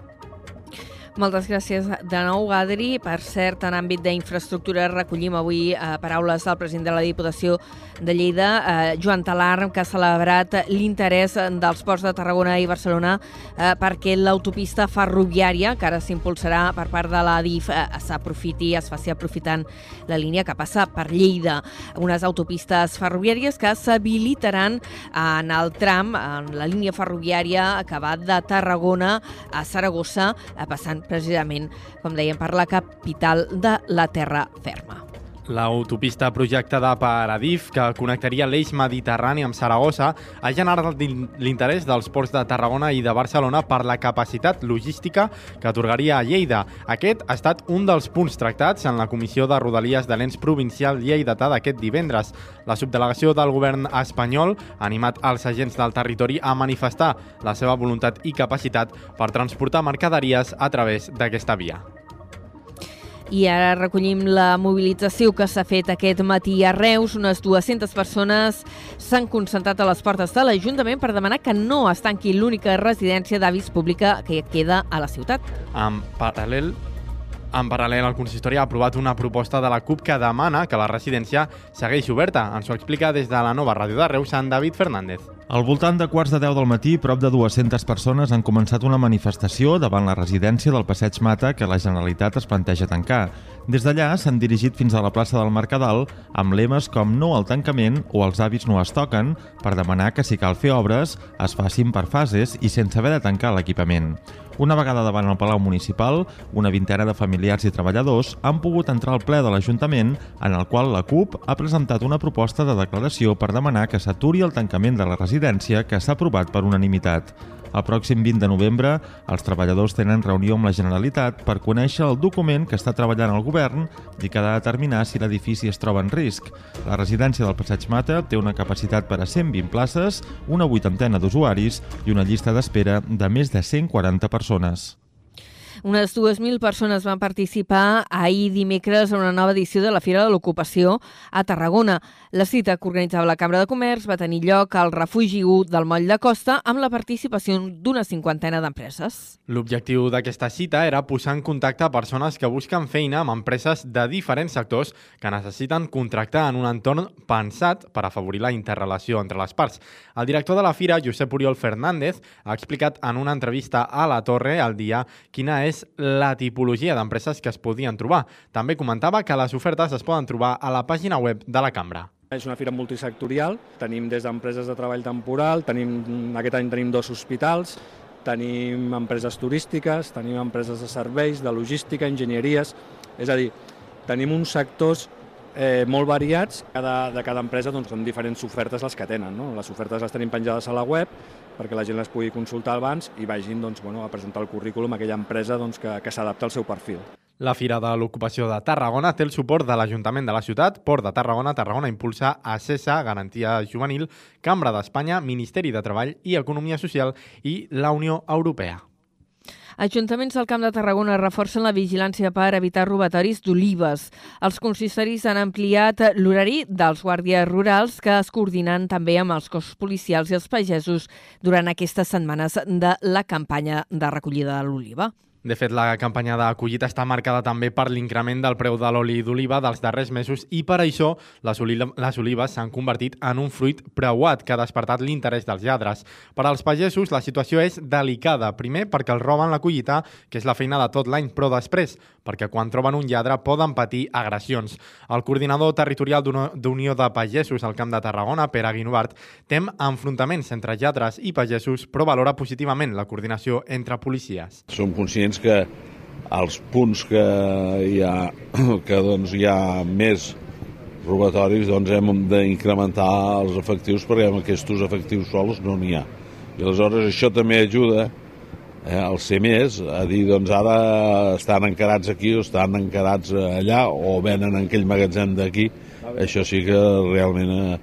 Moltes 1.19 1.49
gràcies 1.51 1.83
de 1.83 2.19
nou, 2.23 2.45
Adri. 2.55 2.93
Per 3.03 3.17
cert, 3.19 3.65
en 3.67 3.75
àmbit 3.75 3.99
d'infraestructura 4.05 4.85
recollim 4.87 5.33
avui 5.35 5.73
eh, 5.73 5.87
paraules 5.99 6.45
del 6.47 6.55
president 6.55 6.85
de 6.87 6.93
la 6.95 7.01
Diputació 7.03 7.57
de 7.99 8.13
Lleida, 8.15 8.47
eh, 8.63 8.93
Joan 9.03 9.25
Talar, 9.27 9.67
que 9.73 9.81
ha 9.81 9.87
celebrat 9.87 10.55
l'interès 10.71 11.35
dels 11.59 11.81
ports 11.83 12.05
de 12.07 12.13
Tarragona 12.15 12.53
i 12.63 12.67
Barcelona 12.71 13.17
eh, 13.19 13.73
perquè 13.75 14.13
l'autopista 14.15 14.85
ferroviària, 14.87 15.73
que 15.75 15.89
ara 15.89 15.99
s'impulsarà 15.99 16.61
per 16.77 16.87
part 16.87 17.11
de 17.11 17.25
la 17.27 17.35
DIF, 17.43 17.67
eh, 17.67 17.83
s'aprofiti, 17.99 18.71
es 18.79 18.87
faci 18.87 19.11
aprofitant 19.11 19.67
la 20.07 20.21
línia 20.21 20.45
que 20.47 20.55
passa 20.55 20.87
per 20.87 21.09
Lleida. 21.11 21.57
Unes 21.99 22.23
autopistes 22.23 22.95
ferroviàries 23.01 23.59
que 23.59 23.75
s'habilitaran 23.75 24.79
en 25.11 25.51
el 25.51 25.75
tram, 25.75 26.15
en 26.15 26.53
la 26.55 26.71
línia 26.71 26.95
ferroviària 26.95 27.83
que 27.83 27.99
va 27.99 28.15
de 28.15 28.39
Tarragona 28.47 29.17
a 29.51 29.67
Saragossa, 29.67 30.31
eh, 30.55 30.63
passant 30.63 31.03
precisament, 31.09 31.69
com 32.03 32.17
dèiem, 32.17 32.39
per 32.39 32.53
la 32.55 32.69
capital 32.69 33.47
de 33.51 33.77
la 33.89 34.09
terra 34.13 34.47
ferma. 34.63 35.08
L'autopista 35.49 36.29
projectada 36.29 36.91
per 37.01 37.31
Adif, 37.33 37.71
que 37.73 37.81
connectaria 37.97 38.45
l'eix 38.45 38.69
mediterrani 38.69 39.41
amb 39.41 39.55
Saragossa, 39.57 40.11
ha 40.13 40.51
generat 40.53 40.99
l'interès 41.41 41.87
dels 41.89 42.09
ports 42.13 42.29
de 42.35 42.43
Tarragona 42.45 42.91
i 42.93 43.01
de 43.01 43.15
Barcelona 43.17 43.63
per 43.65 43.81
la 43.81 43.97
capacitat 43.97 44.61
logística 44.61 45.25
que 45.57 45.67
atorgaria 45.71 46.19
a 46.19 46.23
Lleida. 46.23 46.61
Aquest 46.85 47.25
ha 47.25 47.33
estat 47.33 47.65
un 47.65 47.89
dels 47.89 48.11
punts 48.13 48.37
tractats 48.37 48.85
en 48.85 49.01
la 49.01 49.09
Comissió 49.09 49.49
de 49.49 49.57
Rodalies 49.57 50.05
de 50.05 50.21
l'ens 50.21 50.37
provincial 50.37 51.01
lleidatà 51.01 51.49
d'aquest 51.49 51.81
divendres. 51.81 52.29
La 52.69 52.77
subdelegació 52.77 53.33
del 53.33 53.49
govern 53.49 53.89
espanyol 53.89 54.53
ha 54.77 54.85
animat 54.85 55.17
els 55.25 55.49
agents 55.49 55.81
del 55.81 55.97
territori 55.97 56.37
a 56.43 56.53
manifestar 56.53 57.15
la 57.41 57.57
seva 57.57 57.73
voluntat 57.73 58.21
i 58.21 58.37
capacitat 58.37 58.93
per 59.17 59.33
transportar 59.33 59.81
mercaderies 59.81 60.53
a 60.59 60.69
través 60.69 61.09
d'aquesta 61.09 61.57
via. 61.57 61.81
I 63.29 63.43
ara 63.45 63.75
recollim 63.77 64.23
la 64.25 64.55
mobilització 64.57 65.35
que 65.37 65.45
s'ha 65.45 65.61
fet 65.67 65.91
aquest 65.93 66.23
matí 66.25 66.55
a 66.65 66.71
Reus. 66.73 67.13
Unes 67.13 67.43
200 67.45 67.93
persones 67.93 68.63
s'han 68.97 69.27
concentrat 69.29 69.77
a 69.77 69.85
les 69.85 70.01
portes 70.01 70.33
de 70.33 70.45
l'Ajuntament 70.47 70.97
per 70.97 71.13
demanar 71.13 71.37
que 71.45 71.53
no 71.53 71.83
es 71.91 72.01
tanqui 72.01 72.33
l'única 72.33 72.79
residència 72.81 73.37
d'avis 73.37 73.69
pública 73.69 74.23
que 74.25 74.41
queda 74.41 74.81
a 74.89 75.03
la 75.03 75.07
ciutat. 75.07 75.45
En 75.77 76.01
paral·lel, 76.17 76.73
en 77.53 77.69
paral·lel, 77.69 78.05
el 78.05 78.17
consistori 78.17 78.57
ha 78.57 78.65
aprovat 78.65 78.97
una 78.97 79.15
proposta 79.15 79.61
de 79.61 79.69
la 79.69 79.81
CUP 79.81 80.01
que 80.01 80.17
demana 80.17 80.65
que 80.65 80.77
la 80.77 80.89
residència 80.89 81.45
segueixi 81.73 82.13
oberta. 82.13 82.49
Ens 82.57 82.69
ho 82.69 82.77
explica 82.77 83.13
des 83.13 83.29
de 83.29 83.43
la 83.45 83.53
nova 83.53 83.77
ràdio 83.77 84.01
de 84.01 84.09
Reus, 84.09 84.33
en 84.33 84.49
David 84.49 84.73
Fernández. 84.73 85.38
Al 85.49 85.63
voltant 85.65 85.97
de 85.97 86.05
quarts 86.05 86.29
de 86.29 86.37
10 86.37 86.53
del 86.53 86.67
matí, 86.69 86.91
prop 87.01 87.17
de 87.17 87.31
200 87.33 87.81
persones 87.89 88.29
han 88.29 88.43
començat 88.45 88.83
una 88.85 88.99
manifestació 89.01 89.79
davant 89.81 90.05
la 90.05 90.13
residència 90.13 90.69
del 90.69 90.85
Passeig 90.85 91.15
Mata 91.25 91.55
que 91.57 91.65
la 91.65 91.79
Generalitat 91.81 92.35
es 92.37 92.45
planteja 92.45 92.85
tancar. 92.85 93.31
Des 93.65 93.81
d'allà 93.81 94.11
s'han 94.13 94.37
dirigit 94.37 94.77
fins 94.77 94.93
a 94.93 95.01
la 95.01 95.09
plaça 95.09 95.39
del 95.39 95.49
Mercadal 95.49 96.03
amb 96.37 96.53
lemes 96.53 96.85
com 96.93 97.15
no 97.17 97.31
al 97.33 97.47
tancament 97.49 98.03
o 98.13 98.21
els 98.27 98.37
avis 98.45 98.67
no 98.69 98.77
es 98.77 98.93
toquen 98.93 99.33
per 99.63 99.73
demanar 99.73 100.11
que 100.13 100.23
si 100.23 100.37
cal 100.37 100.53
fer 100.53 100.69
obres 100.69 101.17
es 101.17 101.57
facin 101.57 101.89
per 101.89 102.05
fases 102.05 102.53
i 102.61 102.69
sense 102.69 103.01
haver 103.01 103.15
de 103.17 103.23
tancar 103.25 103.55
l'equipament. 103.57 104.13
Una 104.59 104.75
vegada 104.75 105.05
davant 105.05 105.23
el 105.31 105.37
Palau 105.39 105.55
Municipal, 105.63 106.25
una 106.51 106.69
vintena 106.69 107.05
de 107.07 107.13
familiars 107.15 107.63
i 107.63 107.71
treballadors 107.71 108.33
han 108.43 108.57
pogut 108.59 108.89
entrar 108.91 109.13
al 109.15 109.23
ple 109.23 109.39
de 109.39 109.53
l'Ajuntament 109.53 110.17
en 110.19 110.57
el 110.57 110.65
qual 110.67 110.91
la 110.91 111.05
CUP 111.07 111.37
ha 111.47 111.55
presentat 111.55 112.03
una 112.03 112.19
proposta 112.19 112.65
de 112.67 112.75
declaració 112.75 113.37
per 113.39 113.53
demanar 113.55 113.87
que 113.87 114.01
s'aturi 114.03 114.43
el 114.43 114.51
tancament 114.51 114.99
de 114.99 115.07
la 115.07 115.15
residència 115.15 115.38
que 115.87 115.99
s'ha 115.99 116.13
aprovat 116.13 116.51
per 116.51 116.63
unanimitat. 116.63 117.33
El 117.69 117.83
pròxim 117.85 118.23
20 118.25 118.41
de 118.41 118.47
novembre, 118.49 118.95
els 119.29 119.43
treballadors 119.45 119.93
tenen 119.93 120.23
reunió 120.25 120.55
amb 120.57 120.65
la 120.65 120.73
Generalitat 120.73 121.43
per 121.45 121.59
conèixer 121.61 122.05
el 122.07 122.17
document 122.17 122.65
que 122.65 122.77
està 122.79 122.95
treballant 122.97 123.35
el 123.35 123.43
govern 123.45 123.85
i 124.21 124.29
que 124.29 124.39
ha 124.39 124.45
de 124.47 124.53
determinar 124.57 125.03
si 125.05 125.21
l'edifici 125.21 125.69
es 125.69 125.77
troba 125.77 126.01
en 126.01 126.09
risc. 126.09 126.49
La 126.87 126.97
residència 126.97 127.45
del 127.45 127.57
Passeig 127.59 127.85
Mata 127.89 128.23
té 128.23 128.39
una 128.41 128.55
capacitat 128.57 129.09
per 129.09 129.19
a 129.21 129.29
120 129.29 129.69
places, 129.69 130.23
una 130.47 130.65
vuitantena 130.65 131.21
d'usuaris 131.21 131.83
i 132.05 132.15
una 132.15 132.25
llista 132.25 132.55
d'espera 132.55 133.03
de 133.05 133.29
més 133.29 133.53
de 133.53 133.61
140 133.61 134.33
persones. 134.33 134.95
Unes 135.83 136.11
2.000 136.17 136.59
persones 136.59 137.05
van 137.07 137.19
participar 137.19 138.05
ahir 138.09 138.51
dimecres 138.51 139.13
en 139.13 139.19
una 139.19 139.31
nova 139.31 139.53
edició 139.53 139.81
de 139.81 139.91
la 139.91 140.01
Fira 140.01 140.23
de 140.23 140.29
l'Ocupació 140.29 140.99
a 141.31 141.43
Tarragona. 141.43 142.01
La 142.31 142.45
cita 142.45 142.77
que 142.77 142.87
organitzava 142.87 143.25
la 143.25 143.33
Cambra 143.41 143.57
de 143.57 143.65
Comerç 143.65 144.03
va 144.05 144.13
tenir 144.21 144.43
lloc 144.43 144.75
al 144.77 144.91
refugi 144.93 145.39
1 145.41 145.71
del 145.73 145.87
Moll 145.89 146.03
de 146.05 146.19
Costa 146.21 146.59
amb 146.61 146.77
la 146.77 146.91
participació 146.93 147.55
d'una 147.57 148.03
cinquantena 148.05 148.59
d'empreses. 148.61 149.39
L'objectiu 149.49 150.11
d'aquesta 150.13 150.51
cita 150.53 150.83
era 150.85 151.01
posar 151.09 151.33
en 151.33 151.41
contacte 151.41 151.89
persones 151.89 152.37
que 152.37 152.51
busquen 152.53 152.85
feina 152.85 153.23
amb 153.23 153.33
empreses 153.33 153.81
de 153.81 154.03
diferents 154.11 154.53
sectors 154.53 154.93
que 155.17 155.31
necessiten 155.33 155.87
contractar 155.89 156.43
en 156.51 156.59
un 156.59 156.67
entorn 156.69 157.07
pensat 157.25 157.87
per 157.89 158.05
afavorir 158.05 158.43
la 158.45 158.53
interrelació 158.53 159.23
entre 159.25 159.41
les 159.41 159.57
parts. 159.57 159.81
El 160.13 160.29
director 160.29 160.55
de 160.55 160.67
la 160.67 160.75
fira, 160.77 161.01
Josep 161.01 161.33
Oriol 161.33 161.57
Fernández, 161.57 162.21
ha 162.43 162.53
explicat 162.53 163.01
en 163.01 163.17
una 163.17 163.33
entrevista 163.33 163.81
a 163.81 164.05
La 164.05 164.21
Torre 164.21 164.59
al 164.61 164.77
dia 164.77 165.01
quina 165.31 165.63
és 165.65 165.81
la 165.97 166.35
tipologia 166.37 166.93
d'empreses 166.93 167.41
que 167.41 167.49
es 167.49 167.57
podien 167.57 167.97
trobar. 167.97 168.27
També 168.53 168.77
comentava 168.77 169.25
que 169.25 169.41
les 169.41 169.57
ofertes 169.57 169.97
es 169.97 170.05
poden 170.05 170.29
trobar 170.29 170.59
a 170.61 170.69
la 170.69 170.85
pàgina 170.85 171.17
web 171.17 171.41
de 171.47 171.65
la 171.65 171.73
cambra. 171.73 172.05
És 172.29 172.43
una 172.45 172.53
fira 172.53 172.69
multisectorial, 172.69 173.55
tenim 173.81 174.05
des 174.05 174.21
d'empreses 174.21 174.67
de 174.69 174.73
treball 174.77 175.01
temporal, 175.01 175.63
tenim, 175.65 175.95
aquest 176.37 176.59
any 176.59 176.67
tenim 176.69 176.91
dos 176.93 177.07
hospitals, 177.09 177.71
tenim 178.21 178.91
empreses 178.93 179.39
turístiques, 179.41 180.11
tenim 180.13 180.37
empreses 180.37 180.83
de 180.85 180.89
serveis, 180.91 181.41
de 181.41 181.49
logística, 181.49 182.05
enginyeries, 182.05 182.75
és 183.17 183.31
a 183.33 183.37
dir, 183.39 183.47
tenim 184.05 184.35
uns 184.35 184.53
sectors 184.53 185.07
eh, 185.55 185.87
molt 185.89 186.05
variats, 186.05 186.61
cada, 186.69 187.09
de 187.15 187.23
cada 187.25 187.41
empresa 187.41 187.73
doncs, 187.73 187.89
són 187.89 188.05
diferents 188.05 188.45
ofertes 188.45 188.85
les 188.85 188.97
que 188.99 189.09
tenen. 189.09 189.33
No? 189.33 189.55
Les 189.57 189.73
ofertes 189.73 190.05
les 190.05 190.13
tenim 190.13 190.29
penjades 190.29 190.69
a 190.69 190.75
la 190.77 190.85
web 190.85 191.09
perquè 191.57 191.73
la 191.73 191.87
gent 191.87 191.97
les 191.97 192.13
pugui 192.13 192.29
consultar 192.29 192.77
abans 192.77 193.09
i 193.17 193.25
vagin 193.25 193.65
doncs, 193.65 193.81
bueno, 193.81 194.05
a 194.05 194.13
presentar 194.13 194.45
el 194.45 194.53
currículum 194.53 194.93
a 194.93 195.01
aquella 195.01 195.17
empresa 195.17 195.57
doncs, 195.57 195.81
que, 195.81 195.97
que 196.05 196.13
s'adapta 196.13 196.45
al 196.45 196.53
seu 196.53 196.69
perfil. 196.69 197.01
La 197.39 197.53
Fira 197.55 197.77
de 197.79 197.89
l'Ocupació 197.95 198.49
de 198.51 198.57
Tarragona 198.67 199.13
té 199.15 199.23
el 199.23 199.29
suport 199.31 199.63
de 199.63 199.75
l'Ajuntament 199.79 200.25
de 200.27 200.33
la 200.35 200.41
ciutat, 200.43 200.81
Port 200.83 201.05
de 201.05 201.13
Tarragona, 201.15 201.53
Tarragona 201.55 201.87
Impulsa, 201.87 202.33
ACESA, 202.43 202.97
Garantia 203.07 203.53
Juvenil, 203.63 204.09
Cambra 204.43 204.73
d'Espanya, 204.75 205.21
Ministeri 205.23 205.71
de 205.71 205.79
Treball 205.85 206.11
i 206.27 206.35
Economia 206.35 206.77
Social 206.77 207.13
i 207.47 207.61
la 207.71 207.93
Unió 207.95 208.25
Europea. 208.27 208.81
Ajuntaments 209.79 210.35
del 210.35 210.49
Camp 210.51 210.65
de 210.67 210.73
Tarragona 210.75 211.15
reforcen 211.15 211.63
la 211.63 211.71
vigilància 211.71 212.33
per 212.35 212.49
evitar 212.57 212.83
robatoris 212.89 213.39
d'olives. 213.45 214.09
Els 214.43 214.59
consistoris 214.59 215.23
han 215.23 215.39
ampliat 215.39 216.03
l'horari 216.19 216.65
dels 216.67 217.05
guàrdies 217.07 217.47
rurals 217.47 218.01
que 218.03 218.17
es 218.19 218.33
coordinen 218.35 218.91
també 218.91 219.15
amb 219.15 219.37
els 219.37 219.47
cossos 219.47 219.79
policials 219.79 220.35
i 220.35 220.35
els 220.41 220.51
pagesos 220.51 221.07
durant 221.39 221.71
aquestes 221.71 222.11
setmanes 222.11 222.59
de 222.67 222.93
la 222.99 223.23
campanya 223.23 223.85
de 223.87 224.11
recollida 224.11 224.59
de 224.59 224.67
l'oliva. 224.67 225.13
De 225.41 225.55
fet, 225.55 225.71
la 225.71 225.95
campanya 225.95 226.35
de 226.35 226.47
està 226.83 227.05
marcada 227.07 227.39
també 227.41 227.69
per 227.71 227.89
l'increment 227.89 228.41
del 228.43 228.57
preu 228.59 228.75
de 228.77 228.91
l'oli 228.91 229.21
d'oliva 229.23 229.61
dels 229.63 229.79
darrers 229.79 230.11
mesos 230.11 230.45
i 230.51 230.63
per 230.63 230.81
això 230.81 231.13
les, 231.43 231.61
oli 231.61 231.77
les 231.79 232.17
olives 232.17 232.51
s'han 232.51 232.69
convertit 232.69 233.15
en 233.23 233.39
un 233.39 233.49
fruit 233.49 233.79
preuat 233.95 234.43
que 234.43 234.51
ha 234.51 234.59
despertat 234.59 234.99
l'interès 234.99 235.45
dels 235.47 235.63
lladres. 235.63 236.03
Per 236.35 236.45
als 236.45 236.61
pagesos 236.61 237.11
la 237.11 237.21
situació 237.21 237.61
és 237.61 237.79
delicada. 237.79 238.51
Primer 238.57 238.89
perquè 238.91 239.15
els 239.15 239.23
roben 239.23 239.49
la 239.49 239.61
collita, 239.63 240.03
que 240.29 240.39
és 240.39 240.45
la 240.45 240.55
feina 240.55 240.77
de 240.81 240.89
tot 240.91 241.07
l'any, 241.07 241.31
però 241.31 241.47
després 241.55 241.95
perquè 242.29 242.49
quan 242.51 242.69
troben 242.69 242.97
un 242.97 243.07
lladre 243.07 243.37
poden 243.45 243.73
patir 243.73 244.07
agressions. 244.13 244.75
El 245.09 245.23
coordinador 245.25 245.73
territorial 245.77 246.23
d'Unió 246.23 246.95
de 246.95 247.09
Pagesos 247.15 247.63
al 247.63 247.75
Camp 247.75 247.93
de 247.93 248.01
Tarragona, 248.03 248.49
Pere 248.51 248.73
Guinovart, 248.75 249.15
tem 249.47 249.69
enfrontaments 249.79 250.51
entre 250.53 250.75
lladres 250.77 251.19
i 251.23 251.33
pagesos, 251.33 251.87
però 251.87 252.05
valora 252.05 252.35
positivament 252.35 252.93
la 252.95 253.07
coordinació 253.09 253.63
entre 253.67 253.97
policies. 254.03 254.63
Som 254.69 254.93
conscients 254.93 255.28
conscients 255.29 255.39
que 255.39 255.67
els 256.29 256.59
punts 256.71 257.03
que 257.09 257.23
hi 257.85 258.01
ha, 258.03 258.31
que 258.87 259.01
doncs, 259.01 259.33
hi 259.33 259.45
ha 259.45 259.83
més 259.85 260.35
robatoris 261.05 261.67
doncs 261.67 261.89
hem 261.89 262.27
d'incrementar 262.29 263.41
els 263.41 263.57
efectius 263.57 264.05
perquè 264.05 264.27
amb 264.29 264.41
aquests 264.41 264.81
efectius 264.85 265.29
sols 265.31 265.61
no 265.61 265.77
n'hi 265.77 265.95
ha. 265.95 266.05
I 266.59 266.65
aleshores 266.65 267.07
això 267.09 267.31
també 267.33 267.61
ajuda 267.63 268.09
eh, 268.85 268.99
el 268.99 269.17
ser 269.19 269.39
més 269.41 269.79
a 269.81 270.03
dir 270.05 270.25
doncs 270.27 270.51
ara 270.51 271.35
estan 271.37 271.65
encarats 271.69 272.09
aquí 272.09 272.35
o 272.35 272.43
estan 272.43 272.75
encarats 272.75 273.31
allà 273.33 273.87
o 273.89 274.19
venen 274.21 274.53
en 274.55 274.67
aquell 274.67 274.85
magatzem 274.85 275.35
d'aquí. 275.37 275.69
Això 276.19 276.43
sí 276.43 276.63
que 276.65 276.77
realment 277.13 277.55
eh, 277.55 277.79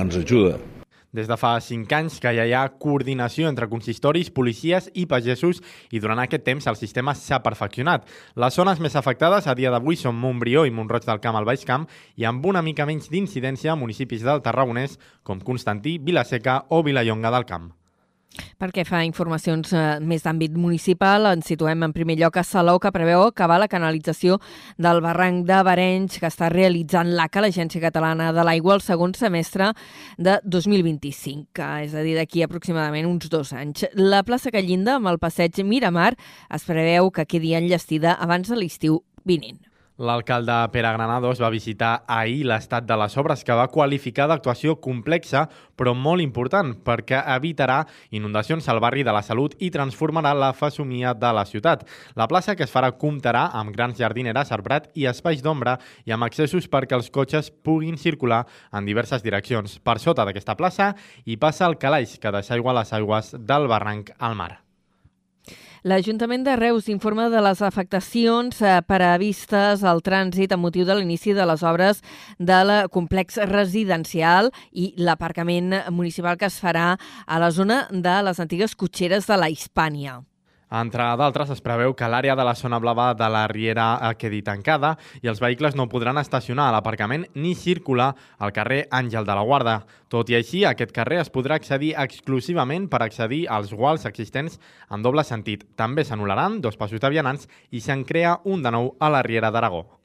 ens 0.00 0.16
ajuda. 0.16 0.69
Des 1.12 1.26
de 1.26 1.34
fa 1.34 1.56
5 1.58 1.90
anys 1.96 2.20
que 2.22 2.30
ja 2.36 2.44
hi 2.46 2.52
ha 2.54 2.68
coordinació 2.78 3.48
entre 3.50 3.66
consistoris, 3.72 4.30
policies 4.30 4.86
i 4.94 5.08
pagesos 5.10 5.58
i 5.90 5.98
durant 5.98 6.22
aquest 6.22 6.44
temps 6.46 6.68
el 6.70 6.78
sistema 6.78 7.16
s'ha 7.18 7.40
perfeccionat. 7.42 8.06
Les 8.38 8.54
zones 8.54 8.78
més 8.78 8.94
afectades 8.94 9.50
a 9.50 9.56
dia 9.58 9.74
d'avui 9.74 9.98
són 9.98 10.20
Montbrió 10.22 10.62
i 10.68 10.70
Montroig 10.70 11.08
del 11.08 11.22
Camp 11.24 11.40
al 11.40 11.48
Baix 11.50 11.66
Camp 11.66 11.88
i 12.14 12.28
amb 12.30 12.46
una 12.46 12.62
mica 12.62 12.86
menys 12.86 13.10
d'incidència 13.10 13.74
a 13.74 13.80
municipis 13.80 14.22
del 14.22 14.44
Tarragonès 14.46 15.00
com 15.26 15.42
Constantí, 15.42 15.98
Vilaseca 15.98 16.62
o 16.70 16.84
Vilallonga 16.86 17.34
del 17.34 17.50
Camp. 17.50 17.72
Perquè 18.60 18.84
fa 18.86 19.00
informacions 19.06 19.72
eh, 19.74 19.84
més 20.06 20.22
d'àmbit 20.22 20.54
municipal, 20.54 21.26
ens 21.32 21.48
situem 21.50 21.82
en 21.86 21.94
primer 21.94 22.16
lloc 22.20 22.38
a 22.38 22.44
Salou, 22.46 22.78
que 22.82 22.92
preveu 22.94 23.24
acabar 23.26 23.58
la 23.60 23.68
canalització 23.70 24.38
del 24.78 25.02
barranc 25.04 25.46
de 25.48 25.60
Barenys, 25.66 26.20
que 26.20 26.30
està 26.30 26.50
realitzant 26.52 27.10
l'ACA, 27.16 27.42
l'Agència 27.44 27.82
Catalana 27.82 28.30
de 28.36 28.44
l'Aigua, 28.46 28.76
el 28.78 28.84
segon 28.86 29.16
semestre 29.18 29.72
de 30.18 30.38
2025, 30.44 31.70
és 31.86 31.96
a 31.96 32.04
dir, 32.06 32.14
d'aquí 32.18 32.44
aproximadament 32.46 33.08
uns 33.10 33.30
dos 33.32 33.54
anys. 33.56 33.88
La 33.98 34.22
plaça 34.26 34.54
Callinda, 34.54 34.98
amb 35.00 35.10
el 35.10 35.18
passeig 35.22 35.62
Miramar, 35.66 36.12
es 36.54 36.68
preveu 36.68 37.10
que 37.10 37.26
quedi 37.26 37.56
enllestida 37.58 38.14
abans 38.20 38.48
de 38.50 38.60
l'estiu 38.62 39.02
vinent. 39.26 39.69
L'alcalde 40.00 40.54
Pere 40.72 40.88
Granados 40.94 41.42
va 41.44 41.50
visitar 41.52 42.04
ahir 42.08 42.46
l'estat 42.48 42.86
de 42.88 42.96
les 42.96 43.16
obres 43.20 43.42
que 43.44 43.52
va 43.52 43.66
qualificar 43.68 44.24
d'actuació 44.30 44.78
complexa 44.80 45.42
però 45.76 45.92
molt 45.92 46.24
important 46.24 46.70
perquè 46.86 47.18
evitarà 47.34 47.82
inundacions 48.16 48.64
al 48.72 48.80
barri 48.80 49.04
de 49.04 49.12
la 49.12 49.20
Salut 49.20 49.58
i 49.60 49.68
transformarà 49.74 50.32
la 50.32 50.54
fesomia 50.56 51.12
de 51.12 51.34
la 51.36 51.44
ciutat. 51.44 51.84
La 52.16 52.28
plaça 52.32 52.56
que 52.56 52.64
es 52.64 52.72
farà 52.72 52.94
comptarà 52.96 53.50
amb 53.60 53.76
grans 53.76 54.00
jardineres, 54.00 54.54
arbrat 54.56 54.88
i 54.96 55.04
espais 55.04 55.44
d'ombra 55.44 55.76
i 56.08 56.16
amb 56.16 56.24
accessos 56.24 56.70
perquè 56.72 56.96
els 56.96 57.12
cotxes 57.12 57.52
puguin 57.52 58.00
circular 58.00 58.46
en 58.72 58.88
diverses 58.88 59.20
direccions. 59.20 59.76
Per 59.84 59.98
sota 60.00 60.24
d'aquesta 60.24 60.56
plaça 60.56 60.94
hi 61.26 61.36
passa 61.36 61.68
el 61.68 61.76
calaix 61.76 62.16
que 62.16 62.32
desaigua 62.32 62.78
les 62.80 62.96
aigües 62.96 63.34
del 63.36 63.68
barranc 63.68 64.16
al 64.16 64.40
mar. 64.40 64.69
L'Ajuntament 65.82 66.42
de 66.44 66.56
Reus 66.60 66.90
informa 66.92 67.30
de 67.32 67.40
les 67.40 67.62
afectacions 67.64 68.58
eh, 68.60 68.74
previstes 68.84 69.80
al 69.80 70.02
trànsit 70.04 70.52
a 70.52 70.58
motiu 70.60 70.84
de 70.84 70.98
l'inici 70.98 71.32
de 71.32 71.46
les 71.48 71.64
obres 71.64 72.02
del 72.36 72.72
complex 72.92 73.40
residencial 73.48 74.52
i 74.72 74.92
l'aparcament 75.00 75.72
municipal 75.88 76.36
que 76.36 76.50
es 76.52 76.60
farà 76.60 76.98
a 77.24 77.40
la 77.40 77.48
zona 77.50 77.86
de 77.90 78.18
les 78.28 78.44
antigues 78.44 78.76
cotxeres 78.76 79.24
de 79.24 79.40
la 79.40 79.48
Hispània. 79.48 80.20
Entre 80.70 81.02
d'altres, 81.18 81.50
es 81.50 81.62
preveu 81.64 81.96
que 81.98 82.06
l'àrea 82.06 82.36
de 82.38 82.44
la 82.46 82.54
zona 82.54 82.78
blava 82.78 83.08
de 83.18 83.26
la 83.26 83.42
Riera 83.50 84.14
quedi 84.14 84.38
tancada 84.46 84.92
i 85.18 85.26
els 85.26 85.42
vehicles 85.42 85.74
no 85.74 85.88
podran 85.90 86.20
estacionar 86.22 86.68
a 86.70 86.76
l'aparcament 86.76 87.26
ni 87.34 87.56
circular 87.58 88.12
al 88.38 88.54
carrer 88.54 88.84
Àngel 88.90 89.26
de 89.26 89.34
la 89.34 89.42
Guarda. 89.42 89.76
Tot 90.08 90.30
i 90.30 90.38
així, 90.38 90.64
aquest 90.64 90.94
carrer 90.94 91.20
es 91.24 91.30
podrà 91.34 91.58
accedir 91.58 91.96
exclusivament 91.98 92.86
per 92.88 93.02
accedir 93.02 93.48
als 93.50 93.74
guals 93.74 94.06
existents 94.06 94.60
en 94.90 95.02
doble 95.02 95.26
sentit. 95.26 95.66
També 95.74 96.06
s'anul·laran 96.06 96.60
dos 96.62 96.78
passos 96.78 97.02
de 97.02 97.10
vianants 97.10 97.50
i 97.70 97.82
se'n 97.82 98.06
crea 98.06 98.38
un 98.44 98.62
de 98.62 98.70
nou 98.70 98.94
a 99.00 99.10
la 99.10 99.26
Riera 99.26 99.50
d'Aragó. 99.50 99.99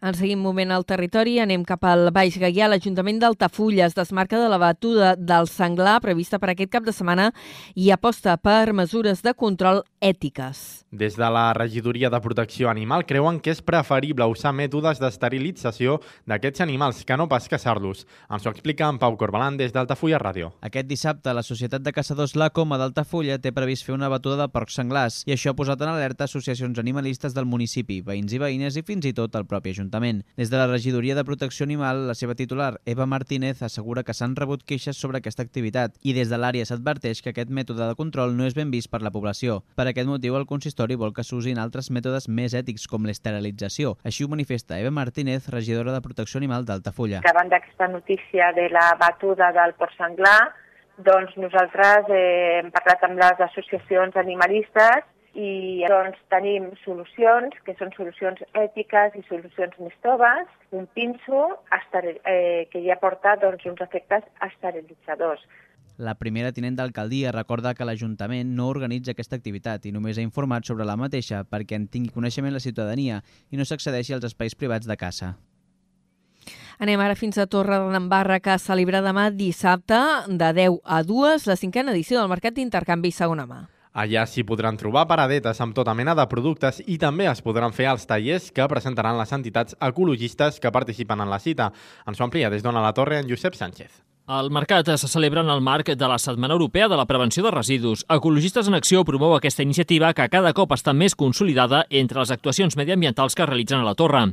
En 0.00 0.14
seguim 0.14 0.38
moment 0.38 0.70
al 0.70 0.84
territori, 0.86 1.38
anem 1.42 1.64
cap 1.66 1.82
al 1.88 2.12
Baix 2.14 2.36
Gaià. 2.38 2.68
L'Ajuntament 2.70 3.18
d'Altafulla 3.18 3.88
es 3.88 3.96
desmarca 3.96 4.38
de 4.38 4.48
la 4.50 4.58
batuda 4.62 5.14
del 5.18 5.48
senglar 5.50 5.98
prevista 6.04 6.38
per 6.38 6.52
aquest 6.52 6.70
cap 6.70 6.86
de 6.86 6.94
setmana 6.94 7.32
i 7.74 7.90
aposta 7.90 8.36
per 8.38 8.72
mesures 8.72 9.24
de 9.26 9.34
control 9.34 9.82
ètiques. 10.00 10.84
Des 10.90 11.18
de 11.18 11.28
la 11.34 11.52
Regidoria 11.52 12.08
de 12.10 12.20
Protecció 12.22 12.70
Animal 12.70 13.04
creuen 13.06 13.40
que 13.42 13.50
és 13.52 13.62
preferible 13.62 14.28
usar 14.30 14.54
mètodes 14.54 15.02
d'esterilització 15.02 15.98
d'aquests 16.30 16.62
animals 16.64 17.02
que 17.04 17.18
no 17.18 17.28
pas 17.28 17.48
caçar-los. 17.50 18.06
Ens 18.30 18.46
ho 18.46 18.54
explica 18.54 18.88
en 18.88 19.00
Pau 19.02 19.18
Corbalan 19.18 19.58
des 19.58 19.74
d'Altafulla 19.74 20.22
Ràdio. 20.22 20.52
Aquest 20.62 20.86
dissabte, 20.86 21.34
la 21.34 21.42
Societat 21.42 21.82
de 21.82 21.92
Caçadors 21.92 22.36
La 22.36 22.50
Coma 22.50 22.78
d'Altafulla 22.78 23.40
té 23.42 23.52
previst 23.52 23.84
fer 23.84 23.96
una 23.98 24.08
batuda 24.08 24.44
de 24.44 24.48
porcs 24.54 24.78
senglars 24.78 25.24
i 25.26 25.34
això 25.34 25.52
ha 25.52 25.58
posat 25.58 25.82
en 25.82 25.90
alerta 25.90 26.30
associacions 26.30 26.78
animalistes 26.78 27.34
del 27.34 27.50
municipi, 27.50 28.00
veïns 28.06 28.32
i 28.32 28.38
veïnes 28.38 28.78
i 28.78 28.86
fins 28.86 29.10
i 29.10 29.12
tot 29.12 29.34
el 29.34 29.46
propi 29.50 29.67
Ajuntament. 29.72 30.22
Des 30.36 30.50
de 30.50 30.58
la 30.60 30.66
Regidoria 30.66 31.14
de 31.14 31.24
Protecció 31.24 31.64
Animal, 31.64 32.06
la 32.08 32.14
seva 32.14 32.34
titular, 32.34 32.80
Eva 32.84 33.06
Martínez, 33.06 33.62
assegura 33.62 34.04
que 34.04 34.14
s'han 34.14 34.36
rebut 34.36 34.64
queixes 34.64 35.00
sobre 35.00 35.18
aquesta 35.18 35.42
activitat 35.42 35.96
i 36.02 36.14
des 36.16 36.30
de 36.30 36.38
l'àrea 36.38 36.66
s'adverteix 36.68 37.22
que 37.22 37.32
aquest 37.34 37.50
mètode 37.50 37.84
de 37.86 37.98
control 37.98 38.36
no 38.36 38.46
és 38.46 38.56
ben 38.56 38.70
vist 38.70 38.90
per 38.92 39.02
la 39.02 39.12
població. 39.14 39.62
Per 39.76 39.88
aquest 39.88 40.08
motiu, 40.08 40.36
el 40.38 40.46
consistori 40.46 40.96
vol 40.96 41.12
que 41.16 41.26
s'usin 41.26 41.58
altres 41.58 41.90
mètodes 41.90 42.28
més 42.28 42.54
ètics, 42.54 42.86
com 42.88 43.04
l'esterilització. 43.08 43.96
Així 44.04 44.24
ho 44.24 44.32
manifesta 44.32 44.78
Eva 44.78 44.94
Martínez, 44.94 45.48
regidora 45.52 45.92
de 45.92 46.04
Protecció 46.04 46.38
Animal 46.38 46.64
d'Altafulla. 46.64 47.22
Davant 47.26 47.52
d'aquesta 47.52 47.88
notícia 47.92 48.52
de 48.56 48.68
la 48.72 48.88
batuda 49.00 49.52
del 49.56 49.74
port 49.78 49.94
senglar, 49.98 50.40
doncs 50.98 51.36
nosaltres 51.38 52.10
eh, 52.10 52.58
hem 52.58 52.72
parlat 52.74 53.04
amb 53.06 53.20
les 53.20 53.46
associacions 53.46 54.16
animalistes 54.18 55.06
i 55.38 55.84
doncs 55.86 56.18
tenim 56.32 56.72
solucions, 56.82 57.54
que 57.66 57.76
són 57.78 57.92
solucions 57.94 58.40
ètiques 58.58 59.14
i 59.14 59.22
solucions 59.28 59.76
més 59.78 59.94
toves, 60.02 60.50
un 60.74 60.88
pinso 60.98 61.44
eh, 61.70 62.66
que 62.72 62.82
ja 62.82 62.98
porta 62.98 63.36
doncs, 63.38 63.64
uns 63.70 63.82
efectes 63.84 64.26
esterilitzadors. 64.48 65.44
La 65.98 66.14
primera 66.14 66.52
tinent 66.54 66.76
d'alcaldia 66.78 67.32
recorda 67.34 67.74
que 67.74 67.86
l'Ajuntament 67.86 68.50
no 68.54 68.68
organitza 68.70 69.14
aquesta 69.14 69.38
activitat 69.38 69.86
i 69.86 69.94
només 69.94 70.18
ha 70.18 70.26
informat 70.26 70.66
sobre 70.66 70.86
la 70.86 70.98
mateixa 70.98 71.42
perquè 71.42 71.78
en 71.78 71.88
tingui 71.90 72.14
coneixement 72.14 72.54
la 72.54 72.62
ciutadania 72.62 73.22
i 73.50 73.58
no 73.58 73.66
s'accedeixi 73.66 74.14
als 74.14 74.28
espais 74.30 74.58
privats 74.58 74.86
de 74.90 74.98
caça. 74.98 75.32
Anem 76.78 77.00
ara 77.02 77.18
fins 77.18 77.38
a 77.38 77.48
Torre 77.50 77.78
de 77.78 77.90
Nambarra, 77.94 78.38
que 78.38 78.54
celebra 78.62 79.02
demà 79.02 79.30
dissabte 79.34 79.98
de 80.28 80.52
10 80.62 80.78
a 80.84 81.02
2 81.02 81.50
la 81.50 81.58
cinquena 81.58 81.90
edició 81.94 82.20
del 82.20 82.30
Mercat 82.30 82.54
d'Intercanvi 82.54 83.10
Segona 83.10 83.46
Mà. 83.46 83.66
Allà 83.92 84.26
s'hi 84.26 84.44
podran 84.44 84.76
trobar 84.76 85.06
paradetes 85.08 85.60
amb 85.60 85.74
tota 85.76 85.94
mena 85.94 86.14
de 86.14 86.26
productes 86.28 86.82
i 86.86 86.98
també 86.98 87.28
es 87.30 87.42
podran 87.42 87.72
fer 87.72 87.88
els 87.92 88.06
tallers 88.06 88.50
que 88.52 88.68
presentaran 88.68 89.18
les 89.18 89.32
entitats 89.32 89.78
ecologistes 89.80 90.60
que 90.60 90.72
participen 90.72 91.20
en 91.20 91.30
la 91.30 91.38
cita. 91.38 91.72
Ens 92.06 92.20
ho 92.20 92.28
amplia 92.28 92.50
des 92.50 92.62
d'Ona 92.62 92.84
la 92.84 92.92
Torre 92.92 93.18
en 93.22 93.28
Josep 93.28 93.54
Sánchez. 93.54 94.07
El 94.28 94.50
mercat 94.52 94.90
se 95.00 95.08
celebra 95.08 95.40
en 95.40 95.48
el 95.48 95.62
marc 95.64 95.88
de 95.96 96.08
la 96.08 96.18
Setmana 96.18 96.52
Europea 96.52 96.86
de 96.86 96.96
la 96.98 97.06
Prevenció 97.06 97.42
de 97.42 97.50
Residus. 97.50 98.04
Ecologistes 98.10 98.66
en 98.68 98.74
Acció 98.76 99.00
promou 99.00 99.32
aquesta 99.32 99.62
iniciativa 99.64 100.10
que 100.12 100.26
cada 100.28 100.50
cop 100.52 100.74
està 100.76 100.92
més 100.92 101.14
consolidada 101.16 101.86
entre 101.88 102.20
les 102.20 102.32
actuacions 102.34 102.76
mediambientals 102.76 103.32
que 103.32 103.46
realitzen 103.48 103.80
a 103.80 103.86
la 103.86 103.94
torre. 103.96 104.26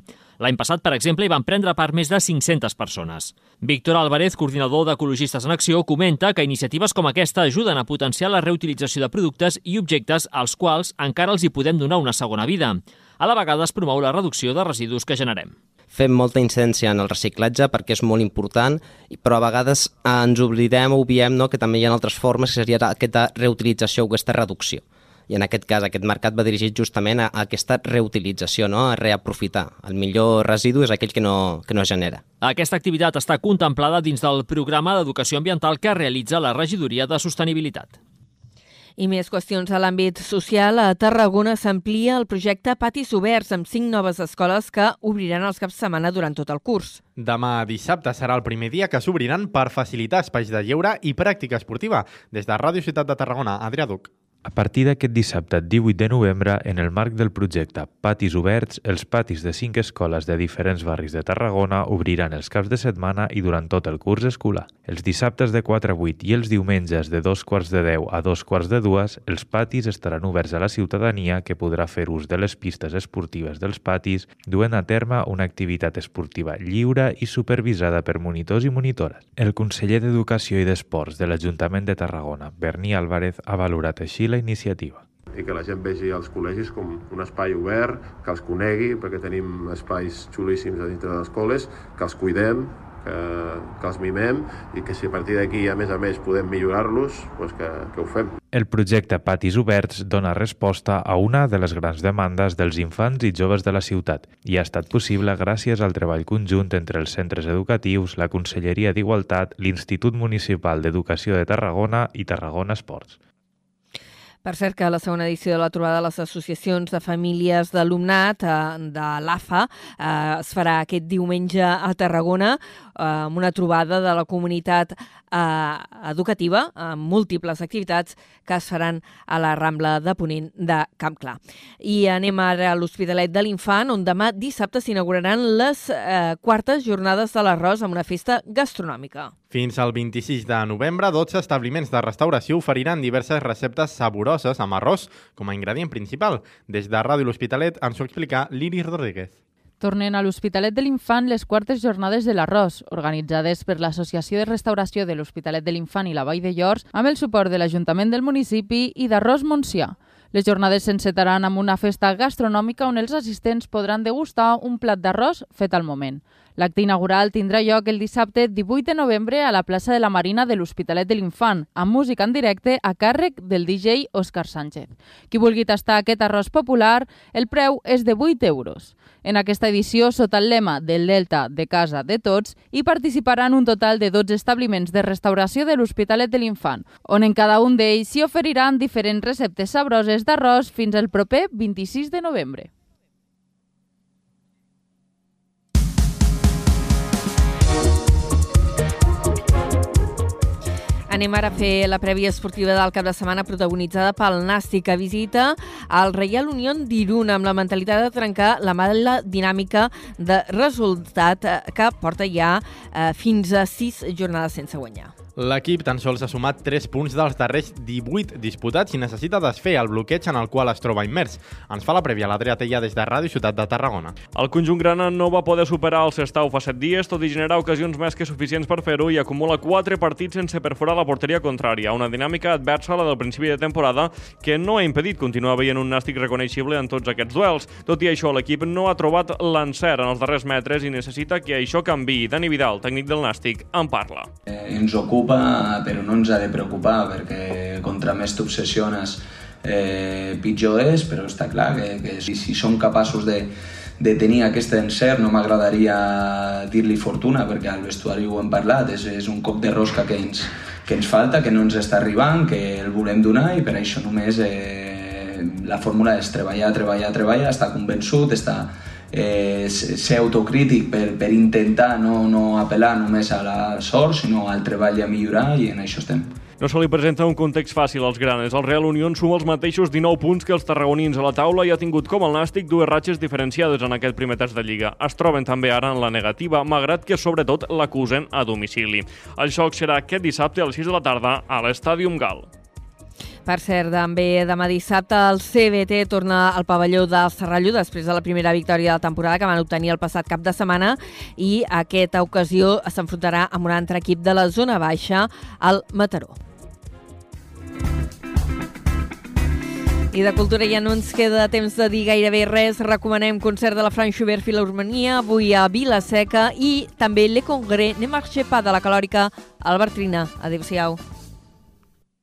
L'any 0.43 0.57
passat, 0.59 0.81
per 0.83 0.91
exemple, 0.97 1.23
hi 1.23 1.31
van 1.31 1.45
prendre 1.47 1.71
part 1.79 1.95
més 1.95 2.11
de 2.11 2.19
500 2.19 2.75
persones. 2.75 3.29
Víctor 3.61 3.95
Álvarez, 3.95 4.35
coordinador 4.35 4.83
d'Ecologistes 4.89 5.47
en 5.47 5.55
Acció, 5.55 5.85
comenta 5.87 6.33
que 6.33 6.43
iniciatives 6.43 6.91
com 6.91 7.07
aquesta 7.07 7.45
ajuden 7.47 7.79
a 7.79 7.85
potenciar 7.87 8.33
la 8.33 8.41
reutilització 8.43 9.05
de 9.05 9.09
productes 9.13 9.61
i 9.63 9.77
objectes 9.79 10.27
als 10.33 10.57
quals 10.59 10.91
encara 10.99 11.31
els 11.31 11.47
hi 11.47 11.53
podem 11.55 11.79
donar 11.79 12.01
una 12.03 12.11
segona 12.11 12.43
vida. 12.45 12.73
A 13.15 13.31
la 13.31 13.39
vegada 13.39 13.63
es 13.63 13.71
promou 13.71 14.03
la 14.03 14.11
reducció 14.11 14.51
de 14.53 14.67
residus 14.67 15.07
que 15.07 15.15
generem 15.15 15.55
fem 15.87 16.11
molta 16.11 16.41
incidència 16.43 16.91
en 16.91 17.03
el 17.03 17.09
reciclatge 17.11 17.69
perquè 17.71 17.95
és 17.95 18.03
molt 18.03 18.23
important, 18.23 18.79
però 19.23 19.39
a 19.39 19.45
vegades 19.47 19.87
ens 20.05 20.41
oblidem 20.43 20.93
o 20.93 21.01
obviem 21.03 21.37
no, 21.37 21.49
que 21.49 21.61
també 21.61 21.79
hi 21.79 21.85
ha 21.85 21.93
altres 21.93 22.17
formes 22.19 22.51
que 22.51 22.63
seria 22.63 22.81
aquesta 22.89 23.29
reutilització 23.35 24.05
o 24.05 24.11
aquesta 24.11 24.35
reducció. 24.35 24.83
I 25.27 25.39
en 25.39 25.41
aquest 25.41 25.65
cas 25.65 25.83
aquest 25.85 26.05
mercat 26.05 26.35
va 26.37 26.45
dirigit 26.45 26.75
justament 26.77 27.23
a, 27.23 27.31
aquesta 27.45 27.79
reutilització, 27.83 28.67
no? 28.69 28.91
a 28.91 28.97
reaprofitar. 28.99 29.67
El 29.89 29.97
millor 29.97 30.45
residu 30.45 30.85
és 30.85 30.93
aquell 30.93 31.13
que 31.15 31.23
no, 31.23 31.63
que 31.65 31.73
no 31.73 31.81
es 31.81 31.89
genera. 31.89 32.21
Aquesta 32.45 32.77
activitat 32.77 33.17
està 33.17 33.39
contemplada 33.41 34.03
dins 34.05 34.21
del 34.21 34.45
programa 34.45 34.99
d'educació 34.99 35.41
ambiental 35.41 35.79
que 35.81 35.97
realitza 35.97 36.43
la 36.43 36.53
Regidoria 36.53 37.09
de 37.09 37.19
Sostenibilitat. 37.19 37.97
I 38.95 39.09
més 39.11 39.27
qüestions 39.27 39.71
a 39.75 39.79
l'àmbit 39.81 40.21
social. 40.23 40.79
A 40.79 40.95
Tarragona 40.95 41.57
s'amplia 41.59 42.15
el 42.15 42.27
projecte 42.31 42.77
Patis 42.79 43.11
Oberts 43.17 43.51
amb 43.51 43.67
cinc 43.67 43.91
noves 43.91 44.21
escoles 44.23 44.71
que 44.71 44.87
obriran 45.03 45.43
els 45.43 45.59
caps 45.59 45.75
de 45.75 45.83
setmana 45.83 46.13
durant 46.15 46.37
tot 46.37 46.53
el 46.55 46.63
curs. 46.63 47.01
Demà 47.15 47.57
dissabte 47.67 48.15
serà 48.15 48.39
el 48.39 48.45
primer 48.47 48.71
dia 48.71 48.87
que 48.87 49.01
s'obriran 49.03 49.49
per 49.51 49.67
facilitar 49.69 50.23
espais 50.23 50.51
de 50.51 50.63
lleure 50.63 50.95
i 51.03 51.11
pràctica 51.13 51.59
esportiva. 51.59 52.05
Des 52.31 52.47
de 52.47 52.55
Ràdio 52.55 52.87
Ciutat 52.87 53.11
de 53.11 53.19
Tarragona, 53.19 53.59
Adrià 53.67 53.83
Duc. 53.89 54.07
A 54.45 54.51
partir 54.53 54.83
d'aquest 54.85 55.09
dissabte 55.09 55.57
18 55.57 55.97
de 55.97 56.07
novembre, 56.07 56.59
en 56.69 56.77
el 56.77 56.91
marc 56.93 57.15
del 57.17 57.31
projecte 57.33 57.87
Patis 58.05 58.35
Oberts, 58.37 58.77
els 58.85 59.01
patis 59.09 59.41
de 59.41 59.55
cinc 59.57 59.79
escoles 59.81 60.27
de 60.29 60.35
diferents 60.37 60.83
barris 60.85 61.15
de 61.17 61.23
Tarragona 61.25 61.79
obriran 61.89 62.35
els 62.37 62.51
caps 62.53 62.69
de 62.69 62.77
setmana 62.77 63.25
i 63.33 63.41
durant 63.41 63.65
tot 63.73 63.89
el 63.89 63.97
curs 63.97 64.27
escolar. 64.29 64.67
Els 64.85 65.01
dissabtes 65.01 65.49
de 65.49 65.63
4 65.65 65.95
a 65.95 65.97
8 65.97 66.27
i 66.29 66.35
els 66.37 66.51
diumenges 66.51 67.09
de 67.09 67.23
dos 67.25 67.41
quarts 67.41 67.71
de 67.73 67.81
10 67.81 68.05
a 68.13 68.19
dos 68.21 68.43
quarts 68.45 68.69
de 68.69 68.83
dues, 68.85 69.15
els 69.25 69.47
patis 69.49 69.87
estaran 69.89 70.29
oberts 70.29 70.53
a 70.53 70.61
la 70.61 70.69
ciutadania 70.69 71.39
que 71.41 71.57
podrà 71.57 71.89
fer 71.89 72.05
ús 72.13 72.29
de 72.29 72.37
les 72.37 72.53
pistes 72.53 72.93
esportives 72.93 73.57
dels 73.57 73.81
patis, 73.81 74.27
duent 74.45 74.77
a 74.77 74.83
terme 74.85 75.23
una 75.25 75.49
activitat 75.49 75.97
esportiva 75.97 76.59
lliure 76.61 77.15
i 77.17 77.25
supervisada 77.25 78.03
per 78.05 78.19
monitors 78.21 78.69
i 78.69 78.69
monitores. 78.69 79.25
El 79.35 79.55
conseller 79.57 80.03
d'Educació 80.05 80.61
i 80.61 80.69
d'Esports 80.69 81.17
de 81.17 81.33
l'Ajuntament 81.33 81.89
de 81.89 81.97
Tarragona, 81.97 82.53
Berni 82.53 82.93
Álvarez, 82.93 83.41
ha 83.41 83.57
valorat 83.57 84.05
així 84.05 84.29
iniciativa 84.41 85.05
i 85.35 85.43
que 85.43 85.51
la 85.51 85.65
gent 85.67 85.81
vegi 85.83 86.13
els 86.15 86.29
col·legis 86.31 86.69
com 86.71 86.93
un 87.11 87.21
espai 87.23 87.51
obert, 87.57 87.99
que 88.23 88.31
els 88.31 88.39
conegui, 88.45 88.93
perquè 88.95 89.19
tenim 89.19 89.67
espais 89.73 90.29
xulíssims 90.31 90.79
a 90.79 90.87
dintre 90.87 91.09
de 91.09 91.17
les 91.17 91.27
escoles, 91.27 91.67
que 91.97 92.05
els 92.07 92.15
cuidem, 92.15 92.63
que, 93.05 93.15
que 93.81 93.87
els 93.91 93.99
mimem 94.01 94.41
i 94.75 94.83
que 94.85 94.95
si 94.97 95.07
a 95.07 95.11
partir 95.13 95.37
d'aquí, 95.37 95.67
a 95.69 95.75
més 95.77 95.91
a 95.93 95.99
més, 96.01 96.17
podem 96.25 96.49
millorar-los, 96.49 97.19
doncs 97.39 97.53
que, 97.59 97.69
que 97.93 98.01
ho 98.01 98.07
fem. 98.09 98.31
El 98.55 98.67
projecte 98.71 99.19
Patis 99.19 99.57
Oberts 99.59 100.05
dona 100.09 100.33
resposta 100.37 101.01
a 101.03 101.17
una 101.19 101.45
de 101.51 101.59
les 101.59 101.75
grans 101.77 102.01
demandes 102.05 102.55
dels 102.57 102.79
infants 102.81 103.27
i 103.27 103.33
joves 103.35 103.65
de 103.67 103.75
la 103.75 103.83
ciutat 103.83 104.29
i 104.47 104.57
ha 104.57 104.65
estat 104.65 104.89
possible 104.91 105.35
gràcies 105.37 105.83
al 105.83 105.93
treball 105.97 106.25
conjunt 106.25 106.71
entre 106.79 107.03
els 107.03 107.13
centres 107.19 107.45
educatius, 107.51 108.17
la 108.17 108.31
Conselleria 108.31 108.95
d'Igualtat, 108.95 109.59
l'Institut 109.59 110.15
Municipal 110.15 110.81
d'Educació 110.81 111.35
de 111.35 111.45
Tarragona 111.45 112.07
i 112.13 112.25
Tarragona 112.25 112.79
Esports. 112.79 113.19
Per 114.45 114.53
cert, 114.53 114.75
que 114.77 114.85
la 114.93 114.99
segona 115.01 115.25
edició 115.25 115.55
de 115.55 115.57
la 115.57 115.71
trobada 115.73 115.97
de 115.97 116.03
les 116.05 116.19
associacions 116.21 116.91
de 116.93 116.99
famílies 117.01 117.71
d'alumnat 117.73 118.43
eh, 118.45 118.57
de 118.93 119.05
l'AFA 119.25 119.63
eh, 119.65 120.09
es 120.35 120.51
farà 120.53 120.75
aquest 120.83 121.07
diumenge 121.09 121.65
a 121.65 121.89
Tarragona 121.97 122.51
amb 122.95 123.37
una 123.37 123.51
trobada 123.51 124.01
de 124.01 124.13
la 124.15 124.25
comunitat 124.25 124.93
eh, 124.95 125.75
educativa 126.09 126.65
amb 126.75 127.05
múltiples 127.11 127.61
activitats 127.61 128.15
que 128.45 128.57
es 128.57 128.69
faran 128.69 129.01
a 129.25 129.39
la 129.39 129.55
Rambla 129.55 129.99
de 129.99 130.15
Ponent 130.15 130.51
de 130.55 130.81
Camp 130.97 131.17
Clar. 131.19 131.37
I 131.79 132.07
anem 132.11 132.39
ara 132.39 132.71
a 132.71 132.75
l'Hospitalet 132.77 133.31
de 133.33 133.43
l'Infant, 133.45 133.91
on 133.93 134.05
demà 134.05 134.31
dissabte 134.31 134.81
s'inauguraran 134.81 135.43
les 135.59 135.87
eh, 135.89 136.35
quartes 136.41 136.85
jornades 136.85 137.33
de 137.33 137.45
l'arròs 137.45 137.83
amb 137.83 137.97
una 137.97 138.05
festa 138.07 138.41
gastronòmica. 138.45 139.31
Fins 139.55 139.79
al 139.79 139.93
26 139.95 140.43
de 140.49 140.57
novembre, 140.67 141.11
12 141.15 141.39
establiments 141.39 141.91
de 141.93 142.01
restauració 142.03 142.57
oferiran 142.59 143.03
diverses 143.03 143.41
receptes 143.43 143.95
saboroses 143.95 144.59
amb 144.59 144.75
arròs 144.75 145.07
com 145.35 145.49
a 145.49 145.55
ingredient 145.55 145.91
principal. 145.93 146.41
Des 146.67 146.91
de 146.91 147.03
Ràdio 147.07 147.29
L'Hospitalet 147.29 147.79
ens 147.81 148.01
ho 148.01 148.07
explica 148.09 148.47
Liri 148.51 148.83
Rodríguez. 148.83 149.44
Tornen 149.85 150.15
a 150.17 150.23
l'Hospitalet 150.25 150.73
de 150.73 150.81
l'Infant 150.81 151.27
les 151.29 151.43
quartes 151.45 151.77
jornades 151.77 152.25
de 152.25 152.33
l'arròs, 152.33 152.79
organitzades 152.89 153.59
per 153.69 153.75
l'Associació 153.77 154.39
de 154.39 154.47
Restauració 154.49 155.03
de 155.05 155.13
l'Hospitalet 155.13 155.61
de 155.61 155.75
l'Infant 155.75 156.09
i 156.09 156.15
la 156.17 156.23
Vall 156.25 156.41
de 156.41 156.55
Llors, 156.57 156.87
amb 156.89 157.11
el 157.11 157.19
suport 157.19 157.53
de 157.53 157.59
l'Ajuntament 157.61 158.09
del 158.09 158.25
municipi 158.25 158.87
i 158.95 159.05
d'Arròs 159.11 159.45
Montsià. 159.45 159.91
Les 160.33 160.47
jornades 160.47 160.87
s'encetaran 160.89 161.45
amb 161.45 161.61
una 161.61 161.77
festa 161.77 162.15
gastronòmica 162.17 162.87
on 162.89 162.97
els 162.97 163.13
assistents 163.13 163.69
podran 163.69 164.01
degustar 164.01 164.55
un 164.65 164.79
plat 164.81 165.03
d'arròs 165.05 165.43
fet 165.53 165.77
al 165.77 165.85
moment. 165.85 166.17
L'acte 166.55 166.79
inaugural 166.85 167.33
tindrà 167.35 167.59
lloc 167.59 167.89
el 167.91 167.97
dissabte 167.99 168.47
18 168.47 168.85
de 168.87 168.93
novembre 168.95 169.41
a 169.43 169.51
la 169.51 169.63
plaça 169.63 169.91
de 169.91 169.99
la 169.99 170.09
Marina 170.09 170.45
de 170.45 170.55
l'Hospitalet 170.55 171.07
de 171.07 171.17
l'Infant, 171.19 171.65
amb 171.75 171.91
música 171.91 172.23
en 172.23 172.31
directe 172.31 172.77
a 172.81 172.93
càrrec 172.95 173.41
del 173.43 173.65
DJ 173.67 174.05
Òscar 174.13 174.45
Sánchez. 174.47 174.87
Qui 175.27 175.37
vulgui 175.37 175.65
tastar 175.67 175.97
aquest 175.99 176.23
arròs 176.23 176.47
popular, 176.49 177.09
el 177.33 177.49
preu 177.51 177.81
és 177.83 178.05
de 178.07 178.15
8 178.15 178.47
euros. 178.47 178.95
En 179.23 179.35
aquesta 179.35 179.67
edició, 179.67 180.13
sota 180.13 180.39
el 180.39 180.47
lema 180.49 180.79
del 180.79 181.07
Delta 181.07 181.49
de 181.49 181.67
casa 181.67 182.03
de 182.03 182.19
tots, 182.19 182.55
hi 182.71 182.83
participaran 182.83 183.53
un 183.53 183.65
total 183.65 183.99
de 183.99 184.11
12 184.11 184.39
establiments 184.39 184.93
de 184.95 185.03
restauració 185.03 185.65
de 185.65 185.75
l'Hospitalet 185.75 186.31
de 186.31 186.39
l'Infant, 186.39 186.87
on 187.03 187.27
en 187.27 187.33
cada 187.33 187.59
un 187.59 187.75
d'ells 187.75 188.07
s'hi 188.07 188.23
oferiran 188.23 188.79
diferents 188.79 189.25
receptes 189.25 189.75
sabroses 189.75 190.23
d'arròs 190.23 190.71
fins 190.71 190.95
al 190.95 191.09
proper 191.09 191.49
26 191.51 192.11
de 192.15 192.21
novembre. 192.21 192.71
Anem 201.15 201.31
ara 201.37 201.47
a 201.47 201.55
fer 201.55 201.85
la 201.87 201.95
prèvia 202.03 202.27
esportiva 202.27 202.73
del 202.75 202.91
cap 202.91 203.05
de 203.07 203.13
setmana 203.15 203.45
protagonitzada 203.47 204.11
pel 204.17 204.41
Nàstic 204.43 204.83
que 204.89 204.97
visita 204.99 205.45
el 206.01 206.11
Reial 206.11 206.51
Unión 206.51 206.83
d'Irun 206.89 207.31
amb 207.31 207.47
la 207.47 207.55
mentalitat 207.55 208.03
de 208.03 208.11
trencar 208.11 208.57
la 208.59 208.75
mala 208.75 209.21
dinàmica 209.23 209.87
de 210.19 210.43
resultat 210.51 211.47
eh, 211.47 211.59
que 211.71 211.93
porta 212.01 212.27
ja 212.27 212.57
eh, 212.59 213.13
fins 213.15 213.55
a 213.55 213.63
sis 213.63 214.03
jornades 214.11 214.59
sense 214.59 214.75
guanyar. 214.75 215.13
L'equip 215.35 215.81
tan 215.83 215.97
sols 215.99 216.21
ha 216.23 216.29
sumat 216.31 216.61
3 216.63 216.85
punts 216.87 217.11
dels 217.11 217.33
darrers 217.35 217.73
18 217.83 218.37
disputats 218.39 218.93
i 218.95 218.99
necessita 219.01 219.41
desfer 219.43 219.73
el 219.75 219.89
bloqueig 219.91 220.23
en 220.31 220.37
el 220.39 220.47
qual 220.47 220.69
es 220.71 220.79
troba 220.79 221.03
immers. 221.03 221.33
Ens 221.67 221.83
fa 221.83 221.91
la 221.91 222.01
prèvia 222.05 222.29
l'Adrià 222.31 222.53
Tella 222.55 222.79
des 222.79 222.95
de 222.95 223.03
Ràdio 223.03 223.27
Ciutat 223.33 223.57
de 223.57 223.65
Tarragona. 223.67 224.13
El 224.39 224.47
conjunt 224.49 224.79
grana 224.79 225.09
no 225.11 225.27
va 225.33 225.43
poder 225.43 225.65
superar 225.67 226.05
el 226.07 226.13
Sestau 226.15 226.47
fa 226.53 226.61
7 226.63 226.79
dies, 226.79 227.09
tot 227.11 227.23
i 227.27 227.31
generar 227.33 227.57
ocasions 227.59 227.99
més 227.99 228.15
que 228.15 228.23
suficients 228.23 228.67
per 228.67 228.79
fer-ho 228.85 229.09
i 229.11 229.19
acumula 229.19 229.57
4 229.59 229.97
partits 229.99 230.39
sense 230.39 230.61
perforar 230.63 230.95
la 230.95 231.03
porteria 231.03 231.41
contrària, 231.43 231.91
una 231.91 232.07
dinàmica 232.07 232.53
adversa 232.55 232.95
a 232.95 233.01
la 233.01 233.09
del 233.09 233.19
principi 233.19 233.51
de 233.51 233.59
temporada 233.59 234.07
que 234.41 234.55
no 234.57 234.77
ha 234.77 234.87
impedit 234.87 235.19
continuar 235.19 235.57
veient 235.59 235.83
un 235.83 235.91
nàstic 235.91 236.15
reconeixible 236.15 236.79
en 236.79 236.87
tots 236.87 237.11
aquests 237.11 237.35
duels. 237.35 237.67
Tot 237.83 238.07
i 238.07 238.13
això, 238.13 238.31
l'equip 238.31 238.63
no 238.63 238.87
ha 238.87 238.95
trobat 238.95 239.35
l'encert 239.43 239.99
en 239.99 240.15
els 240.15 240.23
darrers 240.23 240.47
metres 240.47 240.87
i 240.87 240.95
necessita 240.95 241.43
que 241.43 241.59
això 241.59 241.83
canvi. 241.83 242.29
Dani 242.31 242.47
Vidal, 242.47 242.79
tècnic 242.79 243.11
del 243.11 243.27
nàstic, 243.27 243.67
en 243.75 243.91
parla. 243.91 244.23
Eh, 244.47 244.77
ens 244.79 244.95
ocupa 244.95 245.24
preocupa, 245.25 245.83
però 245.83 246.03
no 246.03 246.13
ens 246.13 246.29
ha 246.29 246.39
de 246.39 246.49
preocupar, 246.49 247.09
perquè 247.09 247.81
contra 247.81 248.13
més 248.13 248.35
t'obsessiones 248.35 249.19
eh, 249.63 250.37
pitjor 250.41 250.81
és, 250.81 251.03
però 251.03 251.25
està 251.25 251.49
clar 251.49 251.75
que, 251.75 251.99
que 252.01 252.21
si, 252.21 252.35
si 252.35 252.53
som 252.53 252.77
capaços 252.77 253.25
de, 253.25 253.47
de 253.99 254.15
tenir 254.15 254.43
aquest 254.43 254.73
encert, 254.73 255.19
no 255.19 255.31
m'agradaria 255.31 256.67
dir-li 256.71 256.95
fortuna, 256.97 257.45
perquè 257.47 257.71
al 257.71 257.83
vestuari 257.83 258.25
ho 258.25 258.39
hem 258.39 258.49
parlat, 258.49 258.91
és, 258.93 259.05
és 259.07 259.27
un 259.27 259.41
cop 259.41 259.61
de 259.61 259.71
rosca 259.73 260.05
que 260.05 260.17
ens, 260.17 260.45
que 260.85 260.95
ens 260.95 261.07
falta, 261.07 261.41
que 261.41 261.51
no 261.51 261.63
ens 261.65 261.75
està 261.75 261.97
arribant, 261.97 262.45
que 262.47 262.79
el 262.79 262.91
volem 262.93 263.21
donar 263.21 263.55
i 263.57 263.63
per 263.65 263.77
això 263.79 264.03
només 264.03 264.39
eh, 264.39 265.41
la 265.65 265.79
fórmula 265.81 266.19
és 266.19 266.29
treballar, 266.31 266.73
treballar, 266.73 267.11
treballar, 267.13 267.49
estar 267.49 267.73
convençut, 267.73 268.33
estar 268.33 268.59
eh, 269.11 269.67
ser 269.69 270.21
autocrític 270.21 270.89
per, 270.91 271.05
per 271.19 271.31
intentar 271.33 271.95
no, 271.99 272.23
no 272.29 272.57
apel·lar 272.61 272.95
només 273.03 273.31
a 273.31 273.43
la 273.43 273.59
sort, 273.81 274.17
sinó 274.23 274.49
al 274.49 274.63
treball 274.63 275.01
a 275.03 275.11
millorar 275.11 275.53
i 275.59 275.71
en 275.73 275.83
això 275.83 276.03
estem. 276.03 276.25
No 276.55 276.69
se 276.71 276.79
li 276.79 276.87
presenta 276.87 277.25
un 277.27 277.33
context 277.35 277.75
fàcil 277.75 278.05
als 278.07 278.15
granes. 278.15 278.53
El 278.55 278.63
Real 278.63 278.85
Unión 278.87 279.17
suma 279.19 279.35
els 279.35 279.43
mateixos 279.43 279.91
19 279.91 280.21
punts 280.21 280.47
que 280.47 280.55
els 280.55 280.63
tarragonins 280.63 281.19
a 281.19 281.25
la 281.25 281.33
taula 281.35 281.65
i 281.67 281.73
ha 281.73 281.77
tingut 281.77 282.07
com 282.07 282.23
el 282.23 282.31
Nàstic 282.31 282.69
dues 282.71 282.87
ratxes 282.87 283.19
diferenciades 283.19 283.83
en 283.83 283.91
aquest 283.91 284.15
primer 284.15 284.39
test 284.39 284.55
de 284.55 284.63
Lliga. 284.63 284.93
Es 285.03 285.19
troben 285.19 285.43
també 285.43 285.73
ara 285.75 285.91
en 285.91 285.99
la 285.99 286.13
negativa, 286.15 286.63
malgrat 286.63 287.03
que 287.03 287.19
sobretot 287.19 287.67
l'acusen 287.67 288.29
a 288.31 288.45
domicili. 288.47 289.03
El 289.35 289.51
xoc 289.51 289.75
serà 289.75 289.99
aquest 289.99 290.23
dissabte 290.23 290.63
a 290.63 290.69
les 290.71 290.79
6 290.79 290.87
de 290.87 290.95
la 290.95 291.03
tarda 291.03 291.41
a 291.43 291.59
l'Estàdium 291.65 292.15
Gal. 292.15 292.45
Per 293.45 293.59
cert, 293.61 293.91
també 293.93 294.41
demà 294.49 294.65
dissabte 294.65 295.17
el 295.29 295.37
CBT 295.37 296.07
torna 296.09 296.47
al 296.57 296.65
pavelló 296.65 297.03
del 297.05 297.29
Serrallo 297.29 297.75
després 297.75 298.07
de 298.07 298.15
la 298.17 298.23
primera 298.25 298.53
victòria 298.57 298.89
de 298.89 298.97
la 298.97 299.03
temporada 299.03 299.37
que 299.37 299.45
van 299.45 299.61
obtenir 299.61 299.91
el 299.93 300.01
passat 300.01 300.25
cap 300.25 300.41
de 300.41 300.53
setmana 300.53 300.95
i 301.37 301.61
aquesta 301.69 302.23
ocasió 302.25 302.79
s'enfrontarà 302.89 303.45
amb 303.51 303.69
un 303.69 303.75
altre 303.75 304.01
equip 304.01 304.25
de 304.25 304.33
la 304.33 304.49
zona 304.49 304.79
baixa, 304.81 305.27
el 305.61 305.83
Mataró. 305.93 306.33
I 310.15 310.21
de 310.23 310.31
cultura 310.33 310.65
ja 310.65 310.79
no 310.79 310.93
ens 310.95 311.09
queda 311.13 311.49
temps 311.51 311.75
de 311.75 311.89
dir 311.91 312.05
gairebé 312.07 312.45
res. 312.47 312.79
Recomanem 312.79 313.41
concert 313.43 313.75
de 313.75 313.83
la 313.83 313.91
Frank 313.91 314.15
Schubert 314.15 314.45
Filharmonia 314.47 315.17
avui 315.19 315.51
a 315.53 315.67
Vila 315.67 315.99
Seca 315.99 316.47
i 316.55 316.87
també 316.97 317.27
Le 317.27 317.43
Congrès 317.43 317.99
Ne 317.99 318.07
Marche 318.07 318.47
Pas 318.47 318.63
de 318.63 318.71
la 318.71 318.81
Calòrica 318.81 319.27
Albertrina. 319.59 320.23
Adéu-siau. 320.39 320.95